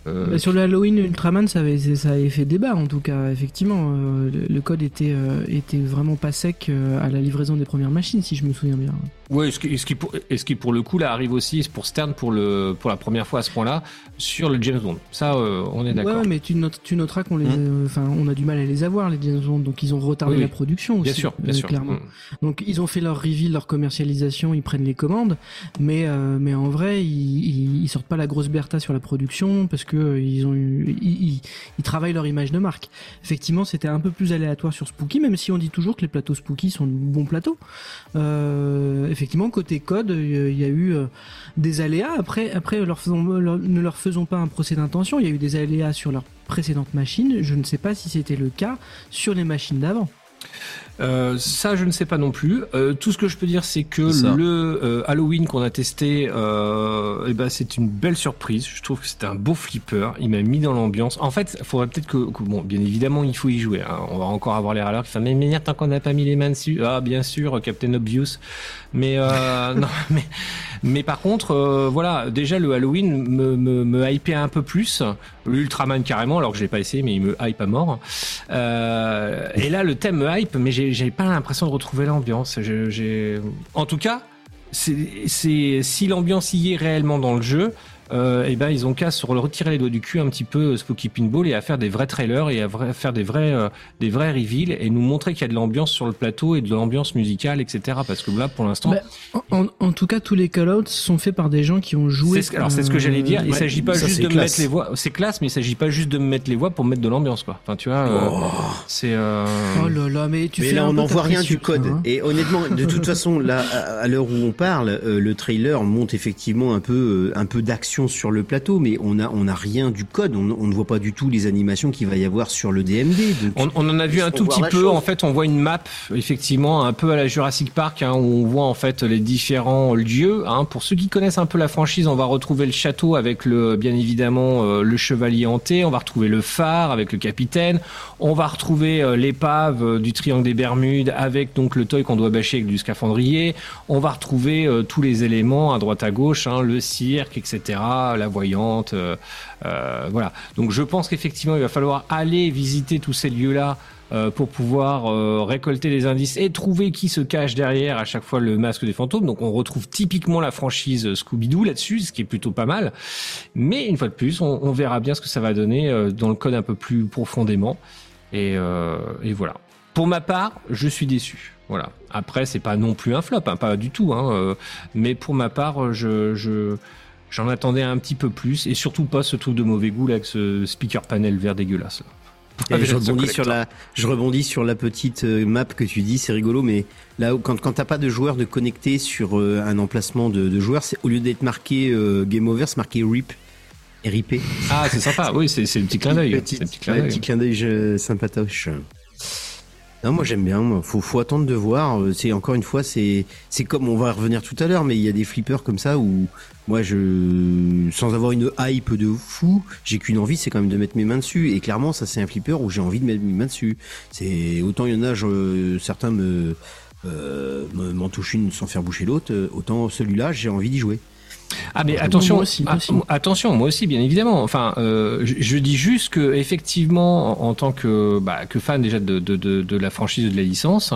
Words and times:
Euh, 0.07 0.27
Bah, 0.31 0.39
sur 0.39 0.53
le 0.53 0.61
Halloween 0.61 0.97
Ultraman, 0.97 1.47
ça 1.47 1.59
avait, 1.59 1.77
ça 1.77 2.11
avait 2.11 2.29
fait 2.29 2.45
débat 2.45 2.75
en 2.75 2.87
tout 2.87 2.99
cas. 2.99 3.31
Effectivement, 3.31 3.91
euh, 3.93 4.29
le, 4.31 4.53
le 4.53 4.61
code 4.61 4.81
était, 4.81 5.13
euh, 5.13 5.43
était 5.47 5.77
vraiment 5.77 6.15
pas 6.15 6.31
sec 6.31 6.71
à 7.01 7.09
la 7.09 7.19
livraison 7.19 7.55
des 7.55 7.65
premières 7.65 7.91
machines, 7.91 8.21
si 8.21 8.35
je 8.35 8.45
me 8.45 8.53
souviens 8.53 8.77
bien. 8.77 8.93
Ouais, 9.29 9.51
ce 9.51 9.59
qui, 9.59 9.77
ce 9.77 9.85
qui 9.85 9.95
pour, 9.95 10.13
et 10.29 10.37
ce 10.37 10.45
qui 10.45 10.55
pour 10.55 10.71
le 10.71 10.81
coup 10.81 10.97
là 10.97 11.11
arrive 11.11 11.33
aussi 11.33 11.67
pour 11.73 11.85
Stern 11.85 12.13
pour 12.13 12.31
le 12.31 12.73
pour 12.79 12.89
la 12.89 12.95
première 12.95 13.27
fois 13.27 13.39
à 13.39 13.41
ce 13.43 13.51
point-là 13.51 13.83
sur 14.17 14.49
le 14.49 14.61
James 14.61 14.79
Bond? 14.79 14.97
Ça, 15.11 15.33
euh, 15.35 15.65
on 15.73 15.85
est 15.85 15.93
d'accord. 15.93 16.21
ouais, 16.21 16.27
mais 16.27 16.39
tu, 16.39 16.55
notes, 16.55 16.79
tu 16.81 16.95
noteras 16.95 17.23
qu'on 17.23 17.35
les, 17.35 17.45
euh, 17.45 17.87
on 17.97 18.27
a 18.29 18.33
du 18.33 18.45
mal 18.45 18.57
à 18.57 18.63
les 18.63 18.85
avoir 18.85 19.09
les 19.09 19.17
James 19.21 19.41
Bond, 19.41 19.59
donc 19.59 19.83
ils 19.83 19.93
ont 19.93 19.99
retardé 19.99 20.35
Oui, 20.35 20.37
oui. 20.37 20.43
la 20.43 20.47
production 20.47 20.95
aussi. 20.95 21.03
Bien 21.03 21.13
sûr, 21.13 21.33
bien 21.39 21.53
euh, 21.53 21.57
sûr. 21.57 21.67
clairement. 21.67 21.93
Mm. 21.93 21.99
Donc 22.41 22.63
ils 22.65 22.79
ont 22.79 22.87
fait 22.87 23.01
leur 23.01 23.21
reveal, 23.21 23.51
leur 23.51 23.67
commercialisation, 23.67 24.53
ils 24.53 24.61
prennent 24.61 24.85
les 24.85 24.93
commandes, 24.93 25.35
mais 25.79 26.07
mais 26.39 26.55
en 26.55 26.69
vrai 26.69 27.03
ils, 27.03 27.43
ils, 27.45 27.83
ils 27.83 27.87
sortent 27.89 28.05
pas 28.07 28.17
la 28.17 28.27
grosse 28.27 28.47
berta 28.47 28.79
sur 28.79 28.93
la 28.93 29.01
production 29.01 29.67
parce 29.67 29.83
que 29.83 29.96
ils 29.97 31.83
travaillent 31.83 32.13
leur 32.13 32.27
image 32.27 32.51
de 32.51 32.59
marque. 32.59 32.89
Effectivement, 33.23 33.65
c'était 33.65 33.87
un 33.87 33.99
peu 33.99 34.11
plus 34.11 34.33
aléatoire 34.33 34.73
sur 34.73 34.87
Spooky, 34.87 35.19
même 35.19 35.37
si 35.37 35.51
on 35.51 35.57
dit 35.57 35.69
toujours 35.69 35.95
que 35.95 36.01
les 36.01 36.07
plateaux 36.07 36.35
Spooky 36.35 36.69
sont 36.71 36.85
de 36.85 36.91
bons 36.91 37.25
plateaux. 37.25 37.57
Euh, 38.15 39.09
effectivement, 39.09 39.49
côté 39.49 39.79
code, 39.79 40.09
il 40.09 40.57
y 40.57 40.63
a 40.63 40.67
eu 40.67 40.93
euh, 40.93 41.05
des 41.57 41.81
aléas. 41.81 42.11
Après, 42.17 42.51
leur 42.85 42.99
leur- 43.07 43.59
ne 43.59 43.81
leur 43.81 43.97
faisons 43.97 44.25
pas 44.25 44.37
un 44.37 44.47
procès 44.47 44.75
d'intention. 44.75 45.19
Il 45.19 45.25
y 45.25 45.29
a 45.29 45.33
eu 45.33 45.37
des 45.37 45.55
aléas 45.55 45.93
sur 45.93 46.11
leurs 46.11 46.23
précédentes 46.47 46.93
machines. 46.93 47.37
Je 47.41 47.55
ne 47.55 47.63
sais 47.63 47.77
pas 47.77 47.95
si 47.95 48.09
c'était 48.09 48.35
le 48.35 48.49
cas 48.49 48.77
sur 49.09 49.33
les 49.33 49.43
machines 49.43 49.79
d'avant. 49.79 50.09
Euh, 50.99 51.37
ça, 51.37 51.75
je 51.75 51.85
ne 51.85 51.91
sais 51.91 52.05
pas 52.05 52.17
non 52.17 52.31
plus. 52.31 52.63
Euh, 52.73 52.93
tout 52.95 53.11
ce 53.11 53.19
que 53.19 53.27
je 53.27 53.37
peux 53.37 53.45
dire, 53.45 53.63
c'est 53.63 53.83
que 53.83 54.01
le 54.35 54.79
euh, 54.83 55.03
Halloween 55.05 55.45
qu'on 55.45 55.61
a 55.61 55.69
testé, 55.69 56.27
euh, 56.33 57.25
eh 57.27 57.33
ben, 57.35 57.49
c'est 57.49 57.77
une 57.77 57.87
belle 57.87 58.17
surprise. 58.17 58.65
Je 58.65 58.81
trouve 58.81 59.01
que 59.01 59.07
c'était 59.07 59.27
un 59.27 59.35
beau 59.35 59.53
flipper. 59.53 60.13
Il 60.19 60.29
m'a 60.29 60.41
mis 60.41 60.57
dans 60.59 60.73
l'ambiance. 60.73 61.19
En 61.21 61.29
fait, 61.29 61.55
il 61.59 61.63
faudrait 61.65 61.85
peut-être 61.85 62.07
que, 62.07 62.31
que- 62.31 62.41
bon, 62.41 62.61
bien 62.61 62.79
évidemment, 62.81 63.23
il 63.23 63.37
faut 63.37 63.49
y 63.49 63.59
jouer. 63.59 63.81
hein. 63.83 63.99
On 64.09 64.17
va 64.17 64.25
encore 64.25 64.55
avoir 64.55 64.73
les 64.73 64.81
râleurs 64.81 65.03
qui 65.03 65.11
font 65.11 65.19
mais 65.21 65.35
mais 65.35 65.59
tant 65.59 65.75
qu'on 65.75 65.85
n'a 65.87 65.99
pas 65.99 66.13
mis 66.13 66.25
les 66.25 66.35
mains 66.35 66.49
dessus. 66.49 66.81
Ah, 66.83 66.99
bien 66.99 67.21
sûr, 67.21 67.61
Captain 67.61 67.93
Obvious. 67.93 68.39
Mais 68.93 69.15
euh, 69.17 69.73
non, 69.75 69.87
mais 70.09 70.23
mais 70.83 71.03
par 71.03 71.19
contre, 71.19 71.51
euh, 71.51 71.89
voilà, 71.91 72.29
déjà 72.29 72.59
le 72.59 72.73
Halloween 72.73 73.27
me 73.27 73.55
me, 73.55 73.83
me 73.83 74.09
hypait 74.09 74.33
un 74.33 74.47
peu 74.47 74.61
plus. 74.61 75.03
L'Ultraman 75.45 76.03
carrément, 76.03 76.37
alors 76.37 76.51
que 76.51 76.57
je 76.57 76.63
l'ai 76.63 76.67
pas 76.67 76.79
essayé, 76.79 77.03
mais 77.03 77.15
il 77.15 77.21
me 77.21 77.35
hype 77.41 77.61
à 77.61 77.65
mort. 77.65 77.99
Euh, 78.51 79.49
et 79.55 79.69
là, 79.69 79.83
le 79.83 79.95
thème 79.95 80.17
me 80.17 80.39
hype, 80.39 80.55
mais 80.55 80.71
j'ai 80.71 81.11
pas 81.11 81.25
l'impression 81.25 81.67
de 81.67 81.71
retrouver 81.71 82.05
l'ambiance. 82.05 82.59
En 83.73 83.85
tout 83.85 83.97
cas, 83.97 84.21
c'est 84.71 85.81
si 85.81 86.07
l'ambiance 86.07 86.53
y 86.53 86.73
est 86.73 86.77
réellement 86.77 87.19
dans 87.19 87.35
le 87.35 87.41
jeu. 87.41 87.73
Euh, 88.13 88.45
et 88.45 88.55
ben 88.55 88.69
ils 88.69 88.85
ont 88.87 88.93
qu'à 88.93 89.11
se 89.11 89.25
retirer 89.25 89.71
les 89.71 89.77
doigts 89.77 89.89
du 89.89 89.99
cul 89.99 90.19
un 90.19 90.29
petit 90.29 90.43
peu 90.45 90.59
euh, 90.73 90.77
Spooky 90.77 91.09
Pinball 91.09 91.47
et 91.47 91.53
à 91.53 91.61
faire 91.61 91.77
des 91.77 91.89
vrais 91.89 92.07
trailers 92.07 92.49
et 92.49 92.61
à 92.61 92.69
faire 92.93 93.11
des 93.11 93.23
vrais 93.23 93.51
euh, 93.51 93.67
des 93.99 94.09
vrais 94.09 94.31
reveals 94.31 94.71
et 94.79 94.89
nous 94.89 95.01
montrer 95.01 95.33
qu'il 95.33 95.41
y 95.41 95.45
a 95.45 95.47
de 95.49 95.53
l'ambiance 95.53 95.91
sur 95.91 96.05
le 96.05 96.13
plateau 96.13 96.55
et 96.55 96.61
de 96.61 96.69
l'ambiance 96.69 97.15
musicale 97.15 97.59
etc 97.59 97.97
parce 98.07 98.21
que 98.23 98.31
là 98.31 98.47
pour 98.47 98.65
l'instant 98.65 98.91
Bah, 98.91 99.41
En, 99.51 99.63
en- 99.63 99.67
en 99.79 99.91
tout 99.91 100.07
cas, 100.07 100.19
tous 100.19 100.35
les 100.35 100.47
call-outs 100.49 100.87
sont 100.87 101.17
faits 101.17 101.35
par 101.35 101.49
des 101.49 101.63
gens 101.63 101.79
qui 101.79 101.95
ont 101.95 102.09
joué. 102.09 102.41
c'est 102.41 102.51
ce- 102.53 102.55
alors 102.57 102.71
c'est 102.71 102.83
ce 102.83 102.89
que 102.91 102.99
j'allais 102.99 103.23
dire. 103.23 103.41
Il 103.45 103.51
ouais, 103.51 103.57
s'agit 103.57 103.81
pas 103.81 103.93
juste 103.93 104.21
de 104.21 104.27
me 104.29 104.35
mettre 104.35 104.59
les 104.59 104.67
voix. 104.67 104.91
C'est 104.95 105.09
classe, 105.11 105.41
mais 105.41 105.47
il 105.47 105.51
s'agit 105.51 105.75
pas 105.75 105.89
juste 105.89 106.09
de 106.09 106.17
me 106.17 106.25
mettre 106.25 106.49
les 106.49 106.55
voix 106.55 106.69
pour 106.69 106.85
mettre 106.85 107.01
de 107.01 107.09
l'ambiance, 107.09 107.43
quoi. 107.43 107.59
Enfin, 107.63 107.75
tu 107.75 107.89
vois, 107.89 107.97
euh, 108.07 108.29
c'est. 108.87 109.13
euh, 109.13 109.45
Oh 109.83 109.87
là 109.89 110.09
là, 110.09 110.27
mais 110.27 110.47
tu 110.49 110.61
mais 110.61 110.69
fais 110.69 110.75
là, 110.75 110.85
un 110.85 110.89
on 110.89 110.93
n'en 110.93 111.05
voit 111.05 111.23
rien 111.23 111.41
du 111.41 111.57
code. 111.59 111.85
hein. 111.85 112.01
Et 112.05 112.21
honnêtement, 112.21 112.61
de 112.69 112.85
toute 112.85 113.05
façon, 113.05 113.39
là, 113.39 113.63
à 113.71 113.97
à 113.97 114.07
l'heure 114.07 114.25
où 114.25 114.35
on 114.45 114.51
parle, 114.51 114.89
euh, 114.89 115.19
le 115.19 115.35
trailer 115.35 115.83
monte 115.83 116.13
effectivement 116.13 116.73
un 116.75 116.79
peu, 116.79 117.31
euh, 117.33 117.37
un 117.39 117.45
peu 117.45 117.61
d'action 117.61 117.96
sur 118.05 118.29
le 118.29 118.43
plateau, 118.43 118.77
mais 118.77 118.97
on 119.01 119.17
a, 119.17 119.27
on 119.33 119.47
a 119.47 119.55
rien 119.55 119.89
du 119.89 120.05
code. 120.05 120.35
On, 120.35 120.51
on 120.51 120.67
ne 120.67 120.73
voit 120.75 120.85
pas 120.85 120.99
du 120.99 121.13
tout 121.13 121.29
les 121.29 121.47
animations 121.47 121.89
qu'il 121.89 122.05
va 122.05 122.15
y 122.17 122.25
avoir 122.25 122.51
sur 122.51 122.71
le 122.71 122.83
DMD. 122.83 123.15
Donc, 123.41 123.71
On, 123.75 123.87
on 123.87 123.89
en 123.89 123.99
a 123.99 124.05
vu 124.05 124.21
un 124.21 124.29
tout 124.29 124.45
petit 124.45 124.61
peu. 124.61 124.69
chose. 124.69 124.87
En 124.87 125.01
fait, 125.01 125.23
on 125.23 125.31
voit 125.31 125.45
une 125.45 125.59
map, 125.59 125.81
effectivement, 126.13 126.85
un 126.85 126.93
peu 126.93 127.11
à 127.11 127.15
la 127.15 127.27
Jurassic 127.27 127.73
Park, 127.73 128.03
hein, 128.03 128.13
où 128.13 128.43
on 128.43 128.45
voit 128.45 128.65
en 128.65 128.73
fait 128.75 129.01
les 129.01 129.19
différents 129.19 129.95
lieux. 129.95 130.43
Hein. 130.47 130.65
Pour 130.65 130.83
ceux 130.83 130.95
qui 130.95 131.07
connaissent 131.07 131.37
un 131.37 131.45
peu 131.45 131.57
la 131.57 131.67
franchise, 131.67 132.07
on 132.07 132.15
va 132.15 132.25
retrouver 132.25 132.65
le 132.65 132.71
château 132.71 133.15
avec 133.15 133.45
le, 133.45 133.75
bien 133.75 133.93
évidemment, 133.93 134.63
euh, 134.63 134.81
le 134.81 134.97
chevalier 134.97 135.45
hanté. 135.45 135.85
On 135.85 135.89
va 135.89 135.99
retrouver 135.99 136.27
le 136.27 136.41
phare 136.41 136.91
avec 136.91 137.11
le 137.11 137.17
capitaine. 137.17 137.79
On 138.19 138.33
va 138.33 138.47
retrouver 138.47 139.01
euh, 139.01 139.15
l'épave 139.15 139.83
euh, 139.83 139.99
du 139.99 140.13
triangle 140.13 140.43
des 140.43 140.53
Bermudes 140.53 141.13
avec 141.15 141.53
donc 141.53 141.75
le 141.75 141.85
toy 141.85 142.03
qu'on 142.03 142.15
doit 142.15 142.29
bâcher 142.29 142.57
avec 142.57 142.67
du 142.67 142.77
scaphandrier. 142.77 143.55
On 143.89 143.99
va 143.99 144.11
retrouver 144.11 144.69
tous 144.87 145.01
les 145.01 145.23
éléments 145.23 145.73
à 145.73 145.79
droite 145.79 146.03
à 146.03 146.11
gauche, 146.11 146.47
hein, 146.47 146.61
le 146.61 146.79
cirque, 146.79 147.37
etc. 147.37 147.79
La 147.87 148.27
voyante. 148.27 148.93
euh, 148.93 149.15
euh, 149.65 150.07
voilà. 150.11 150.33
Donc 150.55 150.71
je 150.71 150.83
pense 150.83 151.07
qu'effectivement, 151.07 151.55
il 151.55 151.61
va 151.61 151.69
falloir 151.69 152.05
aller 152.09 152.49
visiter 152.49 152.99
tous 152.99 153.13
ces 153.13 153.29
lieux-là 153.29 153.77
euh, 154.13 154.31
pour 154.31 154.47
pouvoir 154.47 155.47
récolter 155.47 155.89
les 155.89 156.05
indices 156.05 156.37
et 156.37 156.49
trouver 156.49 156.91
qui 156.91 157.09
se 157.09 157.21
cache 157.21 157.55
derrière 157.55 157.97
à 157.97 158.05
chaque 158.05 158.23
fois 158.23 158.39
le 158.39 158.57
masque 158.57 158.85
des 158.85 158.93
fantômes. 158.93 159.25
Donc 159.25 159.41
on 159.41 159.51
retrouve 159.51 159.87
typiquement 159.87 160.39
la 160.39 160.51
franchise 160.51 161.13
Scooby-Doo 161.13 161.63
là-dessus, 161.63 161.99
ce 162.01 162.11
qui 162.11 162.21
est 162.21 162.25
plutôt 162.25 162.51
pas 162.51 162.65
mal. 162.65 162.93
Mais 163.55 163.87
une 163.87 163.97
fois 163.97 164.07
de 164.07 164.13
plus, 164.13 164.41
on, 164.41 164.71
verra 164.71 164.99
bien 164.99 165.13
ce 165.13 165.21
que 165.21 165.29
ça 165.29 165.39
va 165.39 165.53
donner 165.53 166.11
dans 166.11 166.29
le 166.29 166.35
code 166.35 166.53
un 166.53 166.61
peu 166.61 166.75
plus 166.75 167.05
profondément. 167.05 167.77
Et, 168.33 168.57
voilà. 169.33 169.55
Pour 169.93 170.07
ma 170.07 170.21
part, 170.21 170.53
je 170.69 170.87
suis 170.87 171.07
déçu. 171.07 171.53
Voilà. 171.69 171.89
Après, 172.11 172.45
c'est 172.45 172.59
pas 172.59 172.77
non 172.77 172.93
plus 172.93 173.15
un 173.15 173.21
flop, 173.21 173.41
hein, 173.47 173.57
pas 173.57 173.75
du 173.75 173.89
tout. 173.89 174.13
Hein, 174.13 174.55
mais 174.93 175.15
pour 175.15 175.33
ma 175.33 175.49
part, 175.49 175.93
je 175.93 176.77
j'en 177.29 177.47
attendais 177.49 177.81
un 177.83 177.97
petit 177.97 178.15
peu 178.15 178.29
plus 178.29 178.67
et 178.67 178.73
surtout 178.73 179.03
pas 179.05 179.23
ce 179.23 179.35
truc 179.35 179.55
de 179.55 179.63
mauvais 179.63 179.89
goût 179.91 180.07
là 180.07 180.15
avec 180.15 180.25
ce 180.25 180.65
speaker 180.65 181.01
panel 181.01 181.37
vert 181.37 181.55
dégueulasse. 181.55 182.01
là. 182.69 182.77
Et 182.77 182.85
je 182.85 182.95
rebondis 182.99 183.27
sur 183.27 183.45
la, 183.45 183.67
je 183.93 184.07
rebondis 184.07 184.43
sur 184.43 184.63
la 184.63 184.73
petite 184.75 185.23
euh, 185.25 185.45
map 185.45 185.65
que 185.65 185.83
tu 185.83 186.01
dis, 186.01 186.17
c'est 186.17 186.33
rigolo, 186.33 186.63
mais 186.63 186.85
là 187.19 187.35
où 187.35 187.37
quand 187.37 187.59
quand 187.61 187.73
t'as 187.73 187.85
pas 187.85 187.99
de 187.99 188.09
joueur 188.09 188.35
de 188.35 188.45
connecter 188.45 188.97
sur 188.97 189.39
euh, 189.39 189.61
un 189.63 189.77
emplacement 189.77 190.29
de, 190.29 190.49
de 190.49 190.59
joueur, 190.59 190.83
c'est 190.83 190.97
au 191.03 191.07
lieu 191.09 191.19
d'être 191.19 191.43
marqué 191.43 191.89
euh, 191.91 192.25
game 192.25 192.47
over, 192.47 192.65
c'est 192.65 192.77
marqué 192.77 193.03
rip, 193.03 193.31
RIP. 194.03 194.41
Ah, 194.71 194.87
c'est 194.89 194.99
sympa. 194.99 195.31
Oui, 195.35 195.47
c'est 195.49 195.65
c'est 195.67 195.79
le 195.79 195.85
petit 195.85 195.99
clin 195.99 196.15
d'œil. 196.15 196.31
Petit, 196.41 196.57
petit 196.57 196.79
clin 196.79 196.95
d'œil. 196.95 197.07
petit 197.09 197.19
clin 197.19 197.37
d'œil 197.37 197.53
je- 197.53 197.97
sympatoche. 197.97 198.69
Non, 200.03 200.11
moi 200.11 200.23
j'aime 200.23 200.43
bien. 200.45 200.61
moi. 200.61 200.81
Faut, 200.83 201.19
attendre 201.19 201.45
de 201.45 201.53
voir. 201.55 201.99
Euh, 202.01 202.13
C'est 202.13 202.31
encore 202.31 202.55
une 202.55 202.63
fois, 202.63 202.83
c'est, 202.83 203.25
comme 203.67 203.89
on 203.89 203.97
va 203.97 204.11
revenir 204.13 204.41
tout 204.41 204.55
à 204.59 204.67
l'heure, 204.67 204.83
mais 204.83 204.95
il 204.95 205.01
y 205.01 205.09
a 205.09 205.11
des 205.11 205.23
flippers 205.23 205.63
comme 205.63 205.79
ça 205.79 205.97
où 205.97 206.27
moi 206.67 206.81
je, 206.83 207.89
sans 207.91 208.13
avoir 208.13 208.31
une 208.31 208.51
hype 208.59 208.93
de 208.93 209.07
fou, 209.13 209.63
j'ai 209.83 209.97
qu'une 209.99 210.17
envie, 210.17 210.37
c'est 210.37 210.49
quand 210.49 210.59
même 210.59 210.69
de 210.69 210.77
mettre 210.77 210.95
mes 210.97 211.05
mains 211.05 211.17
dessus. 211.17 211.51
Et 211.51 211.59
clairement, 211.59 211.93
ça 211.93 212.05
c'est 212.05 212.21
un 212.21 212.27
flipper 212.27 212.53
où 212.61 212.69
j'ai 212.69 212.81
envie 212.81 212.99
de 212.99 213.05
mettre 213.05 213.23
mes 213.23 213.33
mains 213.33 213.45
dessus. 213.47 213.77
C'est 214.11 214.61
autant 214.61 214.85
il 214.85 214.93
y 214.93 214.97
en 214.97 215.03
a, 215.03 215.13
certains 215.79 216.11
me 216.11 216.55
euh, 217.05 217.65
me- 217.73 217.93
m'en 217.93 218.09
touchent 218.09 218.33
une 218.33 218.51
sans 218.51 218.67
faire 218.67 218.83
boucher 218.83 219.05
l'autre. 219.05 219.31
euh, 219.33 219.47
Autant 219.53 219.89
celui-là, 219.89 220.31
j'ai 220.31 220.49
envie 220.49 220.69
d'y 220.69 220.79
jouer. 220.79 220.99
Ah 221.75 221.83
mais 221.83 221.93
Moi 221.93 222.01
attention, 222.01 222.37
aussi, 222.37 222.63
moi 222.63 222.73
ah, 222.73 222.77
aussi. 222.77 222.91
attention, 223.07 223.53
moi 223.55 223.67
aussi, 223.67 223.87
bien 223.87 224.01
évidemment. 224.01 224.43
Enfin, 224.43 224.73
euh, 224.77 225.21
je, 225.23 225.35
je 225.39 225.57
dis 225.57 225.77
juste 225.77 226.09
que 226.09 226.33
effectivement, 226.33 227.41
en, 227.43 227.49
en 227.49 227.53
tant 227.53 227.71
que 227.71 228.19
bah, 228.19 228.45
que 228.45 228.59
fan 228.59 228.81
déjà 228.81 228.99
de, 228.99 229.19
de, 229.19 229.35
de, 229.35 229.61
de 229.61 229.77
la 229.77 229.89
franchise 229.89 230.31
de 230.31 230.35
la 230.35 230.43
licence, 230.43 230.93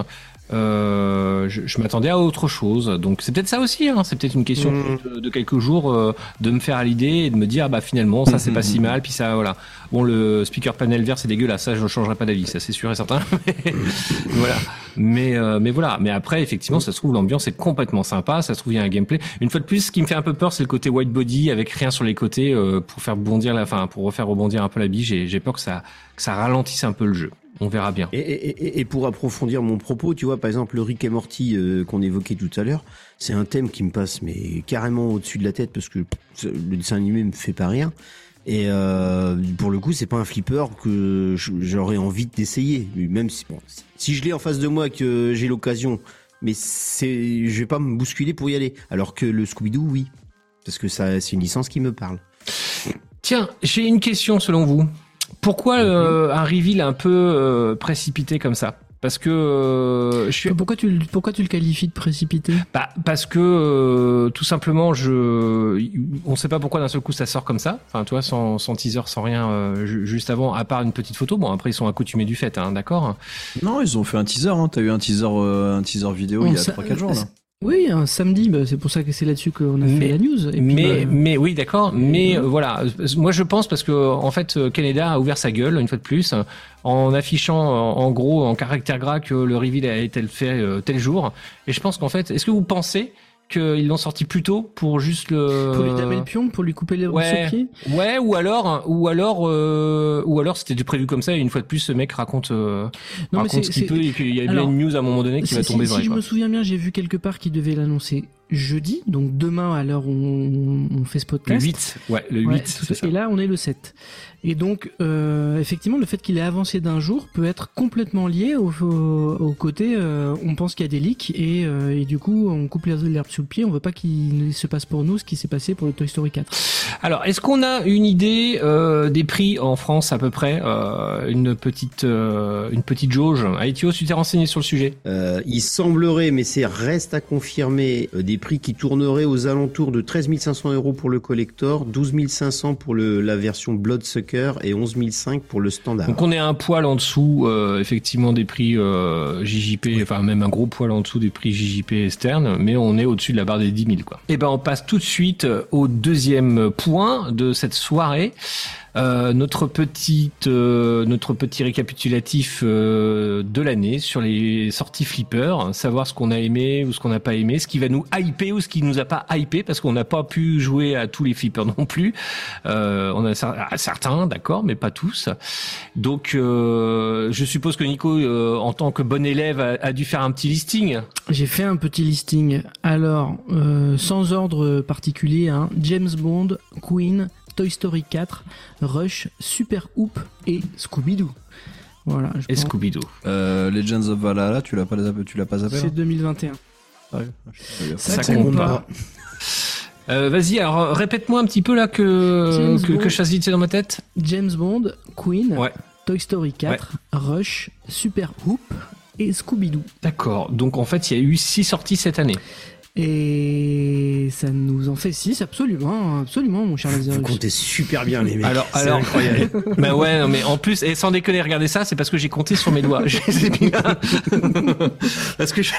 Euh, 0.53 1.47
je, 1.49 1.61
je 1.65 1.81
m'attendais 1.81 2.09
à 2.09 2.17
autre 2.19 2.47
chose. 2.47 2.87
Donc 2.99 3.21
c'est 3.21 3.31
peut-être 3.33 3.47
ça 3.47 3.59
aussi. 3.59 3.89
Hein. 3.89 4.03
C'est 4.03 4.15
peut-être 4.17 4.35
une 4.35 4.45
question 4.45 4.71
Mm. 4.71 4.97
de, 5.15 5.19
de 5.19 5.29
quelques 5.29 5.59
jours 5.59 5.91
euh, 5.93 6.13
de 6.39 6.51
me 6.51 6.59
faire 6.59 6.77
à 6.77 6.83
l'idée 6.83 7.25
et 7.25 7.29
de 7.29 7.35
me 7.35 7.45
dire 7.47 7.65
ah 7.65 7.69
bah 7.69 7.81
finalement 7.81 8.25
ça 8.25 8.39
c'est 8.39 8.51
pas 8.51 8.61
si 8.61 8.77
Mhm. 8.79 8.85
mal. 8.85 9.01
Puis 9.01 9.11
ça 9.11 9.35
voilà. 9.35 9.55
Bon 9.91 10.03
le 10.03 10.45
speaker 10.45 10.73
panel 10.73 11.03
vert 11.03 11.17
c'est 11.17 11.27
dégueulasse. 11.27 11.63
Ça 11.63 11.75
je 11.75 11.83
ne 11.83 11.87
changerai 11.87 12.15
pas 12.15 12.25
d'avis. 12.25 12.45
Ça 12.47 12.59
c'est 12.59 12.71
sûr 12.71 12.91
et 12.91 12.95
certain. 12.95 13.19
Mais 13.47 13.73
voilà. 14.29 14.55
Mais 14.97 15.35
euh, 15.37 15.59
mais 15.59 15.71
voilà. 15.71 15.97
Mais 16.01 16.09
après 16.09 16.41
effectivement 16.41 16.79
ça 16.79 16.91
se 16.91 16.97
trouve 16.97 17.13
l'ambiance 17.13 17.47
est 17.47 17.55
complètement 17.57 18.03
sympa. 18.03 18.41
Ça 18.41 18.53
se 18.53 18.59
trouve 18.59 18.73
il 18.73 18.77
y 18.77 18.79
a 18.79 18.83
un 18.83 18.89
gameplay. 18.89 19.19
Une 19.39 19.49
fois 19.49 19.59
de 19.59 19.65
plus 19.65 19.85
ce 19.85 19.91
qui 19.91 20.01
me 20.01 20.07
fait 20.07 20.15
un 20.15 20.21
peu 20.21 20.33
peur 20.33 20.51
c'est 20.53 20.63
le 20.63 20.67
côté 20.67 20.89
white 20.89 21.09
body 21.11 21.49
avec 21.51 21.69
rien 21.69 21.91
sur 21.91 22.03
les 22.03 22.13
côtés 22.15 22.53
euh, 22.53 22.81
pour 22.81 23.01
faire 23.01 23.15
bondir 23.15 23.53
la 23.53 23.65
fin 23.65 23.87
pour 23.87 24.03
refaire 24.03 24.27
rebondir 24.27 24.63
un 24.63 24.69
peu 24.69 24.79
la 24.79 24.87
bille. 24.87 25.03
J'ai 25.03 25.27
j'ai 25.27 25.39
peur 25.39 25.53
que 25.53 25.59
ça 25.61 25.83
que 26.15 26.21
ça 26.21 26.35
ralentisse 26.35 26.83
un 26.83 26.93
peu 26.93 27.05
le 27.05 27.13
jeu. 27.13 27.31
On 27.63 27.67
verra 27.69 27.91
bien. 27.91 28.09
Et, 28.11 28.19
et- 28.19 28.49
et- 28.65 28.79
et 28.79 28.85
pour 28.85 29.05
approfondir 29.07 29.61
mon 29.61 29.77
propos, 29.77 30.13
tu 30.15 30.25
vois, 30.25 30.37
par 30.37 30.47
exemple, 30.49 30.75
le 30.75 30.81
Rick 30.81 31.03
et 31.03 31.09
Morty 31.09 31.55
euh, 31.55 31.85
qu'on 31.85 32.01
évoquait 32.01 32.35
tout 32.35 32.49
à 32.57 32.63
l'heure, 32.63 32.83
c'est 33.19 33.33
un 33.33 33.45
thème 33.45 33.69
qui 33.69 33.83
me 33.83 33.91
passe 33.91 34.21
mais 34.23 34.63
carrément 34.65 35.09
au-dessus 35.09 35.37
de 35.37 35.43
la 35.43 35.53
tête 35.53 35.71
parce 35.71 35.87
que 35.87 35.99
le 36.43 36.75
dessin 36.75 36.95
animé 36.97 37.23
me 37.23 37.31
fait 37.31 37.53
pas 37.53 37.67
rien. 37.67 37.93
Et 38.47 38.63
euh, 38.65 39.35
pour 39.59 39.69
le 39.69 39.77
coup, 39.77 39.93
c'est 39.93 40.07
pas 40.07 40.17
un 40.17 40.25
flipper 40.25 40.65
que 40.81 41.35
j'aurais 41.37 41.97
envie 41.97 42.25
d'essayer, 42.25 42.87
même 42.95 43.29
si 43.29 43.45
bon, 43.47 43.59
si 43.95 44.15
je 44.15 44.23
l'ai 44.23 44.33
en 44.33 44.39
face 44.39 44.57
de 44.57 44.67
moi 44.67 44.87
et 44.87 44.89
que 44.89 45.33
j'ai 45.35 45.47
l'occasion, 45.47 45.99
mais 46.41 46.53
c'est, 46.55 47.45
je 47.47 47.59
vais 47.59 47.67
pas 47.67 47.77
me 47.77 47.95
bousculer 47.95 48.33
pour 48.33 48.49
y 48.49 48.55
aller. 48.55 48.73
Alors 48.89 49.13
que 49.13 49.27
le 49.27 49.45
Scooby-Doo, 49.45 49.85
oui, 49.87 50.07
parce 50.65 50.79
que 50.79 50.87
ça, 50.87 51.21
c'est 51.21 51.33
une 51.33 51.39
licence 51.41 51.69
qui 51.69 51.79
me 51.79 51.91
parle. 51.93 52.17
Tiens, 53.21 53.47
j'ai 53.61 53.85
une 53.85 53.99
question 53.99 54.39
selon 54.39 54.65
vous. 54.65 54.87
Pourquoi 55.39 55.77
euh, 55.79 56.31
un 56.33 56.43
reveal 56.43 56.81
un 56.81 56.93
peu 56.93 57.09
euh, 57.11 57.75
précipité 57.75 58.37
comme 58.39 58.55
ça? 58.55 58.75
Parce 58.99 59.17
que 59.17 59.31
euh, 59.31 60.25
je 60.27 60.31
suis 60.31 60.53
Pourquoi 60.53 60.75
tu, 60.75 60.87
le- 60.87 61.05
pourquoi 61.11 61.33
tu 61.33 61.41
le 61.41 61.47
qualifies 61.47 61.87
de 61.87 61.91
précipité? 61.91 62.53
Bah, 62.71 62.89
parce 63.03 63.25
que 63.25 63.39
euh, 63.39 64.29
tout 64.29 64.43
simplement 64.43 64.93
je 64.93 65.81
on 66.23 66.35
sait 66.35 66.47
pas 66.47 66.59
pourquoi 66.59 66.79
d'un 66.81 66.87
seul 66.87 67.01
coup 67.01 67.11
ça 67.11 67.25
sort 67.25 67.43
comme 67.43 67.57
ça. 67.57 67.79
Enfin 67.87 68.03
toi 68.03 68.21
sans, 68.21 68.59
sans 68.59 68.75
teaser 68.75 69.01
sans 69.07 69.23
rien 69.23 69.49
euh, 69.49 69.87
ju- 69.87 70.05
juste 70.05 70.29
avant 70.29 70.53
à 70.53 70.65
part 70.65 70.83
une 70.83 70.91
petite 70.91 71.15
photo. 71.17 71.37
Bon 71.37 71.51
après 71.51 71.71
ils 71.71 71.73
sont 71.73 71.87
accoutumés 71.87 72.25
du 72.25 72.35
fait 72.35 72.59
hein, 72.59 72.71
d'accord? 72.73 73.15
Non, 73.63 73.81
ils 73.81 73.97
ont 73.97 74.03
fait 74.03 74.17
un 74.17 74.23
teaser. 74.23 74.49
Hein. 74.49 74.67
T'as 74.71 74.81
eu 74.81 74.91
un 74.91 74.99
teaser, 74.99 75.25
euh, 75.27 75.77
un 75.79 75.81
teaser 75.81 76.11
vidéo 76.13 76.43
On 76.43 76.45
il 76.45 76.53
y 76.53 76.57
a 76.57 76.59
sa- 76.59 76.73
3-4 76.73 76.97
jours 76.99 77.09
là. 77.11 77.23
Oui, 77.63 77.87
un 77.91 78.07
samedi, 78.07 78.49
bah, 78.49 78.65
c'est 78.65 78.77
pour 78.77 78.89
ça 78.89 79.03
que 79.03 79.11
c'est 79.11 79.23
là-dessus 79.25 79.51
qu'on 79.51 79.79
a 79.83 79.85
Mais- 79.85 79.99
fait 79.99 80.07
la 80.07 80.17
news. 80.17 80.47
Et 80.47 80.51
puis, 80.53 80.61
mais 80.61 81.05
bah, 81.05 81.11
mais 81.11 81.37
oui 81.37 81.53
d'accord 81.53 81.93
mais 81.93 82.35
euh, 82.37 82.41
voilà 82.41 82.83
moi 83.17 83.31
je 83.31 83.43
pense 83.43 83.67
parce 83.67 83.83
que 83.83 83.91
en 83.91 84.31
fait 84.31 84.57
Canada 84.73 85.11
a 85.11 85.19
ouvert 85.19 85.37
sa 85.37 85.51
gueule 85.51 85.79
une 85.79 85.87
fois 85.87 85.99
de 85.99 86.03
plus 86.03 86.33
en 86.83 87.13
affichant 87.13 87.59
en, 87.59 87.97
en 87.99 88.11
gros 88.11 88.43
en 88.45 88.55
caractère 88.55 88.97
gras 88.97 89.19
que 89.19 89.35
le 89.35 89.55
reveal 89.57 89.85
a 89.85 89.97
été 89.97 90.23
fait 90.23 90.49
euh, 90.59 90.81
tel 90.81 90.97
jour 90.97 91.33
et 91.67 91.71
je 91.73 91.79
pense 91.79 91.97
qu'en 91.99 92.09
fait 92.09 92.31
est-ce 92.31 92.45
que 92.45 92.51
vous 92.51 92.63
pensez 92.63 93.13
qu'ils 93.51 93.87
l'ont 93.87 93.97
sorti 93.97 94.25
plus 94.25 94.43
tôt 94.43 94.63
pour 94.75 94.99
juste 94.99 95.29
le 95.31 95.71
pour 95.75 95.83
lui 95.83 95.93
damer 95.93 96.15
le 96.15 96.23
pion, 96.23 96.49
pour 96.49 96.63
lui 96.63 96.73
couper 96.73 96.97
les 96.97 97.07
Ouais. 97.07 97.47
pied. 97.49 97.67
Ouais, 97.91 98.17
ou 98.17 98.35
alors, 98.35 98.83
ou 98.87 99.07
alors, 99.07 99.47
euh, 99.47 100.23
ou 100.25 100.39
alors 100.39 100.57
c'était 100.57 100.81
prévu 100.83 101.05
comme 101.05 101.21
ça. 101.21 101.35
Et 101.35 101.39
une 101.39 101.49
fois 101.49 101.61
de 101.61 101.67
plus, 101.67 101.79
ce 101.79 101.91
mec 101.91 102.11
raconte, 102.13 102.51
euh, 102.51 102.87
Non, 103.31 103.43
raconte 103.43 103.65
ce 103.65 103.71
qu'il 103.71 103.85
peut 103.85 104.01
et 104.01 104.11
qu'il 104.11 104.33
y 104.35 104.41
a 104.41 104.51
bien 104.51 104.63
une 104.63 104.77
news 104.77 104.95
à 104.95 104.99
un 104.99 105.03
moment 105.03 105.23
donné 105.23 105.41
qui 105.41 105.53
va 105.53 105.63
tomber 105.63 105.85
si, 105.85 105.91
vrai. 105.91 105.99
Si 105.99 106.05
je 106.05 106.09
quoi. 106.09 106.17
me 106.17 106.21
souviens 106.21 106.49
bien, 106.49 106.63
j'ai 106.63 106.77
vu 106.77 106.91
quelque 106.91 107.17
part 107.17 107.39
qu'il 107.39 107.51
devait 107.51 107.75
l'annoncer 107.75 108.25
jeudi, 108.51 109.01
donc 109.07 109.37
demain 109.37 109.73
à 109.73 109.83
l'heure 109.83 110.05
où 110.07 110.11
on, 110.11 110.87
on 111.01 111.05
fait 111.05 111.19
ce 111.19 111.25
Le 111.25 111.29
podcast. 111.37 111.65
8, 111.65 111.95
ouais, 112.09 112.25
le 112.29 112.41
8, 112.41 112.47
Ouais, 112.47 112.61
c'est 112.65 112.85
tout 112.85 112.93
ça. 112.93 113.07
Et 113.07 113.11
là, 113.11 113.27
on 113.31 113.37
est 113.37 113.47
le 113.47 113.55
7. 113.55 113.93
Et 114.43 114.55
donc, 114.55 114.91
euh, 115.01 115.59
effectivement, 115.59 115.99
le 115.99 116.05
fait 116.07 116.17
qu'il 116.19 116.37
ait 116.39 116.41
avancé 116.41 116.79
d'un 116.81 116.99
jour 116.99 117.27
peut 117.31 117.45
être 117.45 117.71
complètement 117.75 118.27
lié 118.27 118.55
au, 118.55 118.71
au, 118.81 119.35
au 119.39 119.53
côté, 119.53 119.93
euh, 119.95 120.35
on 120.43 120.55
pense 120.55 120.73
qu'il 120.73 120.83
y 120.83 120.89
a 120.89 120.89
des 120.89 120.99
leaks 120.99 121.29
et, 121.35 121.63
euh, 121.65 121.95
et 121.95 122.05
du 122.05 122.17
coup, 122.17 122.49
on 122.49 122.67
coupe 122.67 122.87
les- 122.87 122.95
l'herbe 122.97 123.27
sous 123.29 123.41
le 123.43 123.47
pied. 123.47 123.63
On 123.65 123.69
veut 123.69 123.79
pas 123.79 123.91
qu'il 123.91 124.51
se 124.53 124.65
passe 124.65 124.85
pour 124.87 125.03
nous 125.03 125.19
ce 125.19 125.23
qui 125.25 125.35
s'est 125.35 125.47
passé 125.47 125.75
pour 125.75 125.85
le 125.85 125.93
Toy 125.93 126.07
Story 126.07 126.31
4. 126.31 126.51
Alors, 127.03 127.23
est-ce 127.25 127.39
qu'on 127.39 127.61
a 127.61 127.83
une 127.85 128.03
idée 128.05 128.59
euh, 128.63 129.09
des 129.11 129.23
prix 129.23 129.59
en 129.59 129.75
France 129.75 130.11
à 130.11 130.17
peu 130.17 130.31
près, 130.31 130.59
euh, 130.65 131.27
une 131.29 131.55
petite, 131.55 132.03
euh, 132.03 132.69
une 132.71 132.81
petite 132.83 133.11
jauge? 133.11 133.45
Aetios, 133.61 133.91
tu 133.91 134.05
t'es 134.05 134.13
renseigné 134.13 134.47
sur 134.47 134.59
le 134.59 134.65
sujet? 134.65 134.95
Euh, 135.05 135.41
il 135.45 135.61
semblerait, 135.61 136.31
mais 136.31 136.43
c'est 136.43 136.65
reste 136.65 137.13
à 137.13 137.21
confirmer, 137.21 138.09
euh, 138.15 138.23
des 138.23 138.39
prix 138.41 138.59
qui 138.59 138.73
tourneraient 138.73 139.23
aux 139.23 139.47
alentours 139.47 139.93
de 139.93 140.01
13 140.01 140.37
500 140.37 140.73
euros 140.73 140.91
pour 140.91 141.09
le 141.09 141.21
collector, 141.21 141.85
12 141.85 142.27
500 142.27 142.75
pour 142.75 142.93
le, 142.93 143.21
la 143.21 143.37
version 143.37 143.73
Bloodsucker 143.73 144.53
et 144.63 144.73
11 144.73 144.95
500 145.09 145.39
pour 145.47 145.61
le 145.61 145.69
standard. 145.69 146.07
Donc 146.07 146.21
on 146.21 146.31
est 146.31 146.37
un 146.37 146.53
poil 146.53 146.85
en 146.85 146.95
dessous, 146.95 147.45
euh, 147.45 147.79
effectivement, 147.79 148.33
des 148.33 148.43
prix 148.43 148.77
euh, 148.77 149.45
JJP, 149.45 150.01
enfin 150.01 150.21
même 150.21 150.43
un 150.43 150.49
gros 150.49 150.67
poil 150.67 150.91
en 150.91 150.99
dessous 150.99 151.19
des 151.19 151.29
prix 151.29 151.53
JJP 151.53 151.93
externes, 151.93 152.57
mais 152.59 152.75
on 152.75 152.97
est 152.97 153.05
au-dessus 153.05 153.31
de 153.31 153.37
la 153.37 153.45
barre 153.45 153.59
des 153.59 153.71
10 153.71 153.85
000. 153.85 153.97
Quoi. 154.05 154.19
Et 154.27 154.35
ben 154.35 154.47
on 154.47 154.59
passe 154.59 154.85
tout 154.85 154.97
de 154.97 155.03
suite 155.03 155.47
au 155.71 155.87
deuxième 155.87 156.71
point 156.71 157.31
de 157.31 157.53
cette 157.53 157.73
soirée. 157.73 158.33
Euh, 158.97 159.31
notre 159.31 159.67
petite, 159.67 160.47
euh, 160.47 161.05
notre 161.05 161.33
petit 161.33 161.63
récapitulatif 161.63 162.59
euh, 162.61 163.41
de 163.41 163.61
l'année 163.61 163.99
sur 163.99 164.19
les 164.19 164.69
sorties 164.71 165.05
flipper, 165.05 165.55
savoir 165.71 166.07
ce 166.07 166.13
qu'on 166.13 166.29
a 166.29 166.37
aimé 166.39 166.83
ou 166.83 166.91
ce 166.91 166.99
qu'on 166.99 167.07
n'a 167.07 167.21
pas 167.21 167.33
aimé, 167.35 167.57
ce 167.57 167.67
qui 167.67 167.79
va 167.79 167.87
nous 167.87 168.05
hyper 168.17 168.53
ou 168.55 168.59
ce 168.59 168.67
qui 168.67 168.83
nous 168.83 168.99
a 168.99 169.05
pas 169.05 169.25
hypé 169.33 169.63
parce 169.63 169.79
qu'on 169.79 169.93
n'a 169.93 170.03
pas 170.03 170.23
pu 170.25 170.59
jouer 170.59 170.97
à 170.97 171.07
tous 171.07 171.23
les 171.23 171.33
flippers 171.33 171.65
non 171.77 171.85
plus. 171.85 172.13
Euh, 172.65 173.13
on 173.15 173.23
a 173.25 173.31
cer- 173.31 173.77
certains, 173.77 174.27
d'accord, 174.27 174.63
mais 174.65 174.75
pas 174.75 174.91
tous. 174.91 175.29
Donc, 175.95 176.31
euh, 176.35 177.31
je 177.31 177.45
suppose 177.45 177.77
que 177.77 177.85
Nico, 177.85 178.17
euh, 178.17 178.57
en 178.57 178.73
tant 178.73 178.91
que 178.91 179.03
bon 179.03 179.25
élève, 179.25 179.61
a, 179.61 179.77
a 179.81 179.93
dû 179.93 180.03
faire 180.03 180.21
un 180.21 180.31
petit 180.31 180.49
listing. 180.49 180.99
J'ai 181.29 181.45
fait 181.45 181.63
un 181.63 181.77
petit 181.77 182.03
listing. 182.03 182.61
Alors, 182.83 183.37
sans 183.97 184.33
ordre 184.33 184.81
particulier, 184.81 185.47
hein, 185.47 185.69
James 185.81 186.09
Bond, 186.17 186.57
Queen, 186.81 187.29
Toy 187.55 187.69
Story 187.69 188.03
4, 188.09 188.43
Rush, 188.81 189.27
Super 189.39 189.87
Hoop 189.95 190.19
et 190.47 190.61
Scooby-Doo. 190.77 191.31
Voilà, 192.05 192.31
je 192.35 192.45
Et 192.49 192.55
pense. 192.55 192.63
Scooby-Doo. 192.65 193.01
Euh, 193.25 193.69
Legends 193.69 194.07
of 194.09 194.19
Valhalla, 194.19 194.61
tu 194.61 194.75
l'as 194.75 194.85
pas, 194.85 194.95
tu 195.25 195.37
l'as 195.37 195.45
pas 195.45 195.59
zappé 195.59 195.75
là 195.75 195.81
C'est 195.81 195.93
2021. 195.93 196.51
Ouais, 197.13 197.27
je 197.51 197.61
sais 197.61 197.83
pas 197.83 197.89
gaffe. 197.91 197.99
Ça 197.99 198.23
Ça 198.23 198.33
compte 198.35 198.45
compte 198.45 198.55
pas. 198.57 198.67
pas. 198.67 198.87
Euh, 200.09 200.29
Vas-y, 200.29 200.59
alors 200.59 200.95
répète-moi 200.95 201.39
un 201.39 201.45
petit 201.45 201.61
peu 201.61 201.75
là 201.75 201.87
que 201.87 202.49
James 202.53 202.81
que, 202.81 202.93
Bond. 202.93 202.97
que 202.99 203.09
je 203.09 203.15
fasse 203.15 203.29
vite 203.29 203.47
dans 203.49 203.57
ma 203.57 203.67
tête. 203.67 204.01
James 204.17 204.51
Bond, 204.51 204.91
Queen, 205.15 205.57
Ouais. 205.57 205.71
Toy 206.05 206.19
Story 206.19 206.53
4, 206.53 206.93
Rush, 207.13 207.69
Super 207.87 208.31
Hoop 208.47 208.59
et 209.19 209.31
Scooby-Doo. 209.31 209.83
D'accord. 210.01 210.51
Donc 210.51 210.77
en 210.77 210.85
fait, 210.85 211.11
il 211.11 211.17
y 211.17 211.19
a 211.19 211.23
eu 211.23 211.37
six 211.37 211.63
sorties 211.63 211.95
cette 211.97 212.17
année. 212.17 212.35
Et 212.97 214.27
ça 214.31 214.49
nous 214.49 214.89
en 214.89 214.97
fait 214.97 215.13
6, 215.13 215.41
absolument, 215.41 216.19
absolument, 216.19 216.65
mon 216.65 216.75
cher 216.75 216.91
Vous 216.91 216.97
Lazarus. 216.97 217.21
comptez 217.21 217.49
super 217.49 218.03
bien 218.03 218.21
les 218.21 218.35
mecs. 218.35 218.45
Alors, 218.45 218.67
alors, 218.73 218.97
incroyable. 218.97 219.49
bah 219.77 219.95
ouais, 219.95 220.19
non, 220.19 220.27
mais 220.27 220.43
en 220.43 220.57
plus, 220.57 220.83
et 220.83 220.95
sans 220.95 221.11
déconner, 221.11 221.41
regardez 221.41 221.69
ça, 221.69 221.85
c'est 221.85 221.95
parce 221.95 222.09
que 222.09 222.17
j'ai 222.17 222.27
compté 222.27 222.57
sur 222.57 222.71
mes 222.71 222.81
doigts. 222.81 223.03
Je 223.05 223.19
les 223.27 223.45
ai 223.45 223.49
mis 223.49 223.71
là. 223.71 223.97
parce 225.37 225.53
que 225.53 225.61
je... 225.61 225.71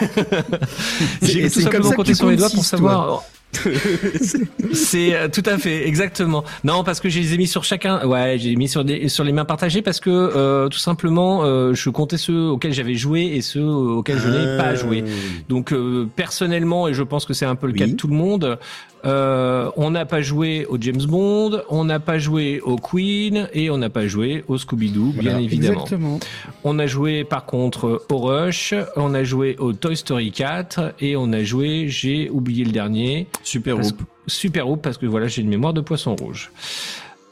j'ai 1.20 1.50
tout 1.50 1.60
simplement 1.60 1.90
compté 1.92 2.14
sur 2.14 2.28
mes 2.28 2.36
doigts 2.36 2.50
pour 2.50 2.64
savoir. 2.64 3.24
c'est 4.72 5.14
euh, 5.14 5.28
tout 5.28 5.42
à 5.46 5.58
fait, 5.58 5.86
exactement. 5.86 6.44
Non, 6.64 6.84
parce 6.84 7.00
que 7.00 7.08
je 7.08 7.18
les 7.18 7.34
ai 7.34 7.36
mis 7.36 7.46
sur 7.46 7.64
chacun. 7.64 8.04
Ouais, 8.06 8.36
j'ai 8.38 8.56
mis 8.56 8.68
sur 8.68 8.84
des 8.84 9.08
sur 9.08 9.24
les 9.24 9.32
mains 9.32 9.44
partagées 9.44 9.82
parce 9.82 10.00
que 10.00 10.10
euh, 10.10 10.68
tout 10.68 10.78
simplement, 10.78 11.44
euh, 11.44 11.74
je 11.74 11.90
comptais 11.90 12.16
ceux 12.16 12.48
auxquels 12.48 12.72
j'avais 12.72 12.94
joué 12.94 13.22
et 13.22 13.42
ceux 13.42 13.64
auxquels 13.64 14.18
je 14.18 14.28
n'ai 14.28 14.56
pas 14.56 14.74
joué. 14.74 15.04
Donc 15.48 15.72
euh, 15.72 16.08
personnellement, 16.16 16.88
et 16.88 16.94
je 16.94 17.02
pense 17.02 17.24
que 17.24 17.34
c'est 17.34 17.46
un 17.46 17.54
peu 17.54 17.66
le 17.66 17.72
cas 17.72 17.86
de 17.86 17.92
tout 17.92 18.08
le 18.08 18.14
monde, 18.14 18.58
euh, 19.04 19.70
on 19.76 19.90
n'a 19.90 20.04
pas 20.04 20.22
joué 20.22 20.66
au 20.66 20.76
James 20.80 21.02
Bond, 21.02 21.62
on 21.68 21.84
n'a 21.84 22.00
pas 22.00 22.18
joué 22.18 22.60
au 22.60 22.76
Queen 22.76 23.48
et 23.52 23.70
on 23.70 23.78
n'a 23.78 23.90
pas 23.90 24.06
joué 24.06 24.44
au 24.48 24.56
Scooby-Doo, 24.56 25.12
bien 25.18 25.38
évidemment. 25.38 25.82
Exactement. 25.82 26.20
On 26.64 26.78
a 26.78 26.86
joué 26.86 27.24
par 27.24 27.44
contre 27.44 28.04
au 28.10 28.18
Rush, 28.18 28.74
on 28.96 29.14
a 29.14 29.24
joué 29.24 29.56
au 29.58 29.72
Toy 29.72 29.96
Story 29.96 30.30
4 30.30 30.94
et 31.00 31.16
on 31.16 31.32
a 31.32 31.42
joué, 31.42 31.88
j'ai 31.88 32.30
oublié 32.30 32.64
le 32.64 32.72
dernier, 32.72 33.26
Super 33.42 33.78
Hoop. 33.78 34.02
Super 34.28 34.68
Hoop 34.68 34.82
parce 34.82 34.98
que 34.98 35.06
voilà, 35.06 35.26
j'ai 35.26 35.42
une 35.42 35.48
mémoire 35.48 35.72
de 35.72 35.80
poisson 35.80 36.14
rouge. 36.14 36.52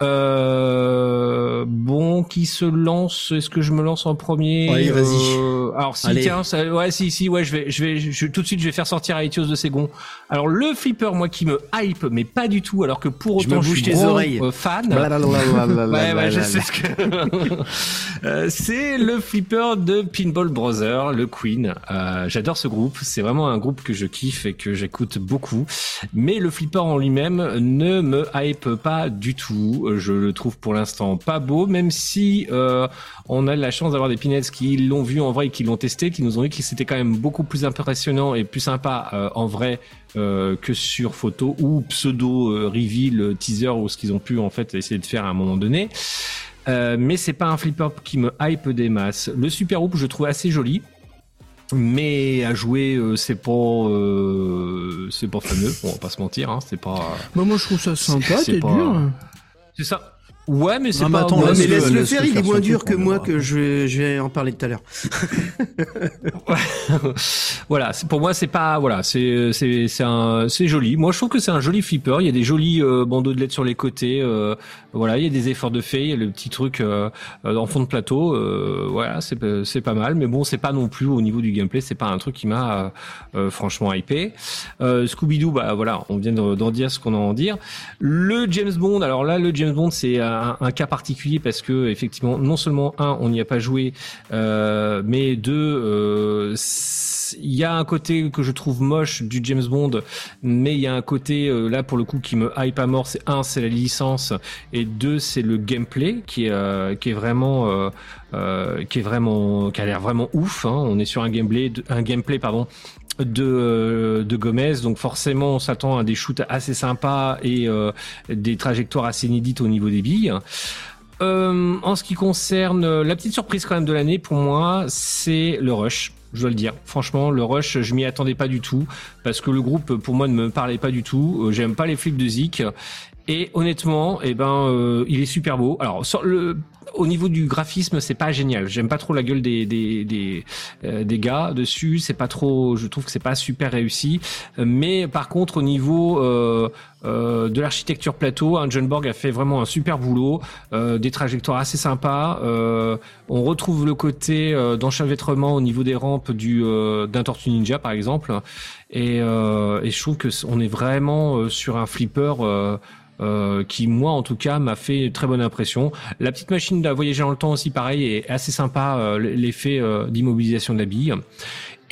Euh, 0.03 1.65
bon, 1.67 2.23
qui 2.23 2.47
se 2.47 2.65
lance? 2.65 3.33
Est-ce 3.37 3.51
que 3.51 3.61
je 3.61 3.73
me 3.73 3.83
lance 3.83 4.07
en 4.07 4.15
premier? 4.15 4.71
Ouais, 4.71 4.91
vas-y. 4.91 5.37
Euh, 5.39 5.73
alors 5.77 5.97
si 5.97 6.07
Allez. 6.07 6.23
tiens, 6.23 6.43
ça- 6.43 6.65
ouais, 6.73 6.91
si 6.91 7.11
si, 7.11 7.29
ouais, 7.29 7.45
je 7.45 7.53
vais, 7.53 7.71
je 7.71 7.85
vais, 7.85 7.99
je, 7.99 8.27
tout 8.27 8.43
de 8.43 8.47
suite, 8.47 8.61
je 8.61 8.65
vais 8.65 8.73
faire 8.73 8.87
sortir 8.87 9.19
Aetios 9.19 9.45
de 9.47 9.55
ses 9.55 9.71
gonds. 9.71 9.91
Alors 10.31 10.49
le 10.49 10.75
flipper, 10.75 11.15
moi, 11.15 11.29
qui 11.29 11.45
me 11.47 11.59
hype, 11.75 12.05
mais 12.11 12.25
pas 12.25 12.49
du 12.49 12.63
tout, 12.63 12.83
alors 12.85 12.99
que 13.01 13.09
pour 13.09 13.41
Je 13.43 13.49
me 13.49 13.55
autant, 13.55 13.63
je, 13.63 13.71
suis 13.73 13.83
tes 13.83 13.93
gros, 13.93 14.05
oreilles. 14.07 14.41
euh, 14.43 14.51
fan. 14.51 14.87
Ouais, 14.93 16.13
ouais, 16.15 16.31
je 16.31 16.41
sais 16.41 16.61
ce 16.61 16.73
que. 16.73 17.61
Euh, 18.23 18.49
c'est 18.51 18.99
le 18.99 19.19
flipper 19.19 19.77
de 19.79 20.03
Pinball 20.03 20.49
Brothers, 20.49 21.13
le 21.13 21.27
Queen. 21.27 21.75
J'adore 22.27 22.59
ce 22.59 22.69
groupe. 22.69 22.99
C'est 23.01 23.23
vraiment 23.23 23.49
un 23.49 23.57
groupe 23.57 23.83
que 23.83 23.95
je 23.95 24.05
kiffe 24.05 24.45
et 24.45 24.53
que 24.53 24.75
j'écoute 24.75 25.17
beaucoup. 25.19 25.65
Mais 26.13 26.39
le 26.39 26.51
flipper 26.51 26.83
en 26.83 26.99
lui-même 26.99 27.37
ne 27.59 28.03
me 28.03 28.27
hype 28.35 28.75
pas 28.75 29.09
du 29.09 29.35
tout. 29.35 29.90
Beau. 29.93 29.99
Je 29.99 30.13
le 30.13 30.33
trouve 30.33 30.59
pour 30.59 30.75
l'instant 30.75 31.17
pas 31.17 31.39
beau, 31.39 31.67
même 31.67 31.91
si 31.91 32.47
euh, 32.51 32.89
on 33.29 33.47
a 33.47 33.57
la 33.57 33.71
chance 33.71 33.93
d'avoir 33.93 34.09
des 34.09 34.17
Pinettes 34.17 34.51
qui 34.51 34.77
l'ont 34.77 35.03
vu 35.03 35.21
en 35.21 35.33
vrai 35.33 35.47
et 35.47 35.51
qui 35.51 35.65
l'ont 35.65 35.77
testé, 35.77 36.11
qui 36.11 36.23
nous 36.23 36.39
ont 36.39 36.43
dit 36.43 36.51
que 36.51 36.63
c'était 36.63 36.85
quand 36.85 36.97
même 36.97 37.17
beaucoup 37.17 37.45
plus 37.45 37.65
impressionnant 37.65 38.35
et 38.35 38.45
plus 38.45 38.61
sympa 38.61 39.11
euh, 39.13 39.31
en 39.35 39.47
vrai 39.47 39.81
euh, 40.17 40.57
que 40.57 40.75
sur 40.75 41.15
photo 41.15 41.57
ou 41.61 41.83
pseudo 41.83 42.53
euh, 42.53 42.69
reveal 42.69 43.37
teaser 43.39 43.69
ou 43.69 43.89
ce 43.89 43.97
qu'ils 43.97 44.13
ont 44.13 44.19
pu 44.19 44.39
en 44.39 44.51
fait 44.51 44.75
essayer 44.75 44.99
de 44.99 45.07
faire 45.07 45.25
à 45.25 45.29
un 45.29 45.35
moment 45.35 45.57
donné. 45.57 45.89
Euh, 46.69 46.97
mais 46.99 47.17
c'est 47.17 47.33
pas 47.33 47.47
un 47.47 47.57
flipper 47.57 47.89
qui 48.05 48.19
me 48.19 48.33
hype 48.41 48.69
des 48.69 48.89
masses. 48.89 49.31
Le 49.37 49.49
Super 49.49 49.83
Hoop, 49.83 49.97
je 49.97 50.07
trouve 50.07 50.27
assez 50.27 50.51
joli. 50.51 50.83
Mais 51.73 52.45
à 52.45 52.53
jouer, 52.53 52.97
euh, 52.97 53.15
c'est 53.15 53.37
pas, 53.37 53.53
euh, 53.53 55.09
c'est 55.11 55.29
pas 55.29 55.39
fameux. 55.41 55.73
On 55.85 55.93
va 55.93 55.99
pas 55.99 56.11
se 56.11 56.21
mentir, 56.21 56.51
hein, 56.51 56.59
c'est 56.67 56.81
pas. 56.81 57.17
Bah, 57.35 57.45
moi, 57.45 57.57
je 57.57 57.65
trouve 57.65 57.81
ça 57.81 57.95
sympa, 57.95 58.39
c'est 58.39 58.55
t'es 58.55 58.59
dur. 58.59 59.11
C'est 59.81 59.85
ça. 59.85 60.13
Ouais, 60.49 60.81
mais 60.81 60.91
c'est 60.91 61.05
pas. 61.09 61.21
attends, 61.21 61.41
ouais, 61.43 61.53
mais 61.57 61.67
laisse-le 61.67 62.01
laisse-le 62.01 62.05
faire, 62.05 62.25
il 62.25 62.37
est 62.37 62.43
moins 62.43 62.59
dur 62.61 62.85
que 62.85 62.95
moi 62.95 63.19
que 63.21 63.39
je 63.39 63.57
vais, 63.59 63.89
je 63.89 64.03
vais 64.03 64.19
en 64.19 64.29
parler 64.29 64.53
tout 64.53 64.65
à 64.65 64.69
l'heure. 64.69 64.81
voilà, 67.69 67.93
pour 68.09 68.21
moi 68.21 68.35
c'est 68.35 68.47
pas 68.47 68.79
voilà, 68.79 69.03
c'est 69.03 69.53
c'est 69.53 69.89
c'est 69.89 70.03
un 70.03 70.49
c'est 70.49 70.67
joli. 70.67 70.97
Moi 70.97 71.13
je 71.13 71.19
trouve 71.19 71.29
que 71.29 71.39
c'est 71.39 71.51
un 71.51 71.61
joli 71.61 71.83
flipper, 71.83 72.17
il 72.21 72.27
y 72.27 72.29
a 72.29 72.33
des 72.33 72.43
jolis 72.43 72.83
euh, 72.83 73.05
bandeaux 73.05 73.33
de 73.33 73.41
LED 73.41 73.53
sur 73.53 73.65
les 73.65 73.75
côtés 73.75 74.21
euh, 74.23 74.55
voilà, 74.93 75.19
il 75.19 75.25
y 75.25 75.27
a 75.27 75.31
des 75.31 75.49
efforts 75.51 75.71
de 75.71 75.81
fait, 75.81 76.03
il 76.03 76.09
y 76.11 76.13
a 76.13 76.17
le 76.17 76.31
petit 76.31 76.49
truc 76.51 76.81
euh, 76.81 77.11
euh, 77.45 77.57
en 77.57 77.67
fond 77.67 77.81
de 77.81 77.87
plateau 77.87 78.35
euh, 78.35 78.87
voilà, 78.91 79.21
c'est 79.21 79.37
pas- 79.37 79.65
c'est 79.65 79.81
pas 79.81 79.95
mal 79.95 80.15
mais 80.15 80.27
bon, 80.27 80.43
c'est 80.45 80.59
pas 80.59 80.73
non 80.73 80.89
plus 80.89 81.07
au 81.07 81.21
niveau 81.21 81.41
du 81.41 81.53
gameplay, 81.53 81.81
c'est 81.81 81.95
pas 81.95 82.07
un 82.09 82.19
truc 82.19 82.35
qui 82.35 82.47
m'a 82.47 82.93
euh, 83.35 83.51
franchement 83.51 83.93
hypé. 83.93 84.33
Euh, 84.81 85.07
Scooby 85.07 85.39
Doo 85.39 85.53
bah 85.53 85.75
voilà, 85.75 86.01
on 86.09 86.17
vient 86.17 86.33
de- 86.33 86.55
d'en 86.55 86.71
dire 86.71 86.91
ce 86.91 86.99
qu'on 86.99 87.15
a 87.15 87.17
à 87.17 87.21
en 87.21 87.35
dire. 87.35 87.57
Le 88.01 88.51
James 88.51 88.73
Bond, 88.73 89.01
alors 89.03 89.25
là 89.25 89.39
le 89.39 89.55
James 89.55 89.73
Bond 89.73 89.91
c'est 89.91 90.19
un, 90.61 90.71
cas 90.71 90.87
particulier 90.87 91.39
parce 91.39 91.63
que 91.63 91.89
effectivement 91.89 92.39
non 92.39 92.57
seulement 92.57 92.95
un 92.99 93.17
on 93.21 93.29
n'y 93.29 93.41
a 93.41 93.45
pas 93.45 93.59
joué 93.59 93.93
euh, 94.33 95.03
mais 95.05 95.37
deux, 95.37 95.53
euh, 95.53 96.55
il 97.39 97.55
y 97.55 97.65
a 97.65 97.75
un 97.75 97.85
côté 97.85 98.31
que 98.31 98.43
je 98.43 98.53
trouve 98.53 98.83
moche 98.83 99.23
du 99.23 99.41
James 99.43 99.65
Bond, 99.65 100.03
mais 100.43 100.75
il 100.75 100.81
y 100.81 100.87
a 100.87 100.95
un 100.95 101.03
côté 101.03 101.49
euh, 101.49 101.69
là 101.69 101.83
pour 101.83 101.99
le 101.99 102.05
coup 102.05 102.19
qui 102.19 102.37
me 102.37 102.53
hype 102.57 102.79
à 102.79 102.87
mort. 102.87 103.07
C'est 103.07 103.29
un, 103.29 103.43
c'est 103.43 103.61
la 103.61 103.69
licence, 103.69 104.33
et 104.73 104.85
deux, 104.85 105.19
c'est 105.19 105.43
le 105.43 105.57
gameplay 105.57 106.23
qui 106.27 106.47
est 106.47 107.13
vraiment 107.13 107.91
qui 108.89 108.99
est 108.99 109.03
vraiment 109.03 109.71
qui 109.71 109.81
a 109.81 109.87
l'air 109.87 110.01
vraiment 110.01 110.29
ouf. 110.33 110.65
hein. 110.65 110.73
On 110.73 110.99
est 110.99 111.05
sur 111.05 111.23
un 111.23 111.31
gameplay, 111.31 111.73
un 111.89 112.03
gameplay 112.03 112.39
pardon 112.39 112.67
de 113.25 113.45
euh, 113.45 114.25
de 114.25 114.37
Gomez 114.37 114.75
donc 114.83 114.99
forcément 114.99 115.57
on 115.57 115.59
s'attend 115.59 115.99
à 115.99 116.05
des 116.05 116.15
shoots 116.15 116.43
assez 116.49 116.75
sympas 116.75 117.39
et 117.43 117.69
euh, 117.69 117.93
des 118.29 118.57
trajectoires 118.57 119.05
assez 119.05 119.27
inédites 119.27 119.61
au 119.61 119.69
niveau 119.69 119.91
des 119.91 120.03
billes 120.03 120.33
euh, 121.23 121.77
en 121.83 121.97
ce 121.97 122.05
qui 122.05 122.15
concerne 122.15 123.03
la 123.03 123.17
petite 123.17 123.33
surprise 123.33 123.67
quand 123.67 123.75
même 123.75 123.85
de 123.85 123.93
l'année 123.93 124.19
pour 124.19 124.39
moi, 124.39 124.87
c'est 124.89 125.59
le 125.61 125.75
rush. 125.75 126.15
Je 126.33 126.41
dois 126.41 126.49
le 126.49 126.55
dire. 126.55 126.73
Franchement, 126.87 127.31
le 127.31 127.45
rush, 127.45 127.79
je 127.81 127.95
m'y 127.95 128.07
attendais 128.07 128.35
pas 128.35 128.49
du 128.49 128.63
tout 128.63 128.87
parce 129.23 129.43
que 129.43 129.51
le 129.51 129.61
groupe, 129.61 129.97
pour 129.97 130.15
moi, 130.15 130.29
ne 130.29 130.33
me 130.33 130.49
parlait 130.49 130.79
pas 130.79 130.91
du 130.91 131.03
tout. 131.03 131.49
J'aime 131.51 131.75
pas 131.75 131.85
les 131.85 131.97
flips 131.97 132.17
de 132.17 132.27
Zik. 132.27 132.63
Et 133.29 133.51
honnêtement, 133.53 134.21
eh 134.23 134.33
ben, 134.33 135.05
il 135.09 135.21
est 135.21 135.27
super 135.27 135.59
beau. 135.59 135.77
Alors, 135.81 136.07
le, 136.23 136.57
au 136.95 137.07
niveau 137.07 137.29
du 137.29 137.47
graphisme, 137.47 138.01
c'est 138.01 138.15
pas 138.15 138.33
génial. 138.33 138.69
J'aime 138.69 138.89
pas 138.89 138.99
trop 138.99 139.15
la 139.15 139.23
gueule 139.23 139.43
des 139.43 139.67
des 139.67 140.05
des, 140.05 140.45
euh, 140.85 141.05
des 141.05 141.19
gars 141.19 141.53
dessus. 141.53 141.99
C'est 141.99 142.15
pas 142.15 142.29
trop. 142.29 142.77
Je 142.77 142.87
trouve 142.87 143.05
que 143.05 143.11
c'est 143.11 143.19
pas 143.19 143.35
super 143.35 143.73
réussi. 143.73 144.21
Mais 144.59 145.07
par 145.07 145.29
contre, 145.29 145.59
au 145.59 145.63
niveau 145.63 146.21
euh, 146.21 146.69
euh, 147.05 147.49
de 147.49 147.61
l'architecture 147.61 148.15
plateau, 148.15 148.59
un 148.59 148.69
John 148.69 148.87
Borg 148.87 149.07
a 149.07 149.13
fait 149.13 149.31
vraiment 149.31 149.61
un 149.63 149.65
super 149.65 149.99
boulot. 149.99 150.41
Des 150.73 151.11
trajectoires 151.11 151.59
assez 151.59 151.79
sympas. 151.79 152.41
On 153.29 153.43
retrouve 153.43 153.87
le 153.87 153.95
côté 153.95 154.55
d'enchevêtrement 154.79 155.55
au 155.55 155.61
niveau 155.61 155.83
des 155.83 155.95
rampes 155.95 156.33
du 156.33 156.63
d'un 156.63 157.23
Tortue 157.23 157.51
Ninja 157.51 157.79
par 157.79 157.93
exemple. 157.93 158.33
Et, 158.91 159.17
et 159.17 159.21
je 159.91 160.01
trouve 160.01 160.17
que 160.17 160.29
on 160.47 160.61
est 160.61 160.69
vraiment 160.69 161.49
sur 161.49 161.77
un 161.77 161.87
flipper. 161.87 162.35
qui 163.69 163.87
moi 163.87 164.13
en 164.13 164.23
tout 164.23 164.37
cas 164.37 164.59
m'a 164.59 164.77
fait 164.77 165.07
une 165.07 165.13
très 165.13 165.27
bonne 165.27 165.43
impression. 165.43 165.93
La 166.21 166.33
petite 166.33 166.51
machine 166.51 166.80
à 166.87 166.93
voyager 166.93 167.21
dans 167.23 167.31
le 167.31 167.37
temps 167.37 167.53
aussi 167.53 167.71
pareil 167.71 168.05
est 168.05 168.29
assez 168.31 168.53
sympa 168.53 168.97
euh, 168.99 169.19
l'effet 169.19 169.79
euh, 169.81 170.07
d'immobilisation 170.09 170.75
de 170.75 170.79
la 170.79 170.85
bille. 170.85 171.15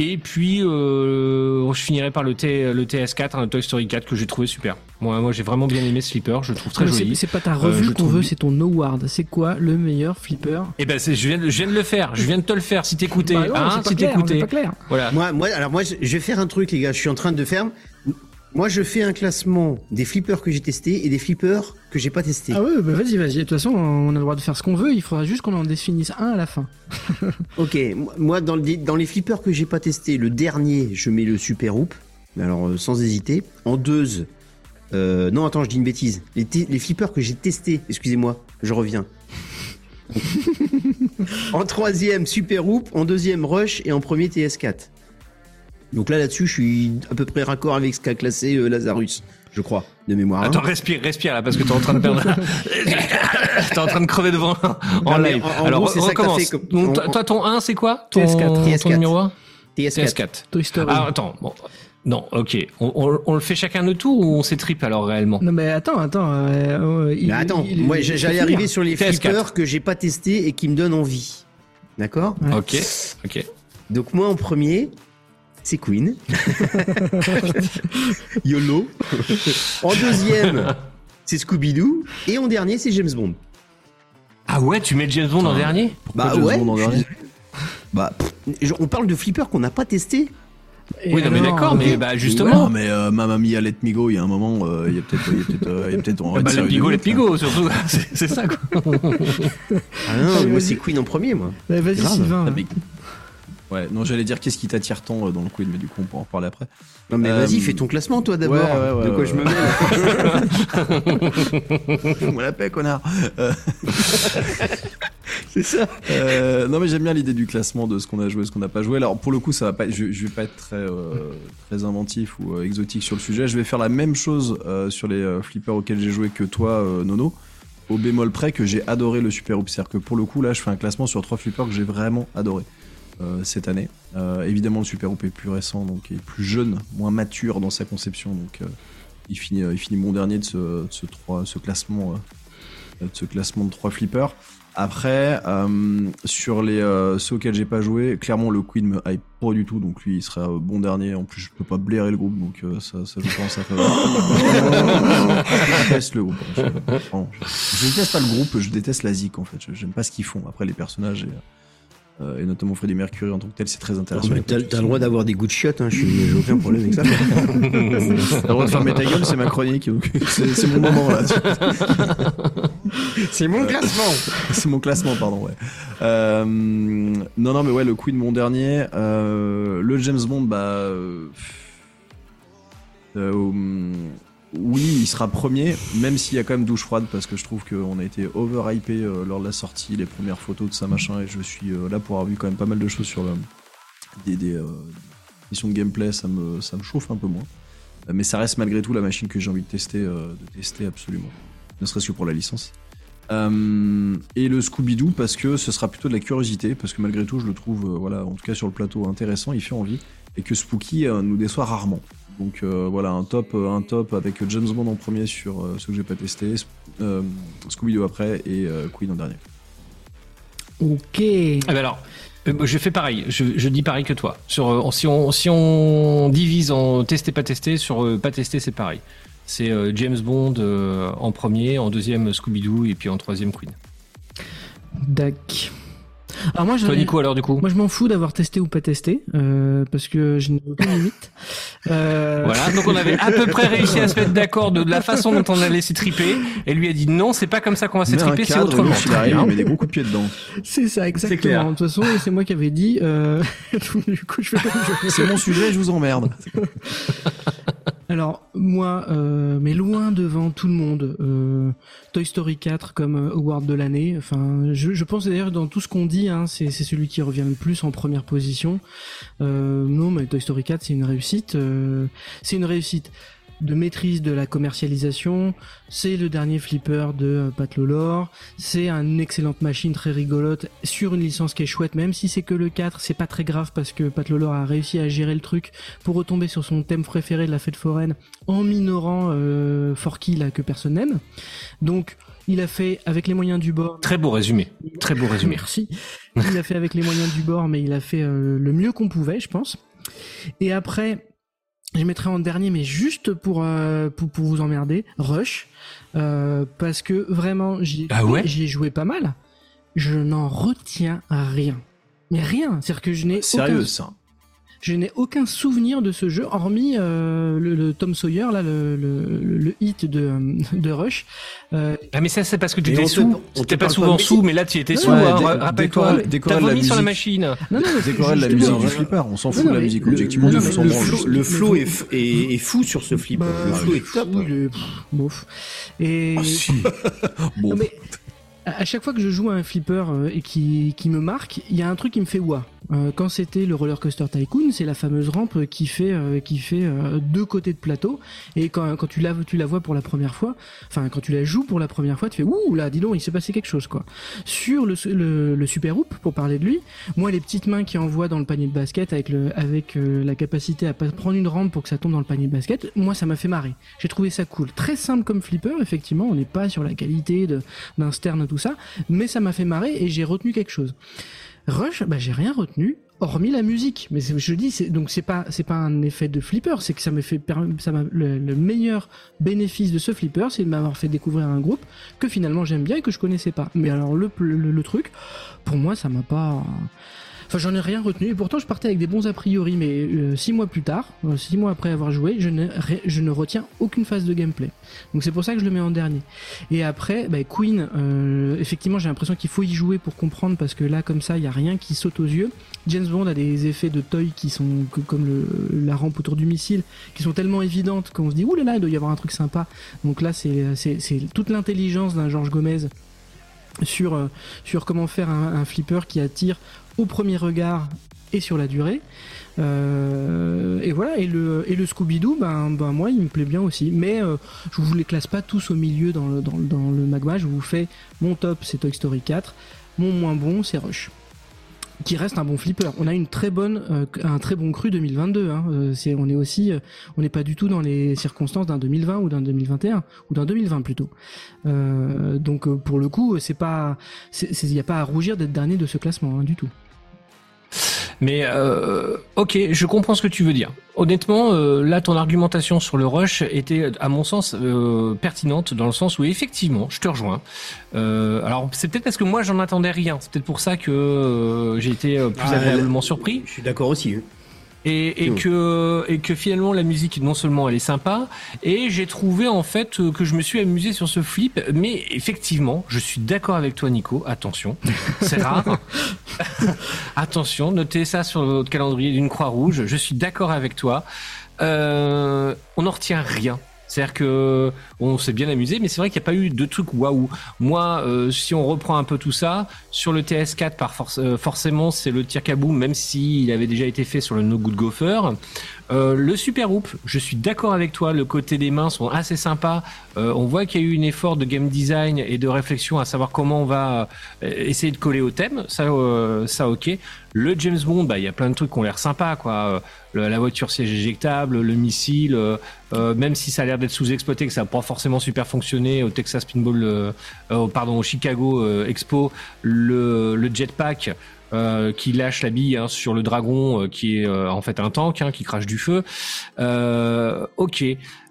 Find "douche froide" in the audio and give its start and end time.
186.65-187.05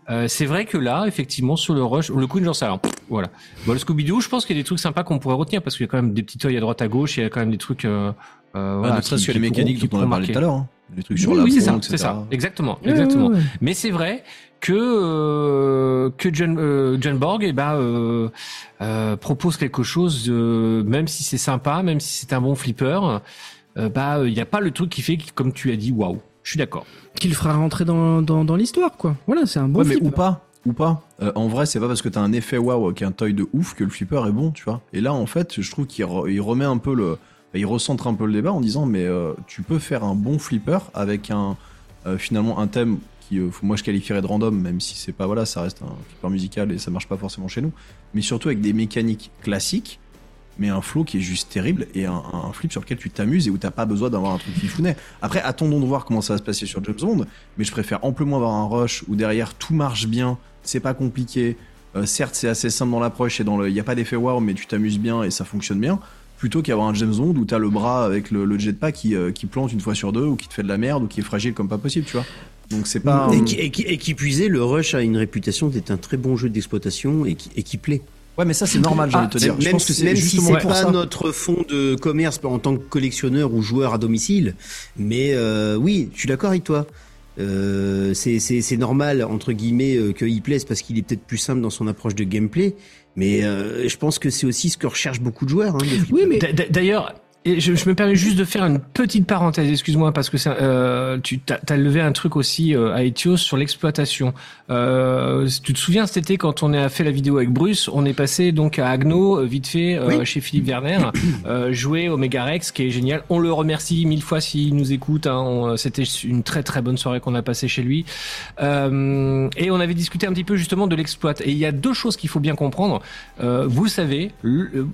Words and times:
Euh, 0.09 0.29
c'est 0.29 0.45
vrai 0.45 0.63
que 0.63 0.77
là, 0.77 1.03
effectivement, 1.05 1.57
sur 1.57 1.73
le 1.73 1.83
rush, 1.83 2.09
le 2.11 2.27
Queen, 2.27 2.45
j'en 2.45 2.53
sais 2.53 2.65
rien. 2.65 2.77
Pff, 2.77 2.93
Voilà. 3.09 3.27
Bon, 3.65 3.73
le 3.73 3.77
Scooby-Doo, 3.79 4.21
je 4.21 4.29
pense 4.29 4.45
qu'il 4.45 4.55
y 4.55 4.59
a 4.59 4.61
des 4.61 4.65
trucs 4.65 4.79
sympas 4.79 5.03
qu'on 5.03 5.19
pourrait 5.19 5.35
retenir 5.35 5.61
parce 5.61 5.75
qu'il 5.75 5.85
y 5.85 5.89
a 5.89 5.91
quand 5.91 6.01
même 6.01 6.13
des 6.13 6.23
petits 6.23 6.39
œils 6.47 6.55
à 6.55 6.61
droite 6.61 6.81
à 6.81 6.87
gauche, 6.87 7.17
il 7.17 7.23
y 7.23 7.25
a 7.25 7.29
quand 7.29 7.41
même 7.41 7.51
des 7.51 7.57
trucs. 7.57 7.83
Euh, 7.83 8.13
euh, 8.55 8.75
Ouais, 8.75 8.79
voilà, 8.79 8.95
ne 8.97 9.01
serait-ce 9.01 9.27
que 9.27 9.33
les 9.33 9.39
mécaniques 9.39 9.85
dont 9.89 9.97
on 9.99 10.03
a 10.03 10.07
parlé 10.09 10.27
tout 10.31 10.37
à 10.37 10.41
l'heure. 10.41 10.53
hein. 10.53 10.67
Les 10.95 11.03
trucs 11.03 11.19
sur 11.19 11.31
oui, 11.31 11.37
la 11.37 11.43
oui, 11.43 11.51
c'est 11.51 11.59
ça, 11.59 11.77
c'est 11.81 11.97
ça, 11.97 12.25
exactement, 12.31 12.79
exactement. 12.85 13.31
Mais 13.59 13.73
c'est 13.73 13.89
vrai 13.91 14.23
que 14.59 14.73
euh, 14.73 16.09
que 16.17 16.33
John 16.33 16.57
euh, 16.59 16.97
John 16.99 17.17
Borg, 17.17 17.43
eh 17.43 17.53
ben, 17.53 17.75
euh, 17.75 18.29
euh, 18.81 19.15
propose 19.15 19.57
quelque 19.57 19.83
chose, 19.83 20.25
de, 20.27 20.83
même 20.87 21.07
si 21.07 21.23
c'est 21.23 21.37
sympa, 21.37 21.83
même 21.83 21.99
si 21.99 22.19
c'est 22.19 22.33
un 22.33 22.41
bon 22.41 22.55
flipper, 22.55 22.99
euh, 23.77 23.89
bah 23.89 24.19
il 24.25 24.33
n'y 24.33 24.39
a 24.41 24.45
pas 24.45 24.59
le 24.59 24.71
truc 24.71 24.89
qui 24.89 25.01
fait, 25.01 25.17
comme 25.35 25.53
tu 25.53 25.71
as 25.71 25.75
dit, 25.75 25.91
waouh. 25.91 26.19
Je 26.43 26.51
suis 26.51 26.57
d'accord. 26.57 26.85
Qu'il 27.19 27.33
fera 27.35 27.53
rentrer 27.53 27.83
dans, 27.83 28.21
dans, 28.21 28.45
dans 28.45 28.55
l'histoire, 28.55 28.91
quoi. 28.97 29.15
Voilà, 29.27 29.45
c'est 29.45 29.59
un 29.59 29.67
bon 29.67 29.79
Ouais, 29.79 29.85
mais 29.85 29.95
flipper. 29.95 30.07
ou 30.07 30.11
pas, 30.11 30.45
ou 30.65 30.71
pas. 30.73 31.01
Euh, 31.21 31.31
en 31.35 31.47
vrai, 31.49 31.65
c'est 31.65 31.79
pas 31.79 31.87
parce 31.87 32.01
que 32.01 32.07
t'as 32.09 32.21
un 32.21 32.31
effet 32.31 32.57
waouh 32.57 32.85
avec 32.87 33.01
un 33.01 33.11
toy 33.11 33.33
de 33.33 33.45
ouf 33.53 33.73
que 33.73 33.83
le 33.83 33.89
flipper 33.89 34.25
est 34.27 34.31
bon, 34.31 34.51
tu 34.51 34.63
vois. 34.63 34.79
Et 34.93 35.01
là, 35.01 35.13
en 35.13 35.25
fait, 35.25 35.59
je 35.61 35.69
trouve 35.71 35.87
qu'il 35.87 36.05
re- 36.05 36.31
il 36.31 36.39
remet 36.39 36.63
un 36.63 36.77
peu 36.77 36.95
le, 36.95 37.17
il 37.53 37.65
recentre 37.65 38.07
un 38.07 38.13
peu 38.13 38.25
le 38.25 38.31
débat 38.33 38.53
en 38.53 38.61
disant, 38.61 38.85
mais 38.85 39.03
euh, 39.03 39.33
tu 39.45 39.61
peux 39.61 39.77
faire 39.79 40.05
un 40.05 40.15
bon 40.15 40.39
flipper 40.39 40.79
avec 40.93 41.31
un, 41.31 41.57
euh, 42.05 42.17
finalement, 42.17 42.59
un 42.59 42.67
thème 42.67 42.99
qui, 43.27 43.39
euh, 43.39 43.49
moi, 43.61 43.75
je 43.75 43.83
qualifierais 43.83 44.21
de 44.21 44.27
random, 44.27 44.59
même 44.59 44.79
si 44.79 44.95
c'est 44.95 45.11
pas, 45.11 45.25
voilà, 45.25 45.45
ça 45.45 45.61
reste 45.61 45.81
un 45.81 45.93
flipper 46.09 46.29
musical 46.29 46.71
et 46.71 46.77
ça 46.77 46.91
marche 46.91 47.07
pas 47.07 47.17
forcément 47.17 47.47
chez 47.47 47.61
nous, 47.61 47.71
mais 48.13 48.21
surtout 48.21 48.49
avec 48.49 48.61
des 48.61 48.73
mécaniques 48.73 49.31
classiques. 49.41 49.99
Mais 50.59 50.69
un 50.69 50.81
flow 50.81 51.03
qui 51.03 51.17
est 51.17 51.21
juste 51.21 51.51
terrible 51.51 51.85
et 51.93 52.07
un, 52.07 52.51
flip 52.51 52.71
sur 52.71 52.81
lequel 52.81 52.97
tu 52.97 53.11
t'amuses 53.11 53.47
et 53.47 53.51
où 53.51 53.59
t'as 53.59 53.69
pas 53.69 53.85
besoin 53.85 54.09
d'avoir 54.09 54.33
un 54.33 54.39
truc 54.39 54.55
fifounet. 54.55 54.97
Après, 55.21 55.39
attendons 55.39 55.79
de 55.79 55.85
voir 55.85 56.03
comment 56.03 56.21
ça 56.21 56.33
va 56.33 56.39
se 56.39 56.43
passer 56.43 56.65
sur 56.65 56.83
James 56.83 56.95
Bond 56.99 57.27
mais 57.59 57.63
je 57.63 57.71
préfère 57.71 58.03
amplement 58.03 58.37
avoir 58.37 58.55
un 58.55 58.65
rush 58.65 59.03
où 59.07 59.15
derrière 59.15 59.53
tout 59.53 59.75
marche 59.75 60.07
bien, 60.07 60.39
c'est 60.63 60.79
pas 60.79 60.95
compliqué. 60.95 61.57
Euh, 61.95 62.07
certes, 62.07 62.33
c'est 62.33 62.47
assez 62.47 62.71
simple 62.71 62.89
dans 62.89 62.99
l'approche 62.99 63.39
et 63.39 63.43
dans 63.43 63.55
le, 63.55 63.69
y 63.69 63.79
a 63.79 63.83
pas 63.83 63.93
d'effet 63.93 64.15
wow, 64.15 64.39
mais 64.39 64.55
tu 64.55 64.65
t'amuses 64.65 64.97
bien 64.97 65.21
et 65.21 65.29
ça 65.29 65.45
fonctionne 65.45 65.79
bien. 65.79 65.99
Plutôt 66.39 66.63
qu'avoir 66.63 66.87
un 66.87 66.93
James 66.95 67.15
Bond 67.15 67.35
où 67.35 67.45
t'as 67.45 67.59
le 67.59 67.69
bras 67.69 68.03
avec 68.03 68.31
le, 68.31 68.43
le 68.43 68.57
jetpack 68.57 68.95
qui, 68.95 69.15
euh, 69.15 69.31
qui 69.31 69.45
plante 69.45 69.71
une 69.71 69.79
fois 69.79 69.93
sur 69.93 70.11
deux 70.11 70.25
ou 70.25 70.35
qui 70.35 70.47
te 70.47 70.55
fait 70.55 70.63
de 70.63 70.67
la 70.67 70.79
merde 70.79 71.03
ou 71.03 71.07
qui 71.07 71.19
est 71.19 71.23
fragile 71.23 71.53
comme 71.53 71.69
pas 71.69 71.77
possible, 71.77 72.07
tu 72.07 72.13
vois. 72.13 72.25
Donc 72.69 72.87
c'est 72.87 72.99
pas. 72.99 73.29
Et, 73.33 73.43
qui, 73.43 73.55
et, 73.55 73.69
qui, 73.71 73.81
et 73.83 73.97
qui 73.97 74.11
est, 74.11 74.47
le 74.49 74.63
Rush 74.63 74.93
a 74.93 75.01
une 75.01 75.17
réputation 75.17 75.67
d'être 75.67 75.91
un 75.91 75.97
très 75.97 76.17
bon 76.17 76.35
jeu 76.35 76.49
d'exploitation 76.49 77.25
et 77.25 77.35
qui, 77.35 77.49
et 77.55 77.63
qui 77.63 77.77
plaît. 77.77 78.01
Ouais, 78.37 78.45
mais 78.45 78.53
ça 78.53 78.65
c'est 78.67 78.79
normal, 78.79 79.09
j'ai 79.09 79.17
Ah, 79.19 79.27
te 79.27 79.37
dire. 79.39 79.53
Même, 79.53 79.61
je 79.61 79.69
pense 79.71 79.85
que 79.85 79.93
c'est 79.93 80.03
même 80.03 80.15
si 80.15 80.37
c'est 80.39 80.53
pas 80.61 80.75
ça. 80.75 80.91
notre 80.91 81.31
fond 81.31 81.65
de 81.67 81.95
commerce 81.95 82.39
en 82.43 82.59
tant 82.59 82.75
que 82.77 82.83
collectionneur 82.83 83.53
ou 83.53 83.61
joueur 83.63 83.93
à 83.93 83.97
domicile, 83.97 84.53
mais 84.95 85.31
euh, 85.33 85.75
oui, 85.75 86.09
je 86.13 86.19
suis 86.19 86.27
d'accord 86.27 86.51
avec 86.51 86.63
toi. 86.63 86.85
Euh, 87.39 88.13
c'est- 88.15 88.39
c'est 88.39 88.61
c'est 88.61 88.77
normal 88.77 89.23
entre 89.23 89.53
guillemets 89.53 89.95
euh, 89.95 90.11
qu'il 90.11 90.41
plaise 90.41 90.65
parce 90.65 90.81
qu'il 90.81 90.97
est 90.97 91.03
peut-être 91.03 91.21
plus 91.21 91.37
simple 91.37 91.61
dans 91.61 91.69
son 91.69 91.87
approche 91.87 92.15
de 92.15 92.23
gameplay, 92.23 92.75
mais 93.15 93.43
euh, 93.43 93.87
je 93.87 93.97
pense 93.97 94.17
que 94.19 94.29
c'est 94.29 94.45
aussi 94.47 94.69
ce 94.69 94.77
que 94.77 94.87
recherchent 94.87 95.21
beaucoup 95.21 95.45
de 95.45 95.49
joueurs. 95.51 95.75
Hein. 95.75 95.85
Oui, 96.11 96.23
mais 96.27 96.39
D'ailleurs, 96.69 97.13
et 97.47 97.59
je, 97.59 97.75
je 97.75 97.87
me 97.89 97.95
permets 97.95 98.15
juste 98.15 98.37
de 98.37 98.43
faire 98.43 98.65
une 98.65 98.79
petite 98.79 99.25
parenthèse, 99.25 99.69
excuse-moi, 99.71 100.11
parce 100.11 100.29
que 100.29 100.37
c'est, 100.37 100.49
euh, 100.61 101.17
tu 101.23 101.39
as, 101.49 101.77
levé 101.77 102.01
un 102.01 102.11
truc 102.11 102.35
aussi 102.35 102.75
euh, 102.75 102.93
à 102.93 103.05
Etios 103.05 103.37
sur 103.37 103.55
l'exploitation. 103.55 104.33
Euh, 104.69 105.47
tu 105.63 105.73
te 105.73 105.79
souviens 105.79 106.05
cet 106.05 106.17
été 106.17 106.37
quand 106.37 106.63
on 106.63 106.73
a 106.73 106.89
fait 106.89 107.03
la 107.03 107.11
vidéo 107.11 107.37
avec 107.37 107.49
Bruce, 107.49 107.87
on 107.87 108.05
est 108.05 108.13
passé 108.13 108.51
donc 108.51 108.79
à 108.79 108.89
Agno, 108.89 109.39
euh, 109.39 109.45
vite 109.45 109.67
fait, 109.67 109.95
euh, 109.95 110.07
Oui. 110.07 110.25
chez 110.25 110.41
Philippe 110.41 110.67
Werner, 110.67 110.97
euh, 111.45 111.71
jouer 111.71 112.09
au 112.09 112.17
Megarex, 112.17 112.71
qui 112.71 112.87
est 112.87 112.89
génial. 112.89 113.23
On 113.29 113.39
le 113.39 113.51
remercie 113.53 114.05
mille 114.05 114.21
fois 114.23 114.41
s'il 114.41 114.75
nous 114.75 114.91
écoute. 114.91 115.27
Hein, 115.27 115.75
C'était 115.77 116.03
une 116.03 116.43
très 116.43 116.63
très 116.63 116.81
bonne 116.81 116.97
soirée 116.97 117.19
qu'on 117.19 117.35
a 117.35 117.41
passée 117.41 117.67
chez 117.67 117.81
lui. 117.81 118.05
Euh, 118.61 119.49
et 119.57 119.71
on 119.71 119.79
avait 119.79 119.93
discuté 119.93 120.27
un 120.27 120.33
petit 120.33 120.43
peu 120.43 120.55
justement 120.57 120.87
de 120.87 120.95
l'exploit. 120.95 121.33
Et 121.43 121.51
il 121.51 121.57
y 121.57 121.65
a 121.65 121.71
deux 121.71 121.93
choses 121.93 122.17
qu'il 122.17 122.29
faut 122.29 122.39
bien 122.39 122.55
comprendre. 122.55 123.01
Euh, 123.41 123.65
vous 123.67 123.87
savez, 123.87 124.31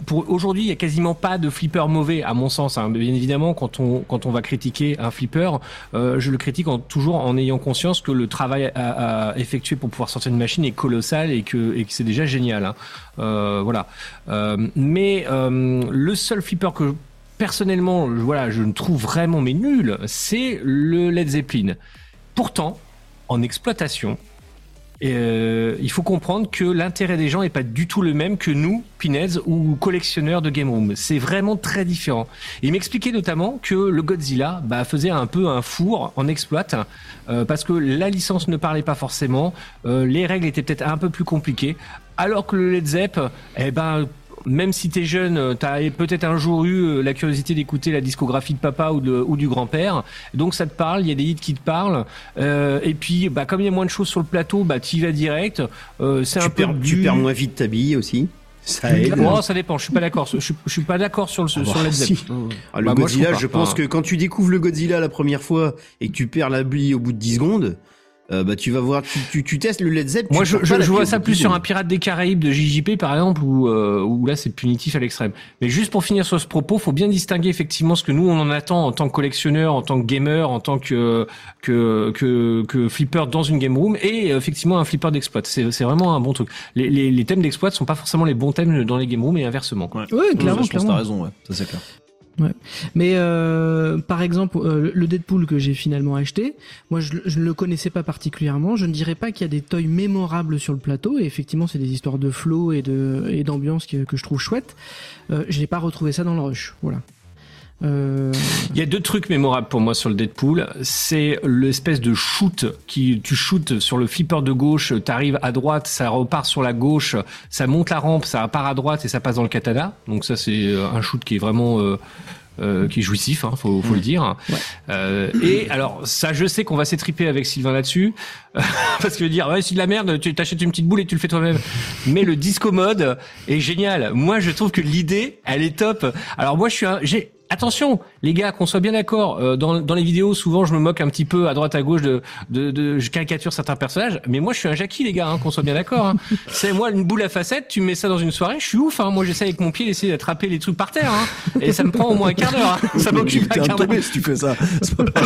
pour 0.06 0.30
aujourd'hui, 0.30 0.64
il 0.64 0.68
y 0.68 0.72
a 0.72 0.76
quasiment 0.76 1.14
pas 1.16 1.38
de 1.38 1.50
flipper 1.50 1.88
mauvais, 1.88 2.24
à 2.24 2.34
mon 2.34 2.43
sens. 2.50 2.78
hein. 2.78 2.90
Bien 2.90 3.14
évidemment, 3.14 3.54
quand 3.54 3.80
on 3.80 4.00
quand 4.08 4.26
on 4.26 4.32
va 4.32 4.42
critiquer 4.42 4.98
un 5.00 5.12
flipper, 5.12 5.60
euh, 5.94 6.20
je 6.20 6.32
le 6.32 6.38
critique 6.38 6.68
en, 6.68 6.80
toujours 6.80 7.16
en 7.16 7.38
ayant 7.38 7.58
conscience 7.58 8.02
que 8.02 8.12
le 8.12 8.28
travail 8.28 8.72
à, 8.76 9.30
à 9.32 9.38
effectuer 9.38 9.76
pour 9.76 9.90
pouvoir 9.90 10.10
sortir 10.10 10.32
une 10.32 10.38
machine 10.38 10.66
est 10.66 10.72
colossal 10.72 11.32
et 11.32 11.44
que 11.44 11.76
et 11.76 11.86
que 11.86 11.94
c'est 11.94 12.04
déjà 12.04 12.26
génial. 12.26 12.66
hein. 12.66 12.76
Euh, 13.20 13.62
voilà. 13.64 13.88
Euh, 14.30 14.58
mais 14.76 15.26
le 15.30 16.16
seul 16.16 16.42
flipper 16.42 16.72
que 16.74 16.94
personnellement, 17.38 18.08
je- 18.08 18.22
voilà, 18.22 18.50
je 18.50 18.62
ne 18.64 18.72
trouve 18.72 19.02
vraiment 19.02 19.42
mais 19.42 19.54
nul, 19.54 19.98
c'est 20.06 20.60
le 20.64 21.10
Led 21.10 21.28
Zeppelin. 21.30 21.74
Pourtant, 22.36 22.80
en 23.28 23.42
exploitation, 23.42 24.18
euh, 25.12 25.76
il 25.82 25.92
faut 25.92 26.02
comprendre 26.02 26.50
que 26.50 26.64
l'intérêt 26.64 27.18
des 27.18 27.28
gens 27.28 27.42
est 27.42 27.50
pas 27.50 27.64
du 27.64 27.88
tout 27.88 28.02
le 28.02 28.14
même 28.14 28.38
que 28.38 28.52
nous, 28.52 28.84
Pinheads 29.00 29.40
ou 29.46 29.76
collectionneurs 29.76 30.42
de 30.42 30.50
Game 30.50 30.70
Room. 30.70 30.96
C'est 30.96 31.20
vraiment 31.20 31.58
très 31.58 31.84
différent. 31.84 32.28
Et 32.62 32.68
il 32.68 32.72
m'expliquait 32.72 33.12
notamment 33.12 33.60
que 33.62 33.76
le 33.76 34.02
Godzilla 34.02 34.62
bah, 34.64 34.86
faisait 34.86 35.10
un 35.10 35.28
peu 35.28 35.48
un 35.48 35.62
four 35.62 36.14
en 36.16 36.28
exploit 36.28 36.64
euh, 37.30 37.46
parce 37.46 37.64
que 37.64 37.74
la 37.74 38.10
licence 38.10 38.48
ne 38.48 38.58
parlait 38.58 38.82
pas 38.82 38.96
forcément, 38.96 39.54
euh, 39.86 40.06
les 40.06 40.26
règles 40.26 40.46
étaient 40.46 40.64
peut-être 40.64 40.88
un 40.88 40.98
peu 40.98 41.10
plus 41.10 41.24
compliquées, 41.24 41.76
alors 42.18 42.46
que 42.46 42.56
le 42.56 42.72
Led 42.72 42.86
Zepp, 42.86 43.20
eh 43.58 43.72
ben 43.72 44.08
même 44.46 44.74
si 44.74 44.90
t'es 44.90 45.06
jeune, 45.06 45.38
euh, 45.38 45.54
t'as 45.54 45.90
peut-être 45.92 46.24
un 46.24 46.38
jour 46.38 46.66
eu 46.66 46.76
euh, 46.84 47.02
la 47.02 47.14
curiosité 47.14 47.54
d'écouter 47.56 47.92
la 47.92 48.02
discographie 48.02 48.54
de 48.54 48.60
papa 48.60 48.92
ou, 48.92 49.00
de- 49.02 49.24
ou 49.26 49.38
du 49.38 49.48
grand-père, 49.48 50.04
donc 50.34 50.54
ça 50.56 50.66
te 50.66 50.74
parle, 50.76 51.02
il 51.02 51.08
y 51.08 51.12
a 51.12 51.16
des 51.16 51.24
hits 51.24 51.36
qui 51.36 51.54
te 51.54 51.62
parlent, 51.62 52.06
euh, 52.38 52.80
et 52.84 52.94
puis 52.94 53.30
bah 53.30 53.46
comme 53.46 53.62
il 53.62 53.66
y 53.66 53.68
a 53.68 53.72
moins 53.72 53.86
de 53.86 53.90
choses 53.90 54.08
sur 54.08 54.20
le 54.20 54.26
plateau, 54.26 54.64
bah 54.64 54.80
t'y 54.80 55.00
vas 55.02 55.12
direct. 55.12 55.62
Euh, 56.02 56.24
c'est 56.24 56.40
tu, 56.40 56.46
un 56.46 56.50
peu 56.50 56.56
perds, 56.56 56.76
tu 56.84 56.96
du- 56.98 57.02
perds 57.04 57.16
moins 57.16 57.34
vite 57.34 57.56
ta 57.56 57.68
bille 57.68 57.96
aussi. 57.96 58.28
Ça 58.66 58.98
aide. 58.98 59.16
Oh, 59.20 59.42
ça 59.42 59.54
dépend. 59.54 59.78
Je 59.78 59.84
suis 59.84 59.94
pas 59.94 60.00
d'accord. 60.00 60.26
Je, 60.26 60.38
suis- 60.40 60.56
je 60.66 60.72
suis 60.72 60.84
pas 60.84 60.98
d'accord 60.98 61.28
sur 61.28 61.44
le 61.44 61.50
sur 61.50 61.62
bah, 61.64 61.92
si. 61.92 62.24
Ah, 62.74 62.80
le 62.80 62.86
Bah, 62.86 62.94
moi, 62.96 63.08
je 63.10 63.16
Godzilla, 63.18 63.34
je, 63.34 63.48
pense 63.48 63.74
que 63.74 63.84
quand 63.84 64.02
tu 64.02 64.16
découvres 64.16 64.50
le 64.50 64.60
Godzilla 64.60 65.02
la 65.02 65.10
première 65.10 65.42
fois 65.42 65.76
et 66.00 66.08
que 66.08 66.14
tu 66.14 66.28
perds 66.28 66.50
la 66.50 66.64
bille 66.64 66.94
au 66.96 67.00
bout 67.00 67.12
de 67.12 67.18
10 67.18 67.36
secondes, 67.36 67.76
euh, 68.32 68.44
bah 68.44 68.56
tu 68.56 68.72
vas 68.72 68.80
voir, 68.80 69.02
tu, 69.02 69.20
tu, 69.32 69.44
tu 69.44 69.60
testes 69.60 69.82
le 69.82 69.90
Led 69.90 70.08
Zepp. 70.08 70.28
tu 70.30 70.34
Moi, 70.34 70.44
je, 70.46 70.58
je, 70.64 70.74
vois 70.92 71.06
ça 71.06 71.20
plus 71.20 71.36
sur 71.36 71.54
un 71.54 71.60
pirate 71.60 71.88
des 71.88 72.00
Caraïbes 72.00 72.40
de 72.40 72.52
JJP, 72.52 72.98
par 72.98 73.14
exemple, 73.14 73.44
où, 73.44 73.68
euh, 73.68 74.02
où 74.02 74.26
là, 74.26 74.36
c'est 74.38 74.50
punitif 74.56 74.96
à 74.96 75.00
l'extrême. 75.00 75.32
Mais 75.62 75.68
juste 75.70 75.92
pour 75.92 76.06
finir 76.06 76.26
sur 76.26 76.40
ce 76.40 76.48
propos, 76.48 76.78
faut 76.78 76.94
bien 76.94 77.10
distinguer 77.10 77.50
effectivement 77.50 77.96
ce 77.96 78.04
que 78.04 78.12
nous, 78.14 78.28
on 78.30 78.40
en 78.40 78.50
attend 78.50 78.86
en 78.86 78.92
tant 78.94 79.08
que 79.10 79.14
collectionneur, 79.14 79.74
en 79.76 79.82
tant 79.82 80.02
que 80.02 80.06
gamer, 80.06 80.50
en 80.50 80.60
tant 80.62 80.80
que, 80.80 81.28
que, 81.62 82.12
que, 82.16 82.64
que 82.68 82.88
flipper 82.90 83.26
dans 83.30 83.44
une 83.44 83.60
game 83.60 83.78
room, 83.78 83.98
et 84.02 84.32
euh, 84.32 84.38
effectivement 84.38 84.80
un 84.80 84.86
flipper 84.86 85.12
d'exploit. 85.12 85.42
C'est 85.44 85.70
c'est 85.72 85.84
vraiment 85.84 86.16
un 86.16 86.20
bon 86.22 86.34
truc. 86.34 86.48
Les, 86.76 86.90
les, 86.90 87.12
les 87.12 87.26
thèmes 87.26 87.42
d'exploit 87.42 87.72
sont 87.72 87.86
pas 87.86 87.96
forcément 87.96 88.26
les 88.26 88.34
bons 88.34 88.54
thèmes 88.54 88.86
dans 88.86 88.98
les 88.98 89.06
game 89.08 89.24
rooms 89.24 89.38
et 89.38 89.44
inversement. 89.46 89.88
quoi. 89.90 90.06
Ouais, 90.12 90.18
Ouais, 90.18 90.36
clairement, 90.38 90.64
je 90.64 90.70
pense 90.70 90.70
que 90.70 90.72
clairement. 90.78 90.90
t'as 90.94 90.98
raison, 90.98 91.24
ouais. 91.24 91.30
Ça, 91.48 91.54
c'est 91.56 91.68
clair. 91.68 91.82
Mais 92.96 93.14
euh, 93.16 93.98
par 94.00 94.22
exemple, 94.22 94.58
euh, 94.58 94.92
le 94.94 95.08
Deadpool 95.08 95.46
que 95.46 95.60
j'ai 95.60 95.74
finalement 95.74 96.16
acheté, 96.16 96.56
moi 96.90 97.00
je, 97.00 97.14
je 97.26 97.40
ne 97.40 97.46
le 97.46 97.54
connaissais 97.54 97.90
pas 97.90 98.04
particulièrement. 98.04 98.76
Je 98.76 98.86
ne 98.86 98.92
dirais 98.92 99.16
pas 99.16 99.32
qu'il 99.32 99.46
y 99.46 99.50
a 99.50 99.50
des 99.50 99.62
toys 99.62 99.88
mémorables 99.88 100.60
sur 100.60 100.74
le 100.74 100.80
plateau. 100.80 101.20
Et 101.20 101.24
effectivement, 101.24 101.68
c'est 101.68 101.80
des 101.80 101.92
histoires 101.92 102.18
de 102.18 102.32
flow 102.32 102.72
et 102.72 102.82
de 102.82 103.28
et 103.30 103.44
d'ambiance 103.44 103.86
que, 103.86 104.04
que 104.04 104.18
je 104.18 104.24
trouve 104.24 104.40
chouette. 104.40 104.76
Euh, 105.32 105.46
je 105.50 105.60
n'ai 105.60 105.68
pas 105.68 105.80
retrouvé 105.80 106.12
ça 106.12 106.24
dans 106.24 106.36
le 106.36 106.42
rush. 106.42 106.76
Voilà. 106.82 107.02
Euh, 107.84 108.32
Il 108.72 108.78
y 108.78 108.82
a 108.82 108.86
deux 108.86 109.00
trucs 109.00 109.30
mémorables 109.30 109.68
pour 109.68 109.82
moi 109.82 109.94
sur 109.94 110.10
le 110.10 110.16
Deadpool. 110.16 110.70
C'est 110.82 111.40
l'espèce 111.44 112.00
de 112.02 112.14
shoot 112.14 112.66
qui 112.88 113.20
tu 113.22 113.36
shootes 113.36 113.80
sur 113.80 113.98
le 113.98 114.08
flipper 114.08 114.42
de 114.42 114.52
gauche, 114.52 114.94
t'arrives 115.04 115.40
à 115.42 115.52
droite, 115.52 115.88
ça 115.88 116.10
repart 116.10 116.46
sur 116.46 116.62
la 116.62 116.74
gauche, 116.74 117.16
ça 117.50 117.68
monte 117.68 117.90
la 117.90 118.00
rampe, 118.00 118.26
ça 118.26 118.48
part 118.48 118.66
à 118.66 118.74
droite 118.74 119.06
et 119.06 119.08
ça 119.08 119.20
passe 119.20 119.36
dans 119.36 119.44
le 119.44 119.50
katana. 119.50 119.94
Donc 120.08 120.26
ça 120.26 120.36
c'est 120.36 120.68
euh, 120.68 120.88
un 120.88 121.02
shoot 121.02 121.24
qui 121.24 121.36
est 121.36 121.40
vraiment 121.40 121.80
euh, 121.80 122.00
euh, 122.62 122.88
qui 122.88 123.00
est 123.00 123.04
jouissif, 123.04 123.46
hein, 123.46 123.54
faut, 123.58 123.82
faut 123.82 123.96
le 123.96 124.00
dire. 124.00 124.36
Ouais. 124.48 124.56
Euh, 124.90 125.32
et 125.42 125.68
alors 125.72 126.02
ça, 126.06 126.34
je 126.34 126.46
sais 126.46 126.64
qu'on 126.64 126.76
va 126.76 126.86
s'étriper 126.86 127.28
avec 127.28 127.48
Sylvain 127.48 127.72
là-dessus, 127.72 128.14
parce 129.02 129.20
veut 129.20 129.28
dire 129.28 129.48
ouais 129.50 129.64
c'est 129.64 129.74
de 129.74 129.80
la 129.80 129.88
merde, 129.88 130.20
tu 130.20 130.36
t'achètes 130.36 130.62
une 130.62 130.70
petite 130.70 130.88
boule 130.88 131.00
et 131.02 131.06
tu 131.06 131.16
le 131.16 131.20
fais 131.20 131.28
toi-même. 131.28 131.58
Mais 132.06 132.22
le 132.22 132.36
disco 132.36 132.72
mode 132.72 133.18
est 133.48 133.60
génial. 133.60 134.14
Moi 134.14 134.40
je 134.40 134.52
trouve 134.52 134.70
que 134.72 134.82
l'idée, 134.82 135.40
elle 135.46 135.64
est 135.64 135.78
top. 135.78 136.06
Alors 136.38 136.56
moi 136.56 136.70
je 136.70 136.76
suis 136.76 136.86
un, 136.86 137.00
j'ai 137.02 137.32
Attention, 137.50 138.00
les 138.24 138.34
gars, 138.34 138.52
qu'on 138.52 138.66
soit 138.66 138.80
bien 138.80 138.94
d'accord. 138.94 139.38
euh, 139.38 139.56
dans, 139.56 139.80
dans 139.80 139.94
les 139.94 140.02
vidéos, 140.04 140.34
souvent, 140.34 140.66
je 140.66 140.74
me 140.74 140.80
moque 140.80 141.02
un 141.02 141.08
petit 141.08 141.26
peu 141.26 141.48
à 141.50 141.54
droite, 141.54 141.76
à 141.76 141.84
gauche 141.84 142.02
de, 142.02 142.22
de, 142.50 142.72
de 142.72 142.98
je 142.98 143.12
caricature 143.12 143.54
certains 143.54 143.76
personnages. 143.76 144.20
Mais 144.28 144.40
moi, 144.40 144.54
je 144.54 144.60
suis 144.60 144.68
un 144.70 144.74
Jackie, 144.74 145.04
les 145.04 145.14
gars, 145.14 145.28
hein, 145.28 145.38
qu'on 145.38 145.52
soit 145.52 145.62
bien 145.62 145.76
d'accord. 145.76 146.08
Hein. 146.08 146.16
C'est 146.48 146.74
moi 146.74 146.90
une 146.90 147.04
boule 147.04 147.22
à 147.22 147.30
facettes. 147.30 147.68
Tu 147.68 147.82
me 147.82 147.88
mets 147.88 147.96
ça 147.96 148.08
dans 148.08 148.18
une 148.18 148.32
soirée, 148.32 148.56
je 148.60 148.68
suis 148.68 148.78
ouf. 148.78 149.00
Hein. 149.00 149.12
Moi, 149.12 149.24
j'essaie 149.26 149.46
avec 149.46 149.60
mon 149.60 149.72
pied 149.72 149.86
d'essayer 149.86 150.12
d'attraper 150.12 150.48
les 150.48 150.58
trucs 150.58 150.78
par 150.78 150.90
terre. 150.92 151.12
Hein. 151.12 151.60
Et 151.62 151.74
ça 151.74 151.84
me 151.84 151.92
prend 151.92 152.06
au 152.06 152.16
moins 152.16 152.30
un 152.30 152.34
quart 152.34 152.52
d'heure. 152.52 152.80
Hein. 152.84 152.88
Ça 152.98 153.12
m'occupe 153.12 153.44
un 153.56 153.62
quart 153.62 153.78
d'heure. 153.78 153.88
si 154.02 154.12
tu 154.12 154.22
fais 154.22 154.36
ça. 154.36 154.56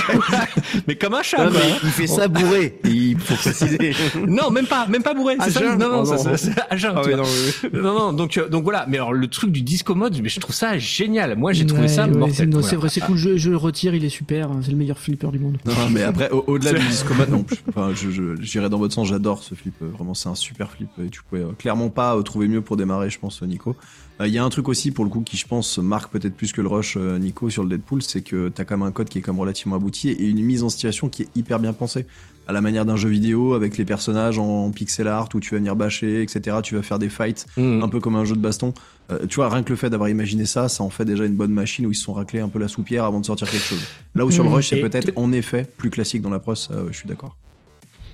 Mais 0.88 0.95
comme 0.95 1.13
un 1.13 1.24
chat. 1.24 1.45
Non, 1.45 1.51
quoi, 1.51 1.59
mais 1.59 1.72
hein. 1.72 1.78
il 1.84 1.89
fait 1.89 2.07
ça 2.07 2.28
bourré. 2.28 2.80
Il 2.84 3.18
faut 3.20 3.36
préciser. 3.36 3.95
Non, 4.28 4.49
même 4.51 4.65
pas, 4.65 4.88
même 4.88 5.03
pas 5.03 5.13
bourré. 5.13 5.36
À 5.39 5.45
C'est 5.45 5.51
ça. 5.51 5.76
Non, 5.76 6.03
non, 6.03 6.05
ça, 6.05 6.32
non. 6.32 6.36
Ah 6.70 6.76
non, 7.74 8.13
donc, 8.13 8.38
euh, 8.38 8.49
donc 8.49 8.63
voilà. 8.63 8.86
Mais 8.88 8.97
alors, 8.97 9.13
le 9.13 9.28
truc 9.28 9.51
du 9.51 9.61
disco 9.61 9.95
mode, 9.95 10.20
mais 10.22 10.30
je 10.30 10.39
trouve 10.39 10.55
ça 10.55 10.78
génial. 10.78 11.36
Moi, 11.36 11.53
j'ai 11.53 11.65
trouvé 11.65 11.84
ouais, 11.84 11.88
ça 11.88 12.07
ouais, 12.26 12.32
c'est 12.32 12.45
mortel. 12.45 12.49
non, 12.49 12.57
Voilà. 12.59 12.70
c'est 12.70 12.76
vrai, 12.76 12.89
c'est 12.89 13.01
cool. 13.01 13.18
Je, 13.18 13.38
je 13.38 13.49
le 13.49 13.57
retire, 13.57 13.95
il 13.95 14.03
est 14.05 14.09
super. 14.09 14.51
hein, 14.51 14.59
C'est 14.63 14.72
le 14.72 14.78
meilleur 14.78 14.99
flipper 14.99 15.30
du 15.32 15.39
monde. 15.39 15.57
Non, 15.65 15.74
mais 15.91 16.03
après, 16.03 16.30
au- 16.32 16.43
au-delà 16.47 16.74
du 16.74 16.86
discomat, 16.89 17.26
non, 17.28 17.45
je- 17.49 17.55
enfin, 17.70 17.91
je, 17.93 18.09
je, 18.11 18.41
j'irai 18.41 18.70
dans 18.70 18.78
votre 18.80 18.93
sens, 18.93 19.07
j'adore 19.07 19.43
ce 19.43 19.55
flip, 19.55 19.74
euh, 19.82 19.88
vraiment, 19.97 20.13
c'est 20.13 20.30
un 20.30 20.36
super 20.36 20.72
flip, 20.72 20.89
et 21.03 21.09
tu 21.09 21.22
pouvais 21.24 21.41
euh, 21.43 21.51
clairement 21.57 21.89
pas 21.89 22.15
euh, 22.18 22.22
trouver 22.22 22.47
mieux 22.47 22.61
pour 22.61 22.78
démarrer, 22.78 23.09
je 23.09 23.20
pense, 23.20 23.41
Nico. 23.41 23.76
Euh, 24.22 24.28
Il 24.28 24.34
y 24.34 24.38
a 24.38 24.43
un 24.43 24.49
truc 24.49 24.68
aussi, 24.70 24.91
pour 24.91 25.03
le 25.05 25.09
coup, 25.11 25.22
qui, 25.22 25.38
je 25.38 25.45
pense, 25.47 25.78
marque 25.78 26.11
peut-être 26.11 26.36
plus 26.36 26.51
que 26.51 26.61
le 26.61 26.68
rush, 26.68 26.95
euh, 26.97 27.18
Nico, 27.20 27.49
sur 27.49 27.63
le 27.63 27.70
Deadpool, 27.70 28.01
c'est 28.01 28.22
que 28.22 28.49
t'as 28.49 28.65
quand 28.65 28.78
même 28.78 28.88
un 28.88 28.91
code 28.91 29.09
qui 29.09 29.20
est 29.20 29.22
comme 29.22 29.39
relativement 29.39 29.76
abouti, 29.76 30.09
et 30.09 30.24
une 30.26 30.43
mise 30.43 30.63
en 30.63 30.70
situation 30.70 31.09
qui 31.09 31.24
est 31.24 31.30
hyper 31.36 31.59
bien 31.59 31.74
pensée. 31.74 32.05
À 32.48 32.54
la 32.54 32.62
manière 32.62 32.86
d'un 32.86 32.95
jeu 32.95 33.10
vidéo, 33.10 33.54
avec 33.56 33.78
les 33.78 33.84
personnages 33.86 34.39
en 34.39 34.72
pixel 34.72 35.08
art, 35.08 35.28
où 35.34 35.39
tu 35.41 35.52
vas 35.52 35.58
venir 35.58 35.76
bâcher, 35.76 36.22
etc., 36.22 36.58
tu 36.64 36.76
vas 36.76 36.82
faire 36.82 36.98
des 36.98 37.10
fights, 37.10 37.45
Mm. 37.58 37.84
un 37.84 37.89
peu 37.89 38.00
comme 38.00 38.16
un 38.16 38.24
jeu 38.26 38.36
de 38.36 38.41
baston. 38.41 38.74
Euh, 39.12 39.20
tu 39.28 39.36
vois, 39.36 39.50
rien 39.50 39.64
que 39.64 39.70
le 39.70 39.76
fait 39.76 39.89
d'avoir 39.89 40.10
imaginé 40.10 40.45
ça, 40.45 40.70
ça 40.70 40.84
en 40.84 40.89
fait 40.89 41.06
déjà 41.06 41.26
une 41.26 41.36
bonne 41.36 41.52
machine 41.52 41.86
où 41.86 41.91
ils 41.91 41.95
se 41.95 42.04
sont 42.04 42.14
raclés 42.14 42.39
un 42.39 42.50
peu 42.50 42.60
la 42.60 42.68
soupière 42.68 43.04
avant 43.04 43.20
de 43.20 43.26
sortir 43.26 43.50
quelque 43.50 43.66
chose. 43.66 43.82
Là 44.16 44.26
où 44.26 44.32
sur 44.32 44.43
le 44.43 44.50
Mm. 44.50 44.54
rush, 44.54 44.70
c'est 44.70 44.80
peut-être 44.82 45.12
en 45.18 45.32
effet 45.34 45.66
plus 45.78 45.89
classique 45.89 46.22
dans 46.22 46.30
l'approche, 46.30 46.60
ça, 46.60 46.74
euh, 46.74 46.88
je 46.91 46.98
suis 46.98 47.08
d'accord. 47.08 47.36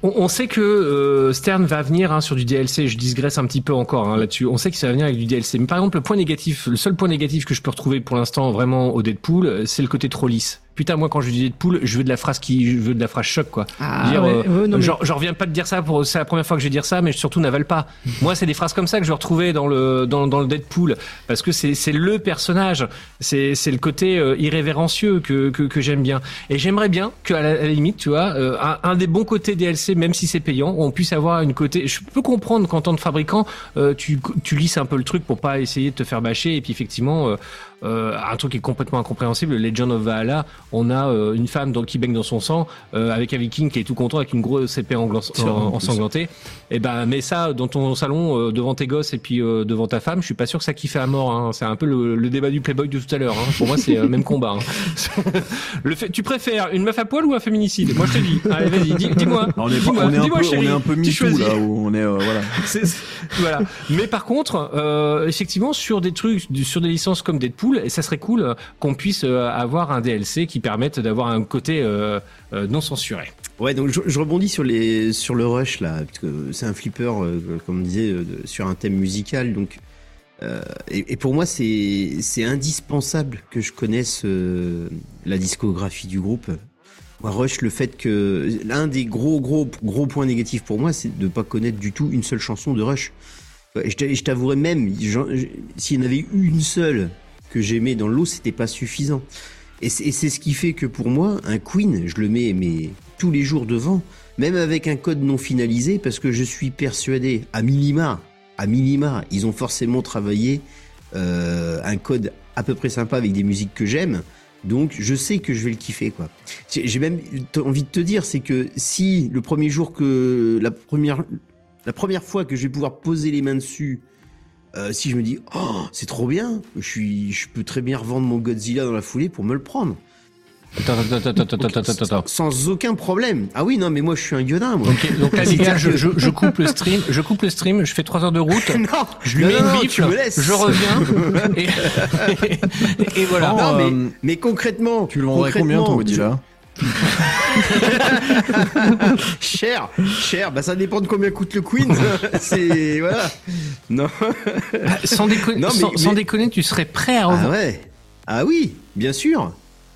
On, 0.05 0.27
sait 0.27 0.47
que 0.47 0.59
euh, 0.59 1.31
Stern 1.31 1.63
va 1.63 1.81
venir 1.81 2.11
hein, 2.11 2.19
sur 2.19 2.35
du 2.35 2.43
DLC. 2.43 2.89
Je 2.89 2.97
digresse 2.97 3.37
un 3.37 3.45
petit 3.45 3.61
peu 3.61 3.73
encore 3.73 4.09
hein, 4.09 4.17
là-dessus. 4.17 4.45
On 4.45 4.57
sait 4.57 4.69
que 4.69 4.75
ça 4.75 4.87
va 4.87 4.91
venir 4.91 5.05
avec 5.05 5.17
du 5.17 5.25
DLC. 5.25 5.57
Mais 5.59 5.65
par 5.65 5.77
exemple, 5.77 5.95
le 5.95 6.01
point 6.03 6.17
négatif, 6.17 6.67
le 6.67 6.75
seul 6.75 6.93
point 6.95 7.07
négatif 7.07 7.45
que 7.45 7.53
je 7.53 7.61
peux 7.61 7.69
retrouver 7.71 8.01
pour 8.01 8.17
l'instant 8.17 8.51
vraiment 8.51 8.93
au 8.93 9.01
Deadpool, 9.01 9.65
c'est 9.65 9.81
le 9.81 9.87
côté 9.87 10.09
trop 10.09 10.27
lisse. 10.27 10.61
Putain, 10.75 10.95
moi 10.95 11.07
quand 11.09 11.21
je 11.21 11.29
dis 11.29 11.41
Deadpool, 11.43 11.81
je 11.83 11.97
veux 11.99 12.03
de 12.03 12.09
la 12.09 12.17
phrase 12.17 12.39
qui, 12.39 12.71
je 12.71 12.77
veux 12.79 12.93
de 12.95 12.99
la 12.99 13.07
phrase 13.07 13.25
choc 13.25 13.47
quoi. 13.51 13.65
Ah, 13.79 14.09
Dire, 14.09 14.23
ouais, 14.23 14.29
euh, 14.47 14.61
ouais, 14.63 14.67
mais- 14.67 14.81
je 14.81 15.13
reviens 15.13 15.33
pas 15.33 15.45
de 15.45 15.51
dire 15.51 15.67
ça 15.67 15.81
pour, 15.83 16.05
c'est 16.05 16.17
la 16.17 16.25
première 16.25 16.45
fois 16.45 16.57
que 16.57 16.61
je 16.61 16.65
vais 16.67 16.71
dire 16.71 16.85
ça, 16.85 17.01
mais 17.01 17.11
surtout 17.11 17.39
n'avale 17.39 17.65
pas. 17.65 17.85
Moi, 18.21 18.33
c'est 18.33 18.45
des 18.47 18.53
phrases 18.55 18.73
comme 18.73 18.87
ça 18.87 18.99
que 18.99 19.05
je 19.05 19.11
retrouvais 19.13 19.53
dans 19.53 19.67
le 19.67 20.07
dans, 20.07 20.25
dans 20.27 20.39
le 20.41 20.47
Deadpool 20.47 20.95
parce 21.27 21.41
que 21.43 21.51
c'est 21.51 21.75
c'est 21.75 21.91
le 21.91 22.17
personnage, 22.19 22.87
c'est 23.19 23.53
c'est 23.55 23.71
le 23.71 23.77
côté 23.77 24.17
euh, 24.17 24.35
irrévérencieux 24.39 25.19
que 25.19 25.49
que, 25.51 25.63
que 25.63 25.79
j'aime 25.81 26.01
bien. 26.01 26.21
Et 26.49 26.57
j'aimerais 26.57 26.89
bien 26.89 27.11
que 27.23 27.33
à 27.35 27.41
la, 27.41 27.49
à 27.51 27.53
la 27.55 27.67
limite, 27.67 27.97
tu 27.97 28.09
vois, 28.09 28.33
euh, 28.35 28.57
un, 28.59 28.79
un 28.83 28.95
des 28.95 29.07
bons 29.07 29.25
côtés 29.25 29.55
DLC, 29.55 29.93
même 29.95 30.13
si 30.15 30.25
c'est 30.27 30.39
payant, 30.39 30.73
on 30.77 30.89
puisse 30.91 31.13
avoir 31.13 31.41
une 31.41 31.53
côté. 31.53 31.87
Je 31.87 31.99
peux 32.13 32.21
comprendre 32.23 32.67
qu'en 32.67 32.81
tant 32.81 32.95
que 32.95 33.01
fabricant, 33.01 33.45
tu 33.97 34.19
tu 34.43 34.55
lisses 34.55 34.77
un 34.77 34.85
peu 34.85 34.97
le 34.97 35.03
truc 35.03 35.23
pour 35.23 35.39
pas 35.39 35.59
essayer 35.59 35.91
de 35.91 35.95
te 35.95 36.03
faire 36.03 36.21
bâcher 36.21 36.55
et 36.55 36.61
puis 36.61 36.71
effectivement. 36.71 37.35
Euh, 37.83 38.17
un 38.17 38.35
truc 38.37 38.51
qui 38.51 38.57
est 38.57 38.61
complètement 38.61 38.99
incompréhensible, 38.99 39.55
Legend 39.55 39.91
of 39.91 40.01
Valhalla, 40.01 40.45
on 40.71 40.89
a 40.89 41.07
euh, 41.07 41.33
une 41.33 41.47
femme 41.47 41.71
donc, 41.71 41.87
qui 41.87 41.97
baigne 41.97 42.13
dans 42.13 42.23
son 42.23 42.39
sang, 42.39 42.67
euh, 42.93 43.11
avec 43.11 43.33
un 43.33 43.37
viking 43.37 43.69
qui 43.69 43.79
est 43.79 43.83
tout 43.83 43.95
content, 43.95 44.17
avec 44.17 44.33
une 44.33 44.41
grosse 44.41 44.77
épée 44.77 44.95
en 44.95 45.09
ensanglantée. 45.13 46.29
Et 46.73 46.79
ben, 46.79 47.05
mets 47.05 47.21
ça 47.21 47.53
dans 47.53 47.67
ton 47.67 47.93
salon, 47.93 48.47
euh, 48.47 48.51
devant 48.51 48.73
tes 48.73 48.87
gosses 48.87 49.13
et 49.13 49.19
puis 49.19 49.41
euh, 49.41 49.63
devant 49.63 49.87
ta 49.87 49.99
femme, 49.99 50.21
je 50.21 50.25
suis 50.25 50.33
pas 50.33 50.47
sûr 50.47 50.57
que 50.57 50.65
ça 50.65 50.73
kiffe 50.73 50.95
à 50.95 51.05
mort. 51.05 51.31
Hein. 51.31 51.51
C'est 51.53 51.65
un 51.65 51.75
peu 51.75 51.85
le, 51.85 52.15
le 52.15 52.29
débat 52.31 52.49
du 52.49 52.61
Playboy 52.61 52.89
de 52.89 52.97
tout 52.99 53.13
à 53.13 53.19
l'heure. 53.19 53.35
Hein. 53.37 53.51
Pour 53.59 53.67
moi, 53.67 53.77
c'est 53.77 53.93
le 53.93 54.07
même 54.09 54.23
combat. 54.23 54.55
Hein. 54.57 55.21
le 55.83 55.93
fait, 55.95 56.09
tu 56.09 56.23
préfères 56.23 56.69
une 56.73 56.83
meuf 56.83 56.97
à 56.97 57.05
poil 57.05 57.25
ou 57.25 57.33
un 57.35 57.39
féminicide? 57.39 57.95
Moi, 57.95 58.07
je 58.07 58.13
te 58.13 58.17
dis. 58.17 58.41
Allez, 58.51 58.69
vas-y, 58.69 58.93
dis- 58.95 59.09
dis-moi. 59.15 59.49
On 59.55 59.69
est, 59.69 59.75
on 59.87 59.91
un 59.91 59.93
peu, 59.93 59.99
on 60.57 60.61
est 60.63 60.67
un 60.67 60.79
peu 60.79 61.03
choisis. 61.03 61.39
là 61.39 61.55
où 61.55 61.87
on 61.87 61.93
est, 61.93 62.01
euh, 62.01 62.17
voilà. 63.39 63.59
Mais 63.89 64.07
par 64.07 64.25
contre, 64.25 64.71
euh, 64.73 65.27
effectivement, 65.27 65.73
sur 65.73 66.01
des 66.01 66.11
trucs, 66.11 66.47
sur 66.63 66.81
des 66.81 66.89
licences 66.89 67.21
comme 67.21 67.39
Deadpool, 67.39 67.81
et 67.83 67.89
ça 67.89 68.01
serait 68.01 68.17
cool 68.17 68.41
euh, 68.41 68.53
qu'on 68.79 68.95
puisse 68.95 69.23
euh, 69.23 69.47
avoir 69.49 69.91
un 69.91 70.01
DLC 70.01 70.47
qui 70.47 70.59
permette 70.59 70.99
d'avoir 70.99 71.27
un 71.27 71.43
côté 71.43 71.81
euh, 71.81 72.19
euh, 72.53 72.67
non 72.67 72.81
censuré. 72.81 73.31
Ouais, 73.59 73.75
donc 73.75 73.89
je, 73.89 74.01
je 74.07 74.19
rebondis 74.19 74.49
sur 74.49 74.63
les 74.63 75.13
sur 75.13 75.35
le 75.35 75.45
rush 75.45 75.79
là, 75.79 75.99
parce 76.05 76.17
que 76.19 76.51
un 76.63 76.73
flipper, 76.73 77.11
euh, 77.21 77.57
comme 77.65 77.79
on 77.79 77.83
disait, 77.83 78.11
euh, 78.11 78.25
sur 78.45 78.67
un 78.67 78.75
thème 78.75 78.95
musical. 78.95 79.53
Donc, 79.53 79.77
euh, 80.41 80.61
et, 80.89 81.15
pour 81.15 81.33
moi, 81.33 81.45
c'est 81.45 82.43
indispensable 82.43 83.41
que 83.51 83.61
je 83.61 83.71
connaisse 83.71 84.25
la 85.25 85.37
discographie 85.37 86.07
du 86.07 86.19
groupe. 86.19 86.51
Rush, 87.21 87.61
le 87.61 87.69
fait 87.69 87.95
que 87.95 88.59
l'un 88.65 88.87
des 88.87 89.05
gros 89.05 89.39
gros 89.39 89.69
gros 89.81 90.07
points 90.07 90.25
négatifs 90.25 90.63
pour 90.63 90.77
moi, 90.77 90.91
c'est 90.91 91.17
de 91.17 91.29
pas 91.29 91.43
connaître 91.43 91.79
du 91.79 91.93
tout 91.93 92.09
une 92.11 92.23
seule 92.23 92.39
chanson 92.39 92.73
de 92.73 92.81
Rush. 92.81 93.13
Je 93.75 93.95
t'a- 93.95 94.13
je 94.13 94.23
t'avouerais 94.23 94.57
même, 94.57 94.93
s'il 95.77 95.97
y 95.97 96.01
en 96.01 96.05
avait 96.05 96.25
une 96.33 96.59
seule 96.59 97.09
que 97.49 97.61
j'aimais 97.61 97.95
dans 97.95 98.09
le 98.09 98.15
lot, 98.15 98.25
c'était 98.25 98.51
pas 98.51 98.67
suffisant. 98.67 99.21
Et 99.81 99.89
c'est 99.89 100.29
ce 100.29 100.39
qui 100.39 100.53
fait 100.53 100.73
que 100.73 100.85
pour 100.85 101.09
moi, 101.09 101.41
un 101.43 101.59
Queen, 101.59 102.07
je 102.07 102.21
le 102.21 102.29
mets 102.29 102.53
mais 102.53 102.91
tous 103.17 103.31
les 103.31 103.41
jours 103.41 103.65
devant, 103.65 104.01
même 104.37 104.55
avec 104.55 104.87
un 104.87 104.95
code 104.95 105.21
non 105.21 105.37
finalisé, 105.37 105.99
parce 105.99 106.19
que 106.19 106.31
je 106.31 106.43
suis 106.43 106.71
persuadé, 106.71 107.41
à 107.51 107.61
minima, 107.61 108.21
à 108.57 108.65
minima, 108.65 109.25
ils 109.29 109.45
ont 109.45 109.51
forcément 109.51 110.01
travaillé 110.01 110.61
euh, 111.15 111.81
un 111.83 111.97
code 111.97 112.31
à 112.55 112.63
peu 112.63 112.75
près 112.75 112.89
sympa 112.89 113.17
avec 113.17 113.33
des 113.33 113.43
musiques 113.43 113.73
que 113.73 113.85
j'aime. 113.85 114.21
Donc 114.63 114.95
je 114.97 115.15
sais 115.15 115.39
que 115.39 115.53
je 115.53 115.65
vais 115.65 115.71
le 115.71 115.75
kiffer 115.75 116.11
quoi. 116.11 116.29
J'ai 116.69 116.99
même 116.99 117.19
envie 117.57 117.83
de 117.83 117.89
te 117.89 117.99
dire, 117.99 118.23
c'est 118.23 118.39
que 118.39 118.69
si 118.77 119.29
le 119.33 119.41
premier 119.41 119.69
jour 119.69 119.91
que 119.91 120.59
la 120.61 120.71
première 120.71 121.25
la 121.85 121.91
première 121.91 122.23
fois 122.23 122.45
que 122.45 122.55
je 122.55 122.63
vais 122.63 122.69
pouvoir 122.69 123.01
poser 123.01 123.29
les 123.31 123.41
mains 123.41 123.55
dessus, 123.55 123.99
euh, 124.75 124.91
si 124.91 125.09
je 125.09 125.15
me 125.15 125.21
dis 125.21 125.39
oh 125.55 125.83
c'est 125.91 126.05
trop 126.07 126.27
bien, 126.27 126.61
je 126.77 126.87
suis 126.87 127.31
je 127.31 127.47
peux 127.47 127.63
très 127.63 127.81
bien 127.81 127.97
revendre 127.97 128.27
mon 128.27 128.37
Godzilla 128.37 128.85
dans 128.85 128.91
la 128.91 129.01
foulée 129.01 129.29
pour 129.29 129.43
me 129.43 129.53
le 129.53 129.61
prendre. 129.61 129.95
Attends, 130.75 130.93
attends, 130.93 131.17
attends, 131.29 131.29
attends, 131.43 131.67
attends, 131.67 131.79
attends, 131.91 132.03
attends. 132.05 132.23
Sans 132.25 132.67
aucun 132.67 132.95
problème. 132.95 133.47
Ah 133.53 133.63
oui, 133.63 133.77
non, 133.77 133.91
mais 133.91 134.01
moi 134.01 134.15
je 134.15 134.23
suis 134.23 134.35
un 134.35 134.41
Yoda, 134.41 134.75
moi. 134.75 134.87
Ok, 134.89 135.19
donc 135.19 135.37
là, 135.37 135.43
les 135.43 135.55
gars, 135.57 135.77
je, 135.77 135.91
je, 135.95 136.09
je 136.17 136.29
coupe 136.31 136.57
le 136.57 136.65
stream, 136.65 136.99
je 137.07 137.21
coupe 137.21 137.43
le 137.43 137.51
stream, 137.51 137.85
je 137.85 137.93
fais 137.93 138.01
trois 138.01 138.23
heures 138.23 138.31
de 138.31 138.39
route, 138.39 138.67
non, 138.79 139.05
je 139.21 139.37
lui 139.37 139.43
non, 139.43 139.49
mets 139.51 139.61
non, 139.61 139.73
une 139.83 139.87
tu 139.87 140.01
bifle, 140.01 140.05
me 140.09 140.15
laisses. 140.15 140.41
je 140.41 140.51
reviens, 140.51 141.03
et, 141.55 141.67
et, 143.17 143.21
et 143.21 143.25
voilà. 143.25 143.49
Non, 143.49 143.57
Non, 143.57 143.77
mais, 143.77 143.83
euh, 144.05 144.09
mais 144.23 144.37
concrètement. 144.37 145.05
Tu 145.05 145.19
le 145.19 145.25
vendrais 145.27 145.51
combien 145.51 145.83
ton 145.83 145.95
Godzilla? 145.97 146.39
Cher, 149.39 149.89
cher, 150.19 150.51
bah 150.51 150.61
ça 150.61 150.75
dépend 150.75 151.01
de 151.01 151.07
combien 151.07 151.31
coûte 151.31 151.53
le 151.53 151.61
Queen. 151.61 151.93
C'est 152.39 152.99
voilà. 152.99 153.29
Non. 153.89 154.07
Ah, 154.85 154.97
sans, 155.03 155.27
déconner, 155.27 155.59
Non, 155.59 155.69
mais- 155.73 155.97
sans, 155.97 156.13
déconner, 156.13 156.49
tu 156.49 156.63
serais 156.63 156.85
prêt 156.85 157.17
à 157.17 157.23
Ah 157.23 157.27
revendre. 157.27 157.49
ouais. 157.51 157.81
Ah 158.27 158.45
oui, 158.45 158.73
bien 158.95 159.13
sûr, 159.13 159.53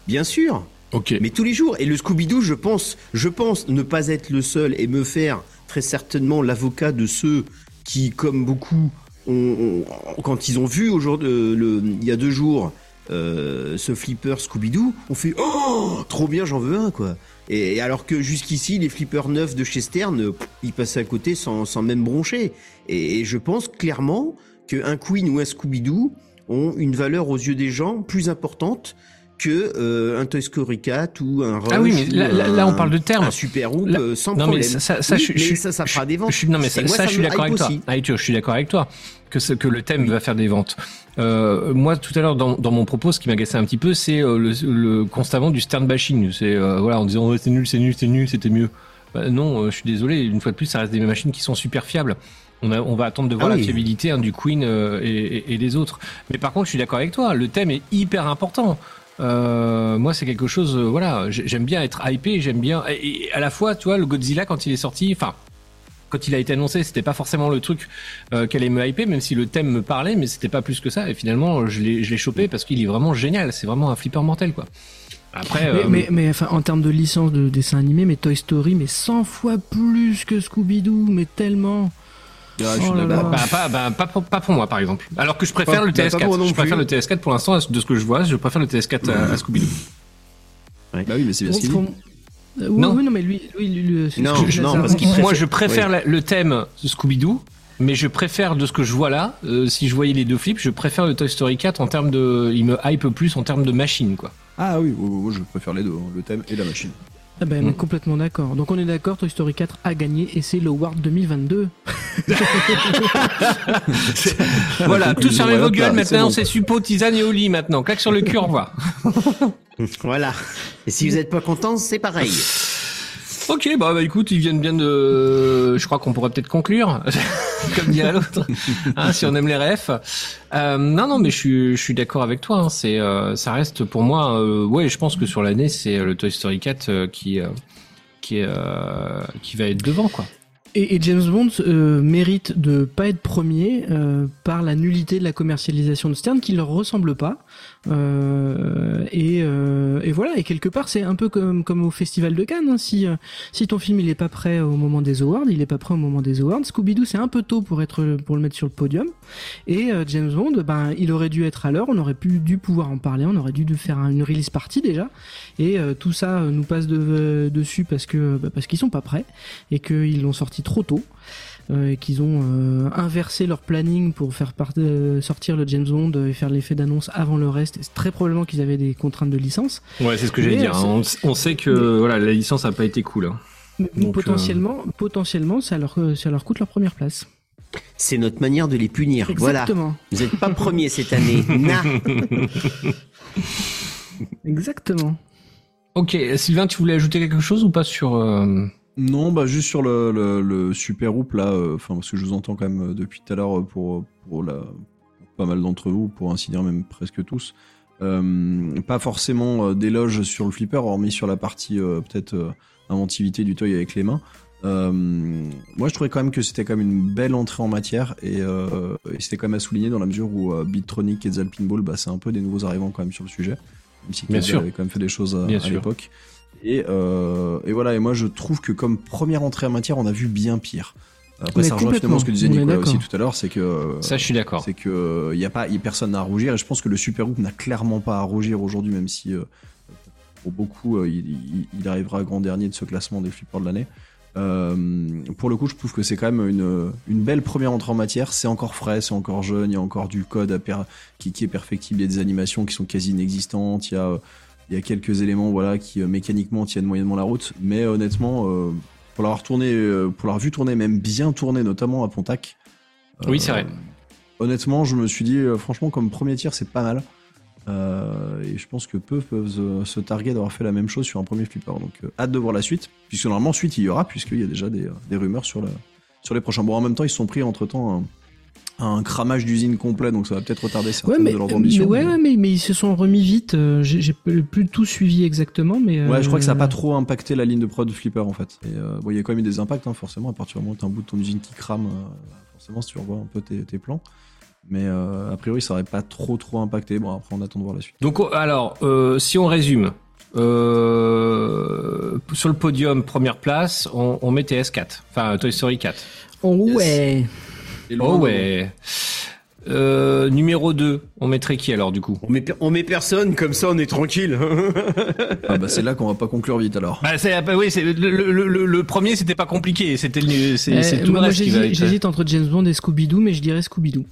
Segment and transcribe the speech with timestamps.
[0.07, 0.65] bien sûr.
[0.93, 1.15] Ok.
[1.21, 1.75] Mais tous les jours.
[1.79, 5.41] Et le Scooby-Doo, je pense, je pense ne pas être le seul et me faire
[5.67, 7.43] très certainement l'avocat de ceux
[7.83, 8.89] qui, comme beaucoup,
[9.27, 9.83] ont,
[10.17, 12.71] ont- quand ils ont vu aujourd'hui, euh, le, il y a deux jours,
[13.09, 17.15] euh, ce flipper Scooby-Doo, on fait oh trop bien, j'en veux un quoi.
[17.49, 20.33] Et, et alors que jusqu'ici, les flippers neufs de chez Stern,
[20.63, 22.51] ils passaient à côté sans, sans même broncher.
[22.89, 24.35] Et, et je pense clairement
[24.67, 26.11] qu'un Queen ou un Scooby-Doo
[26.49, 28.95] ont une valeur aux yeux des gens plus importante
[29.37, 32.67] que euh, un Toy Story 4 ou un Rush Ah oui, mais là, là, là,
[32.67, 33.25] on parle de termes.
[33.25, 34.57] un super Hoop Là- euh, sans non, problème.
[34.61, 36.31] mais ça, ça, ça, Oui, je, mais je- ça, ça je- fera des ventes.
[36.31, 37.69] je- non, mais ça, moi, ça, je suis d'accord avec toi.
[37.85, 38.89] Ah, tu- je suis d'accord avec toi
[39.29, 40.77] que, ce- que le thème va faire des ventes.
[41.19, 43.93] Euh, moi, tout à l'heure, dans, dans mon propos, ce qui m'agaçait un petit peu,
[43.93, 46.31] c'est euh, le, le constamment du stern bashing.
[46.31, 48.69] C'est euh, voilà, en disant ouais, c'est nul, c'est nul, c'est nul, c'était mieux.
[49.13, 50.21] Bah, non, je suis désolé.
[50.23, 52.15] Une fois de plus, ça reste des machines qui sont super fiables.
[52.61, 55.53] On, a, on va attendre de voir Ah la fiabilité hein, du Queen et, et-
[55.53, 55.99] et des autres.
[56.31, 57.33] Mais par contre, je suis d'accord avec toi.
[57.33, 58.77] Le thème est hyper important.
[59.19, 60.75] Moi, c'est quelque chose.
[60.77, 62.41] voilà, j'ai- j'aime bien être hypé.
[62.41, 62.83] J'aime bien.
[62.89, 65.33] Et, et à la fois, tu vois, le Godzilla quand il est sorti, enfin.
[66.09, 67.87] Quand il a été annoncé, c'était pas forcément le truc
[68.33, 70.79] euh, qu'elle allait me hyper, même si le thème me parlait, mais c'était pas plus
[70.79, 71.09] que ça.
[71.09, 73.51] Et finalement, je l'ai, je l'ai chopé parce qu'il est vraiment génial.
[73.51, 74.65] C'est vraiment un flipper mortel, quoi.
[75.33, 78.35] Après, Mais, euh, mais, mais, enfin, en termes de licence de dessin animé, mais Toy
[78.35, 81.91] Story, mais 100 fois plus que Scooby-Doo, mais tellement.
[82.59, 83.05] Ah, je Oh là.
[83.05, 85.07] Bah, pas, bah, pas, pour, pas pour moi, par exemple.
[85.17, 86.25] Alors que je préfère Pas- le bah, pas TS4.
[86.27, 86.85] moi non je préfère plus.
[86.85, 89.35] le TS4 pour l'instant, de ce que je vois, je préfère le TS4 à, à
[89.35, 89.67] Scooby-Doo.
[90.93, 91.77] Bah oui, mais c'est bien ce qu'il dit.
[92.61, 92.93] Euh, oui, Non.
[92.95, 95.89] oui, non, mais lui, lui, lui, lui, c'est Non, je non, parce Moi, je préfère
[95.89, 97.41] la- le thème de Scooby-Doo,
[97.79, 100.37] mais je préfère de ce que je vois là, euh, si je voyais les deux
[100.37, 102.51] flips, je préfère le Toy Story 4 en termes de.
[102.55, 104.31] Il me hype plus en termes de machine, quoi.
[104.57, 106.89] Ah oui, oui, oui, je préfère les deux, hein, le thème et la machine.
[107.39, 107.75] Ah ben, mais Mm.
[107.75, 108.55] complètement d'accord.
[108.55, 111.69] Donc on est d'accord, Toy Story 4 a gagné et c'est l'Award 2022.
[114.85, 117.49] Voilà, tous Ils fermez ont vos gueules, maintenant c'est c'est suppo, tisane et au lit
[117.49, 117.83] maintenant.
[117.83, 118.73] Claque sur le cul, au revoir.
[120.01, 120.33] Voilà.
[120.87, 122.31] Et si vous n'êtes pas content, c'est pareil.
[123.49, 125.77] Ok, bah, bah écoute, ils viennent bien de.
[125.77, 127.01] Je crois qu'on pourrait peut-être conclure,
[127.75, 128.45] comme dirait l'autre,
[128.97, 129.89] hein, si on aime les refs.
[130.53, 132.57] Euh, non, non, mais je suis, je suis d'accord avec toi.
[132.59, 134.37] hein, c'est, euh, ça reste pour moi.
[134.39, 137.47] Euh, ouais, je pense que sur l'année, c'est le Toy Story 4 euh, qui, euh,
[138.19, 140.25] qui, euh, qui va être devant, quoi.
[140.75, 145.33] Et, James Bond euh, mérite de pas être premier euh, par la nullité de la
[145.33, 147.39] commercialisation de Stern qui leur ressemble pas.
[147.87, 150.37] Euh, et, euh, et voilà.
[150.37, 152.69] Et quelque part, c'est un peu comme comme au Festival de Cannes.
[152.69, 152.77] hein.
[152.77, 153.15] Si euh,
[153.51, 155.93] si ton film il est pas prêt au moment des awards, il est pas prêt
[155.93, 156.65] au moment des awards.
[156.65, 159.07] Scooby Doo c'est un peu tôt pour être pour le mettre sur le podium.
[159.67, 161.87] Et euh, James Bond, ben il aurait dû être à l'heure.
[161.89, 163.25] On aurait pu dû pouvoir en parler.
[163.25, 165.09] On aurait dû faire une release party déjà.
[165.59, 169.01] Et euh, tout ça nous passe de- dessus parce que bah, parce qu'ils sont pas
[169.01, 169.25] prêts
[169.71, 171.01] et qu'ils l'ont sorti trop tôt.
[171.69, 175.85] Euh, et qu'ils ont euh, inversé leur planning pour faire part- euh, sortir le James
[175.87, 177.77] Bond et faire l'effet d'annonce avant le reste.
[177.81, 179.81] C'est très probablement qu'ils avaient des contraintes de licence.
[180.01, 180.75] Ouais, c'est ce que j'allais dire.
[180.75, 181.01] hein.
[181.23, 183.25] On, on sait que voilà, la licence a pas été cool.
[183.27, 183.39] hein.
[183.79, 187.27] Mais Donc, potentiellement, potentiellement, ça leur, ça leur coûte leur première place.
[187.97, 189.29] C'est notre manière de les punir.
[189.37, 189.61] Voilà.
[189.63, 189.95] Exactement.
[190.11, 191.43] Vous n'êtes pas premier cette année.
[191.49, 191.83] Na.
[194.45, 195.15] Exactement.
[195.95, 198.65] Ok, Sylvain, tu voulais ajouter quelque chose ou pas sur euh,
[198.97, 202.25] Non, bah juste sur le, le, le super hoop là, euh, enfin parce que je
[202.25, 205.45] vous entends quand même euh, depuis tout à l'heure euh, pour, pour, la, pour pas
[205.45, 207.53] mal d'entre vous, pour ainsi dire même presque tous.
[208.01, 212.51] Euh, pas forcément euh, d'éloges sur le flipper, hormis sur la partie euh, peut-être euh,
[212.89, 214.21] inventivité du toy avec les mains.
[214.65, 218.15] Euh, moi, je trouvais quand même que c'était quand même une belle entrée en matière
[218.23, 221.31] et, euh, et c'était quand même à souligner dans la mesure où euh, Beatronic et
[221.31, 223.51] Zal Pinball, bah, c'est un peu des nouveaux arrivants quand même sur le sujet.
[224.03, 224.59] Même si Bien sûr.
[224.59, 226.09] avait quand même fait des choses à, à l'époque.
[226.63, 230.05] Et, euh, et voilà, et moi je trouve que comme première entrée en matière, on
[230.05, 230.95] a vu bien pire.
[231.39, 233.59] Après, Mais ça rejoint finalement ce que disait Nicolas aussi tout à l'heure, c'est que
[233.59, 234.63] euh, ça Je suis d'accord.
[234.63, 236.55] c'est que il y a pas, y a personne à rougir.
[236.55, 239.33] Et je pense que le Super Hoop n'a clairement pas à rougir aujourd'hui, même si
[239.35, 239.43] euh,
[240.41, 243.65] pour beaucoup, euh, il, il- il arrivera grand dernier de ce classement des flippers de
[243.65, 243.85] l'année.
[244.35, 244.75] Euh,
[245.37, 247.95] pour le coup, je trouve que c'est quand même une, une belle première entrée en
[247.95, 248.33] matière.
[248.33, 250.83] C'est encore frais, c'est encore jeune, il y a encore du code à per-
[251.19, 253.97] qui, qui est perfectible, il y a des animations qui sont quasi inexistantes, il y
[253.97, 254.17] a, euh,
[254.69, 257.53] il y a quelques éléments voilà, qui euh, mécaniquement tiennent moyennement la route.
[257.61, 258.71] Mais honnêtement, euh,
[259.15, 262.57] pour l'avoir tourné, euh, pour l'avoir vu tourner, même bien tourné, notamment à Pontac.
[263.27, 263.65] Oui, c'est vrai.
[264.39, 267.01] Honnêtement, je me suis dit, euh, franchement, comme premier tir, c'est pas mal.
[267.67, 271.19] Euh, et je pense que peu peuvent se, targuer d'avoir fait la même chose sur
[271.19, 271.73] un premier flipper.
[271.79, 272.89] Donc, euh, hâte de voir la suite.
[273.09, 275.61] Puisque normalement, suite, il y aura, puisqu'il y a déjà des, euh, des rumeurs sur,
[275.61, 275.69] la,
[276.21, 276.63] sur les prochains.
[276.63, 278.03] Bon, en même temps, ils se sont pris entre temps
[278.79, 281.53] un, cramage d'usine complet, donc ça va peut-être retarder Ouais, certaines mais, de leurs mais
[281.55, 281.85] ambitions.
[281.85, 283.53] ouais, ouais, mais, mais ils se sont remis vite.
[283.53, 286.05] euh, J'ai plus tout suivi exactement, mais.
[286.07, 287.93] Ouais, je crois que ça n'a pas euh, trop impacté la ligne de prod de
[287.93, 288.59] Flipper en fait.
[288.65, 290.57] Et euh, bon, il y a quand même eu des impacts, hein, forcément, à partir
[290.57, 291.89] du moment où t'as un bout de ton usine qui crame, euh,
[292.53, 294.01] forcément, si tu revois un peu tes, tes plans.
[294.69, 296.99] Mais euh, a priori, ça aurait pas trop trop impacté.
[296.99, 297.95] Bon, après, on attend de voir la suite.
[298.01, 299.91] Donc, alors, euh, si on résume,
[300.35, 305.01] euh, sur le podium, première place, on, on met TS4.
[305.09, 305.95] Enfin, Toy Story 4.
[306.43, 307.25] Oh ouais.
[307.99, 308.71] Oh ouais.
[309.69, 312.17] Euh, numéro 2, on mettrait qui alors du coup?
[312.23, 314.37] On met, on met personne, comme ça on est tranquille.
[315.49, 316.99] Ah bah c'est là qu'on va pas conclure vite alors.
[317.03, 320.55] bah, c'est, bah oui, c'est, le, le, le, le premier c'était pas compliqué, c'était le,
[320.55, 321.77] c'est, Eh, c'est tout moi, le reste qui va j'hésite, être...
[321.79, 324.05] j'hésite entre James Bond et Scooby-Doo, mais je dirais Scooby-Doo.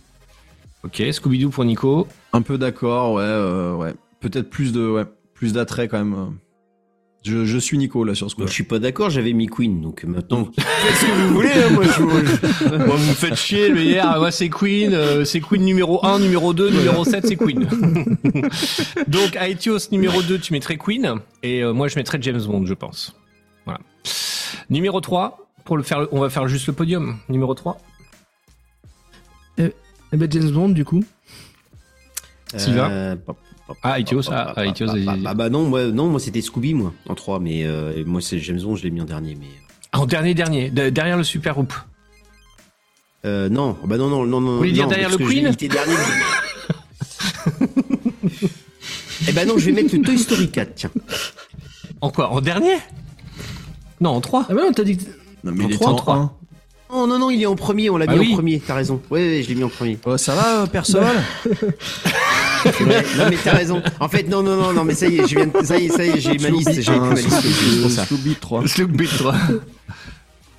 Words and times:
Ok, 0.83 0.97
Scooby-Doo 1.11 1.49
pour 1.49 1.63
Nico. 1.63 2.07
Un 2.33 2.41
peu 2.41 2.57
d'accord, 2.57 3.13
ouais, 3.13 3.23
euh, 3.23 3.73
ouais. 3.75 3.93
Peut-être 4.19 4.49
plus 4.49 4.73
de, 4.73 4.85
ouais, 4.89 5.03
plus 5.33 5.53
d'attrait 5.53 5.87
quand 5.87 5.99
même. 6.03 6.33
Je, 7.25 7.43
je 7.43 7.57
suis 7.57 7.75
Nico 7.79 8.03
là 8.03 8.13
sur 8.13 8.29
ce 8.29 8.35
coup. 8.35 8.45
Je 8.45 8.51
suis 8.53 8.63
pas 8.65 8.77
d'accord, 8.77 9.09
j'avais 9.09 9.33
mis 9.33 9.47
Queen, 9.47 9.81
donc 9.81 10.03
maintenant. 10.03 10.47
Faites 10.55 10.95
ce 10.95 11.05
que 11.07 11.11
vous 11.11 11.33
voulez, 11.33 11.49
hein, 11.49 11.69
moi 11.71 11.83
je 11.85 12.01
vous- 12.03 12.77
Bon, 12.85 12.95
vous 12.95 13.09
me 13.09 13.13
faites 13.15 13.35
chier, 13.35 13.71
mais 13.71 13.83
hier, 13.83 14.21
ouais, 14.21 14.29
c'est 14.31 14.49
Queen, 14.49 14.93
euh, 14.93 15.25
c'est 15.25 15.39
Queen 15.41 15.63
numéro 15.63 16.05
1, 16.05 16.19
numéro 16.19 16.53
2, 16.53 16.69
numéro 16.69 17.03
7, 17.03 17.25
c'est 17.25 17.35
Queen. 17.35 17.67
Donc, 19.07 19.35
Aetios 19.37 19.89
numéro 19.91 20.21
2, 20.21 20.37
tu 20.37 20.53
mettrais 20.53 20.77
Queen, 20.77 21.15
et 21.41 21.63
euh, 21.63 21.73
moi 21.73 21.87
je 21.87 21.95
mettrais 21.95 22.19
James 22.21 22.41
Bond, 22.45 22.65
je 22.67 22.75
pense. 22.75 23.15
Voilà. 23.65 23.79
Numéro 24.69 25.01
3, 25.01 25.49
pour 25.63 25.77
le 25.77 25.83
faire, 25.83 26.01
le- 26.01 26.09
on 26.11 26.19
va 26.19 26.29
faire 26.29 26.47
juste 26.47 26.67
le 26.67 26.73
podium. 26.73 27.17
Numéro 27.27 27.55
3. 27.55 27.77
Eh 29.57 29.71
ben 30.13 30.31
James 30.31 30.51
Bond, 30.51 30.69
du 30.69 30.85
coup. 30.85 31.03
Sylvain 32.55 32.89
Euh, 32.91 33.15
pa- 33.15 33.33
pa- 33.33 33.39
Ah, 33.67 33.73
pa- 33.81 33.95
ah, 33.95 33.97
vas-y. 34.85 35.05
pa- 35.05 35.15
Bah, 35.17 35.33
bah 35.33 35.49
non, 35.49 35.63
moi, 35.67 35.85
non, 35.87 36.07
moi 36.07 36.19
c'était 36.19 36.41
Scooby, 36.41 36.73
moi, 36.73 36.93
en 37.09 37.15
3, 37.15 37.39
mais 37.39 37.63
euh, 37.65 38.03
moi 38.05 38.21
c'est 38.21 38.39
James 38.39 38.59
Bond, 38.61 38.75
je 38.75 38.83
l'ai 38.83 38.91
mis 38.91 39.01
en 39.01 39.05
dernier, 39.05 39.35
mais. 39.39 39.47
En 39.93 40.05
dernier, 40.05 40.33
dernier, 40.33 40.69
de- 40.69 40.89
derrière 40.89 41.17
le 41.17 41.23
Super 41.23 41.57
Hoop. 41.57 41.73
Euh, 43.25 43.49
non, 43.49 43.75
bah 43.85 43.97
non, 43.97 44.07
non, 44.07 44.25
non, 44.25 44.39
non. 44.39 44.57
voulez 44.57 44.71
dire 44.71 44.83
non, 44.83 44.89
derrière 44.89 45.09
le 45.09 45.17
Queen 45.17 45.47
était 45.47 45.67
dernier. 45.67 45.95
Eh 49.27 49.31
ben 49.31 49.47
non, 49.47 49.57
je 49.57 49.65
vais 49.65 49.71
mettre 49.71 49.95
le 49.95 50.01
Toy 50.03 50.17
Story 50.19 50.51
4, 50.51 50.75
tiens. 50.75 50.91
En 52.01 52.11
quoi 52.11 52.29
En 52.31 52.41
dernier? 52.41 52.75
Non, 54.01 54.11
en 54.11 54.21
3. 54.21 54.45
Ah 54.49 54.53
bah 54.53 54.61
non, 54.61 54.71
t'as 54.73 54.83
dit. 54.83 54.97
que- 54.97 55.03
Non 55.43 55.51
mais 55.53 55.63
En 55.63 55.67
il 55.69 55.73
est 55.73 55.77
trois, 55.77 55.91
en 55.91 55.95
trois. 55.95 56.15
un. 56.17 56.31
Oh 56.89 57.07
non, 57.07 57.17
non, 57.17 57.31
il 57.31 57.41
est 57.41 57.45
en 57.47 57.55
premier, 57.55 57.89
on 57.89 57.97
l'a 57.97 58.05
Ah 58.07 58.13
mis 58.13 58.19
oui. 58.19 58.31
en 58.31 58.35
premier, 58.35 58.59
t'as 58.59 58.75
raison. 58.75 59.01
Ouais, 59.09 59.19
ouais, 59.19 59.41
je 59.43 59.49
l'ai 59.49 59.55
mis 59.55 59.63
en 59.63 59.69
premier. 59.69 59.97
Oh, 60.05 60.17
ça 60.17 60.35
va, 60.35 60.61
euh, 60.61 60.65
Perceval 60.67 61.15
Ouais, 62.65 63.03
non, 63.17 63.25
mais 63.29 63.37
t'as 63.43 63.53
raison. 63.53 63.81
En 63.99 64.09
fait, 64.09 64.23
non, 64.29 64.41
non, 64.43 64.55
non, 64.57 64.73
non, 64.73 64.83
mais 64.83 64.93
ça 64.95 65.07
y 65.07 65.17
est, 65.19 65.27
je 65.27 65.35
viens 65.35 65.47
de- 65.47 65.63
ça 65.65 65.77
y 65.77 65.85
est, 65.85 65.89
ça 65.89 66.05
y 66.05 66.09
est, 66.09 66.19
j'ai 66.19 66.37
ma 66.37 66.49
liste, 66.49 66.81
j'ai 66.81 66.91
un, 66.91 66.99
ma 66.99 67.13
liste, 67.15 67.29
c'est 67.31 67.81
pour 67.81 67.91
ça. 67.91 68.05
Sloopy 68.05 68.35
3. 68.39 68.67
Sloopy 68.67 69.07
3. 69.07 69.33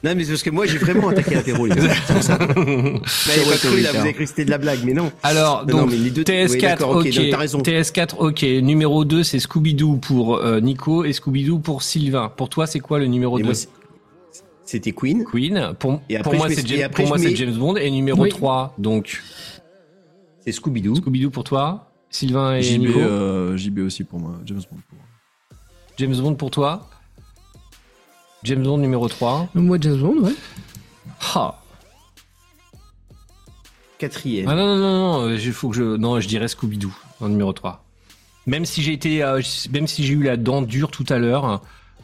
Non, 0.04 0.14
mais 0.14 0.24
c'est 0.24 0.30
parce 0.32 0.42
que 0.42 0.50
moi, 0.50 0.66
j'ai 0.66 0.78
vraiment 0.78 1.08
attaqué 1.08 1.34
l'apéro, 1.34 1.66
les 1.66 1.74
gars. 1.74 1.94
C'est 2.06 2.12
pour 2.14 2.22
ça. 2.22 2.36
Vous 2.54 2.54
m'avez 2.54 3.50
pas 3.50 3.56
cru, 3.56 3.80
là, 3.80 3.90
vous 3.92 3.98
avez 3.98 4.12
cru 4.12 4.24
que 4.24 4.28
c'était 4.28 4.44
de 4.44 4.50
la 4.50 4.58
blague, 4.58 4.80
mais 4.84 4.92
non. 4.92 5.10
Alors, 5.22 5.64
Non, 5.66 5.78
donc, 5.78 5.90
mais 5.90 5.96
les 5.96 6.10
deux- 6.10 6.22
TS4, 6.22 6.50
oui, 6.52 6.58
d'accord, 6.60 6.90
ok, 6.90 7.06
ok. 7.06 7.14
donc 7.14 7.30
t'as 7.30 7.36
raison. 7.38 7.58
TS4, 7.60 8.14
ok. 8.18 8.42
Numéro 8.62 9.04
2, 9.04 9.22
c'est 9.24 9.38
Scooby-Doo 9.38 9.96
pour 9.96 10.36
euh, 10.36 10.60
Nico 10.60 11.04
et 11.04 11.12
Scooby-Doo 11.12 11.58
pour 11.58 11.82
Sylvain. 11.82 12.30
Pour 12.36 12.50
toi, 12.50 12.66
c'est 12.66 12.78
quoi 12.80 12.98
le 13.00 13.06
numéro 13.06 13.38
Et 13.38 13.42
2 13.42 13.46
moi, 13.46 13.54
c'est- 13.54 13.68
C'était 14.64 14.92
Queen. 14.92 15.24
Queen. 15.24 15.72
Pour, 15.78 16.00
Et 16.08 16.16
après, 16.16 16.30
pour 16.30 16.38
moi, 16.38 16.48
c'est 16.54 16.66
James, 16.66 16.90
mets- 17.18 17.36
James 17.36 17.54
Bond. 17.54 17.76
Et 17.76 17.90
numéro 17.90 18.22
Oui. 18.22 18.28
3, 18.28 18.74
donc, 18.78 19.22
C'est 20.44 20.52
Scooby-Doo. 20.52 20.94
Scooby-Doo 20.96 21.30
pour 21.30 21.42
toi. 21.44 21.85
Sylvain 22.10 22.54
et 22.56 22.62
JB, 22.62 22.80
Nico. 22.80 22.98
euh, 23.00 23.56
JB 23.56 23.78
aussi 23.80 24.04
pour 24.04 24.18
moi. 24.20 24.32
James 24.44 24.58
Bond. 24.58 24.78
pour 24.88 24.98
moi. 24.98 25.06
James 25.98 26.16
Bond 26.16 26.34
pour 26.34 26.50
toi. 26.50 26.88
James 28.44 28.62
Bond 28.62 28.78
numéro 28.78 29.08
3. 29.08 29.48
Moi, 29.54 29.78
James 29.80 29.98
Bond, 29.98 30.18
ouais. 30.22 30.34
Ah. 31.34 31.58
Quatrième. 33.98 34.48
Ah 34.48 34.54
non, 34.54 34.66
non, 34.66 34.76
non, 34.76 35.22
non, 35.28 35.30
il 35.36 35.52
faut 35.52 35.70
que 35.70 35.76
je, 35.76 35.96
non, 35.96 36.20
je 36.20 36.28
dirais 36.28 36.46
Scooby-Doo 36.48 36.92
en 37.20 37.28
numéro 37.28 37.52
3. 37.52 37.82
Même 38.46 38.64
si 38.66 38.82
j'ai 38.82 38.92
été, 38.92 39.22
euh, 39.22 39.40
même 39.72 39.86
si 39.86 40.04
j'ai 40.04 40.12
eu 40.14 40.22
la 40.22 40.36
dent 40.36 40.60
dure 40.62 40.90
tout 40.90 41.06
à 41.08 41.18
l'heure, 41.18 41.62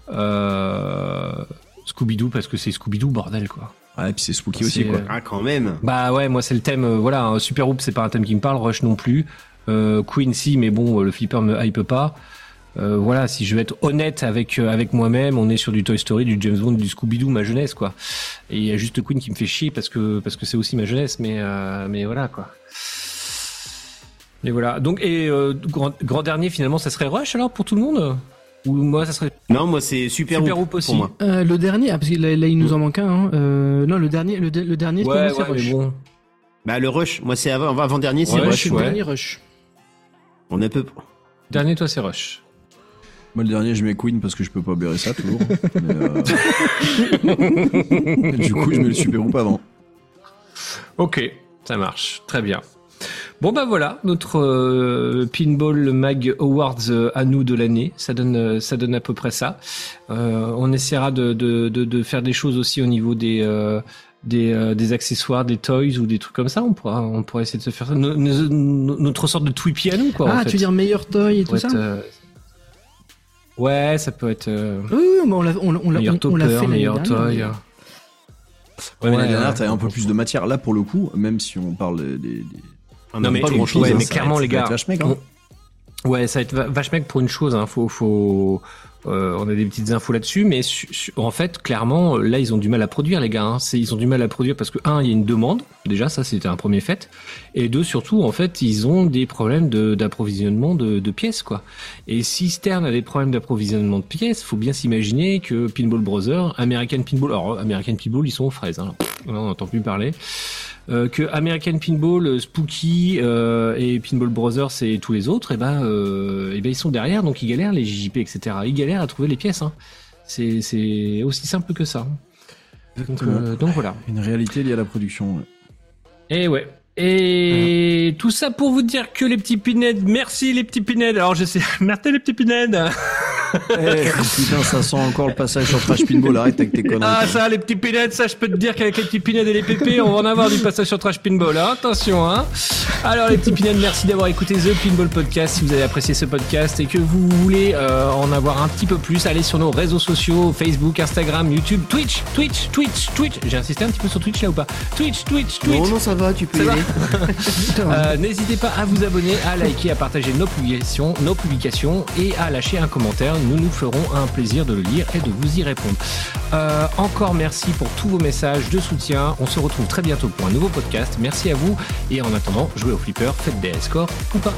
euh, 0.09 1.45
Scooby-Doo 1.87 2.29
parce 2.31 2.49
que 2.49 2.57
c'est 2.57 2.71
Scooby-Doo, 2.71 3.11
bordel, 3.11 3.49
quoi. 3.49 3.75
Ah, 3.97 4.09
et 4.09 4.15
puis 4.15 4.25
c'est 4.25 4.33
spooky 4.33 4.61
C'est, 4.61 4.65
aussi, 4.65 4.87
quoi. 4.87 4.97
euh, 5.01 5.07
Ah, 5.11 5.21
quand 5.21 5.43
même. 5.43 5.79
Bah 5.83 6.15
ouais, 6.15 6.27
moi 6.31 6.41
c'est 6.41 6.55
le 6.55 6.61
thème, 6.61 6.83
euh, 6.85 6.97
voilà, 6.97 7.27
hein, 7.27 7.39
Super 7.39 7.69
Hoop 7.69 7.83
c'est 7.83 7.93
pas 7.93 8.03
un 8.03 8.09
thème 8.09 8.25
qui 8.25 8.35
me 8.35 8.41
parle, 8.41 8.57
Rush 8.57 8.83
non 8.83 8.95
plus, 8.97 9.21
euh, 9.21 9.25
Queen 9.67 10.35
si, 10.35 10.57
mais 10.57 10.71
bon, 10.71 11.01
euh, 11.01 11.05
le 11.05 11.11
flipper 11.11 11.41
me 11.43 11.63
hype 11.65 11.83
pas. 11.83 12.15
Euh, 12.79 12.97
voilà, 12.97 13.29
si 13.29 13.45
je 13.45 13.55
veux 13.55 13.61
être 13.61 13.77
honnête 13.83 14.23
avec 14.23 14.59
euh, 14.59 14.71
avec 14.71 14.95
moi-même, 14.95 15.37
on 15.37 15.51
est 15.51 15.59
sur 15.59 15.73
du 15.73 15.85
Toy 15.85 15.99
Story, 15.99 16.25
du 16.25 16.39
James 16.41 16.57
Bond, 16.57 16.73
du 16.73 16.89
Scooby-Doo, 16.89 17.29
ma 17.29 17.45
jeunesse 17.45 17.75
quoi. 17.75 17.93
Et 18.51 18.57
il 18.57 18.65
y 18.65 18.73
a 18.73 18.79
juste 18.79 19.03
Queen 19.03 19.19
qui 19.21 19.31
me 19.31 19.37
fait 19.37 19.45
chier 19.47 19.71
parce 19.71 19.91
que 19.91 20.21
parce 20.21 20.37
que 20.37 20.47
c'est 20.47 20.57
aussi 20.57 20.75
ma 20.77 20.87
jeunesse, 20.87 21.19
mais 21.19 21.37
euh, 21.39 21.87
mais 21.91 22.07
voilà 22.07 22.29
quoi. 22.29 22.49
Et 24.45 24.51
voilà. 24.51 24.81
Donc 24.81 25.01
et 25.03 25.29
euh, 25.29 25.53
grand, 25.55 25.93
grand 26.03 26.23
dernier 26.23 26.51
finalement, 26.51 26.79
ça 26.79 26.91
serait 26.91 27.07
Rush 27.07 27.35
alors 27.35 27.51
pour 27.51 27.65
tout 27.65 27.75
le 27.75 27.83
monde? 27.83 28.17
Ou 28.67 28.75
moi 28.75 29.05
ça 29.07 29.13
serait 29.13 29.31
Non, 29.51 29.67
moi, 29.67 29.81
c'est 29.81 30.09
Super, 30.09 30.39
Super 30.39 30.57
Hoop 30.57 30.69
Hoop 30.69 30.75
aussi. 30.77 30.87
pour 30.87 30.97
moi. 30.97 31.11
Euh, 31.21 31.45
le 31.45 31.59
dernier, 31.59 31.91
ah, 31.91 31.99
parce 31.99 32.11
que 32.11 32.19
là, 32.19 32.35
là, 32.37 32.47
il 32.47 32.57
nous 32.57 32.73
en 32.73 32.79
manque 32.79 32.99
un. 33.01 33.09
Hein. 33.09 33.31
Euh, 33.35 33.87
non, 33.87 33.99
le 33.99 34.09
dernier, 34.09 34.37
le, 34.39 34.51
de- 34.51 34.61
le 34.63 34.77
dernier, 34.77 35.05
ouais, 35.05 35.29
c'est 35.37 35.43
Rush. 35.43 35.65
mais 35.67 35.73
bon. 35.73 35.93
Bah, 36.65 36.79
le 36.79 36.89
Rush. 36.89 37.21
Moi, 37.23 37.35
c'est 37.37 37.51
avant, 37.51 37.77
avant 37.77 37.99
dernier, 37.99 38.25
c'est 38.25 38.35
Ouais, 38.37 38.47
Rush. 38.47 38.55
je 38.55 38.61
suis 38.61 38.71
le 38.71 38.77
dernier 38.79 39.03
Rush. 39.03 39.41
On 40.53 40.61
a 40.61 40.69
peu. 40.69 40.85
Dernier 41.51 41.75
toi 41.75 41.89
c'est 41.89 42.01
Rush. 42.01 42.43
Moi, 43.35 43.45
le 43.45 43.49
dernier, 43.51 43.75
je 43.75 43.83
mets 43.83 43.95
Queen 43.95 44.21
parce 44.21 44.35
que 44.35 44.45
je 44.45 44.51
peux 44.51 44.61
pas 44.61 44.75
bérer 44.75 44.99
ça 44.99 45.15
toujours. 45.15 45.41
Mais, 45.83 45.95
euh, 47.35 48.33
du 48.33 48.53
coup, 48.53 48.71
je 48.71 48.79
mets 48.79 48.89
le 48.89 48.93
Super 48.93 49.25
Hoop 49.25 49.35
avant. 49.35 49.59
Ok, 50.99 51.33
ça 51.65 51.79
marche, 51.79 52.23
très 52.27 52.43
bien. 52.43 52.61
Bon 53.41 53.51
bah 53.53 53.65
voilà, 53.65 53.99
notre 54.05 54.39
euh, 54.39 55.27
Pinball 55.33 55.93
Mag 55.93 56.37
Awards 56.39 56.91
euh, 56.91 57.11
à 57.15 57.25
nous 57.25 57.43
de 57.43 57.55
l'année, 57.55 57.93
ça 57.97 58.15
donne 58.15 58.61
ça 58.61 58.77
donne 58.77 58.95
à 58.95 59.01
peu 59.01 59.15
près 59.15 59.33
ça. 59.33 59.59
Euh, 60.11 60.53
on 60.57 60.71
essaiera 60.73 61.11
de, 61.11 61.33
de, 61.33 61.69
de, 61.69 61.85
de 61.85 62.03
faire 62.05 62.23
des 62.23 62.33
choses 62.33 62.57
aussi 62.57 62.81
au 62.83 62.87
niveau 62.87 63.17
des 63.17 63.41
euh, 63.43 63.81
des, 64.25 64.53
euh, 64.53 64.75
des 64.75 64.93
accessoires, 64.93 65.45
des 65.45 65.57
toys 65.57 65.99
ou 65.99 66.07
des 66.07 66.19
trucs 66.19 66.35
comme 66.35 66.49
ça. 66.49 66.63
On 66.63 66.73
pourra 66.73 67.03
on 67.03 67.23
pourra 67.23 67.43
essayer 67.43 67.59
de 67.59 67.65
se 67.65 67.71
faire 67.71 67.87
ça. 67.89 67.95
No- 67.95 68.15
no- 68.15 68.49
no- 68.49 68.97
notre 68.99 69.27
sorte 69.27 69.45
de 69.45 69.51
Tweepy 69.51 69.91
à 69.91 69.97
nous 69.97 70.13
quoi. 70.13 70.29
ah, 70.31 70.35
en 70.35 70.39
fait. 70.41 70.45
tu 70.47 70.51
veux 70.53 70.59
dire 70.59 70.73
meilleur 70.73 71.07
toy 71.07 71.41
et 71.41 71.45
tout 71.45 71.57
ça 71.57 71.69
être, 71.69 71.75
euh, 71.77 72.01
Ouais, 73.59 73.97
ça 73.99 74.13
peut 74.13 74.31
être 74.31 74.49
euh, 74.49 74.81
Oui, 74.91 74.97
oui, 74.99 75.21
mais 75.27 75.33
on 75.35 75.43
l'a, 75.43 75.53
on, 75.61 75.77
on 75.85 75.91
l'a- 75.91 75.99
meilleur 76.01 76.15
on- 76.25 76.29
on 76.29 76.37
l'a 76.37 76.47
topper, 76.47 76.61
fait 76.61 76.67
meilleur 76.67 76.99
dernière, 77.01 77.27
toy. 77.27 77.37
mais- 77.37 77.43
Ouais, 77.45 77.51
mais 79.03 79.11
Ouais, 79.11 79.17
la 79.17 79.29
dernière, 79.29 79.49
ouais. 79.51 79.55
t'avais 79.55 79.71
un 79.71 79.77
peu 79.77 79.89
plus 79.89 80.07
de 80.07 80.13
matière. 80.13 80.47
Là, 80.47 80.59
pour 80.59 80.75
le 80.75 80.83
coup, 80.83 81.11
même 81.15 81.39
si 81.39 81.59
on 81.59 81.73
parle 81.73 82.19
des. 82.19 82.19
des- 82.19 82.45
On 83.15 83.21
Non, 83.21 83.29
a 83.29 83.31
mais- 83.31 83.41
pas 83.41 83.49
ouais, 83.49 83.57
grand 83.57 83.67
chose. 83.67 83.83
mais 83.83 83.89
ça 83.91 83.97
va 83.99 84.05
clairement, 84.07 84.35
être- 84.37 84.41
les 84.41 84.47
ça 84.49 84.53
va 84.55 84.59
gars, 84.61 84.65
être 84.65 84.71
vache 84.71 84.89
mec, 84.89 85.03
hein. 85.03 85.17
Ouais, 86.05 86.27
ça 86.27 86.39
va 86.39 86.43
être 86.43 86.55
va- 86.55 86.67
vache 86.69 86.91
mec 86.93 87.07
pour 87.07 87.21
une 87.21 87.29
chose. 87.29 87.55
Hein. 87.55 87.67
Faut, 87.67 87.89
faut, 87.89 88.63
euh, 89.07 89.37
on 89.39 89.49
a 89.49 89.55
des 89.55 89.65
petites 89.65 89.91
infos 89.91 90.13
là-dessus, 90.13 90.45
mais 90.45 90.61
en 91.17 91.31
fait, 91.31 91.59
clairement, 91.59 92.19
là, 92.19 92.39
ils 92.39 92.55
ont 92.55 92.59
du 92.59 92.69
mal 92.69 92.83
à 92.83 92.89
produire, 92.89 93.21
les 93.21 93.29
gars. 93.29 93.45
Hein. 93.45 93.59
Ils 93.73 93.93
ont 93.95 93.97
du 93.97 94.07
mal 94.07 94.23
à 94.23 94.29
produire 94.29 94.57
parce 94.57 94.71
que 94.71 94.79
un, 94.85 95.03
il 95.03 95.09
y 95.09 95.11
a 95.11 95.13
une 95.13 95.25
demande. 95.25 95.63
Déjà, 95.87 96.09
ça, 96.09 96.23
c'était 96.25 96.49
un 96.49 96.57
premier 96.57 96.81
fait. 96.81 97.11
Et 97.55 97.69
deux, 97.69 97.85
surtout, 97.85 98.23
en 98.23 98.33
fait, 98.33 98.63
ils 98.63 98.87
ont 98.87 99.05
des 99.05 99.27
problèmes 99.27 99.69
d'approvisionnement 99.69 100.75
de, 100.75 101.01
de 101.01 101.11
pièces, 101.11 101.43
quoi. 101.43 101.63
Et 102.07 102.23
si 102.23 102.51
Stern 102.51 102.85
a 102.85 102.91
des 102.91 103.03
problèmes 103.03 103.31
d'approvisionnement 103.31 103.99
de 103.99 104.05
pièces, 104.05 104.43
faut 104.43 104.57
bien 104.57 104.73
s'imaginer 104.73 105.41
que 105.41 105.67
Pinball 105.67 106.01
Brothers, 106.01 106.55
American 106.59 107.03
Pinball, 107.03 107.33
alors 107.33 107.59
American 107.59 107.97
Pinball, 107.97 108.27
ils 108.27 108.31
sont 108.31 108.45
aux 108.45 108.51
fraises. 108.51 108.79
Hein. 108.79 108.95
On 109.27 109.33
n'entend 109.33 109.67
plus 109.67 109.81
parler 109.81 110.13
euh, 110.89 111.09
que 111.09 111.29
American 111.33 111.79
Pinball, 111.79 112.27
euh, 112.27 112.39
Spooky 112.39 113.19
euh, 113.21 113.75
et 113.79 114.01
Pinball 114.01 114.29
Brothers 114.29 114.83
et 114.83 114.99
tous 114.99 115.13
les 115.13 115.29
autres, 115.29 115.53
et 115.53 115.57
ben, 115.57 115.85
euh, 115.85 116.53
eh 116.55 116.61
ben 116.61 116.71
ils 116.71 116.77
sont 116.77 116.91
derrière, 116.91 117.23
donc 117.23 117.43
ils 117.43 117.49
galèrent 117.49 117.73
les 117.73 117.85
JJP, 117.85 118.17
etc. 118.19 118.57
Ils 118.65 118.75
galèrent 118.75 119.03
à 119.03 119.07
trouver 119.07 119.29
les 119.29 119.37
pièces. 119.37 119.63
Hein. 119.63 119.73
C'est 120.25 120.61
c'est 120.61 121.23
aussi 121.23 121.47
simple 121.47 121.73
que 121.73 121.85
ça. 121.85 122.07
Donc, 122.97 123.23
euh, 123.23 123.57
donc 123.57 123.71
voilà. 123.71 123.95
Une 124.09 124.19
réalité 124.21 124.63
liée 124.63 124.73
à 124.75 124.77
la 124.77 124.85
production. 124.85 125.37
ouais. 125.37 125.43
Et 126.31 126.49
ouais. 126.49 126.69
Et 126.97 128.15
tout 128.19 128.31
ça 128.31 128.51
pour 128.51 128.71
vous 128.71 128.83
dire 128.83 129.13
que 129.15 129.25
les 129.25 129.39
petits 129.39 129.57
pinèdes, 129.57 130.07
merci 130.07 130.53
les 130.53 130.63
petits 130.63 130.83
pinèdes. 130.83 131.17
Alors 131.17 131.35
je 131.35 131.45
sais, 131.47 131.61
merci 131.81 132.13
les 132.13 132.19
petits 132.19 132.35
pinèdes. 132.35 132.79
Eh, 133.71 134.05
putain, 134.37 134.63
ça 134.63 134.83
sent 134.83 134.97
encore 134.97 135.29
le 135.29 135.35
passage 135.35 135.67
sur 135.69 135.81
Trash 135.81 136.05
Pinball. 136.07 136.37
Arrête 136.37 136.59
avec 136.61 136.73
tes 136.73 136.83
conneries. 136.83 137.03
Ah 137.05 137.27
ça, 137.27 137.49
les 137.49 137.59
petits 137.59 137.77
pinèdes, 137.77 138.13
ça 138.13 138.27
je 138.27 138.35
peux 138.37 138.49
te 138.49 138.57
dire 138.57 138.75
qu'avec 138.75 138.97
les 138.99 139.05
petits 139.05 139.21
pinèdes 139.21 139.49
et 139.49 139.53
les 139.55 139.63
pépés, 139.63 140.01
on 140.03 140.13
va 140.13 140.19
en 140.19 140.25
avoir 140.27 140.51
du 140.51 140.59
passage 140.59 140.87
sur 140.87 140.99
Trash 140.99 141.19
Pinball. 141.19 141.57
Hein 141.57 141.71
Attention, 141.73 142.27
hein. 142.29 142.45
Alors 143.05 143.29
les 143.31 143.39
petits 143.39 143.53
pinèdes, 143.53 143.79
merci 143.81 144.07
d'avoir 144.07 144.29
écouté 144.29 144.55
The 144.55 144.75
Pinball 144.83 145.09
Podcast. 145.09 145.57
Si 145.57 145.65
vous 145.65 145.73
avez 145.73 145.83
apprécié 145.83 146.13
ce 146.15 146.25
podcast 146.27 146.79
et 146.81 146.87
que 146.87 146.99
vous 146.99 147.29
voulez 147.29 147.73
euh, 147.75 148.11
en 148.11 148.31
avoir 148.33 148.63
un 148.63 148.69
petit 148.69 148.87
peu 148.87 148.97
plus, 148.97 149.27
allez 149.27 149.43
sur 149.43 149.59
nos 149.59 149.71
réseaux 149.71 149.99
sociaux, 149.99 150.53
Facebook, 150.53 151.01
Instagram, 151.01 151.51
YouTube, 151.53 151.83
Twitch, 151.89 152.23
Twitch, 152.35 152.69
Twitch, 152.71 153.09
Twitch. 153.15 153.35
J'ai 153.47 153.57
insisté 153.57 153.85
un 153.85 153.89
petit 153.89 154.01
peu 154.01 154.09
sur 154.09 154.21
Twitch 154.21 154.41
là 154.43 154.51
ou 154.51 154.53
pas? 154.53 154.67
Twitch, 154.97 155.25
Twitch, 155.25 155.59
Twitch. 155.59 155.79
Non, 155.79 155.89
non, 155.89 155.99
ça 155.99 156.15
va, 156.15 156.33
tu 156.33 156.47
peux 156.47 156.59
Ça 156.59 156.65
y 156.65 156.67
va? 156.69 156.73
aller. 156.75 156.82
Euh, 157.79 158.17
N'hésitez 158.17 158.57
pas 158.57 158.71
à 158.77 158.85
vous 158.85 159.05
abonner, 159.05 159.35
à 159.47 159.57
liker, 159.57 159.91
à 159.91 159.95
partager 159.95 160.33
nos 160.33 160.47
publications, 160.47 161.15
nos 161.23 161.35
publications 161.35 162.05
et 162.19 162.35
à 162.37 162.51
lâcher 162.51 162.79
un 162.79 162.87
commentaire. 162.89 163.35
Nous 163.49 163.57
nous 163.57 163.71
ferons 163.71 164.03
un 164.15 164.27
plaisir 164.27 164.65
de 164.65 164.75
le 164.75 164.83
lire 164.83 165.07
et 165.15 165.19
de 165.19 165.31
vous 165.31 165.59
y 165.59 165.63
répondre. 165.63 165.97
Euh, 166.53 166.87
encore 166.99 167.35
merci 167.35 167.71
pour 167.73 167.89
tous 167.91 168.09
vos 168.09 168.19
messages 168.19 168.69
de 168.71 168.79
soutien. 168.79 169.35
On 169.41 169.47
se 169.47 169.59
retrouve 169.59 169.87
très 169.87 170.03
bientôt 170.03 170.29
pour 170.29 170.47
un 170.47 170.51
nouveau 170.51 170.69
podcast. 170.69 171.17
Merci 171.21 171.51
à 171.51 171.55
vous 171.55 171.77
et 172.11 172.23
en 172.23 172.33
attendant, 172.35 172.71
jouez 172.77 172.93
au 172.93 172.99
flipper, 172.99 173.33
faites 173.35 173.61
des 173.61 173.73
scores 173.81 174.09
ou 174.35 174.39
pas. 174.39 174.55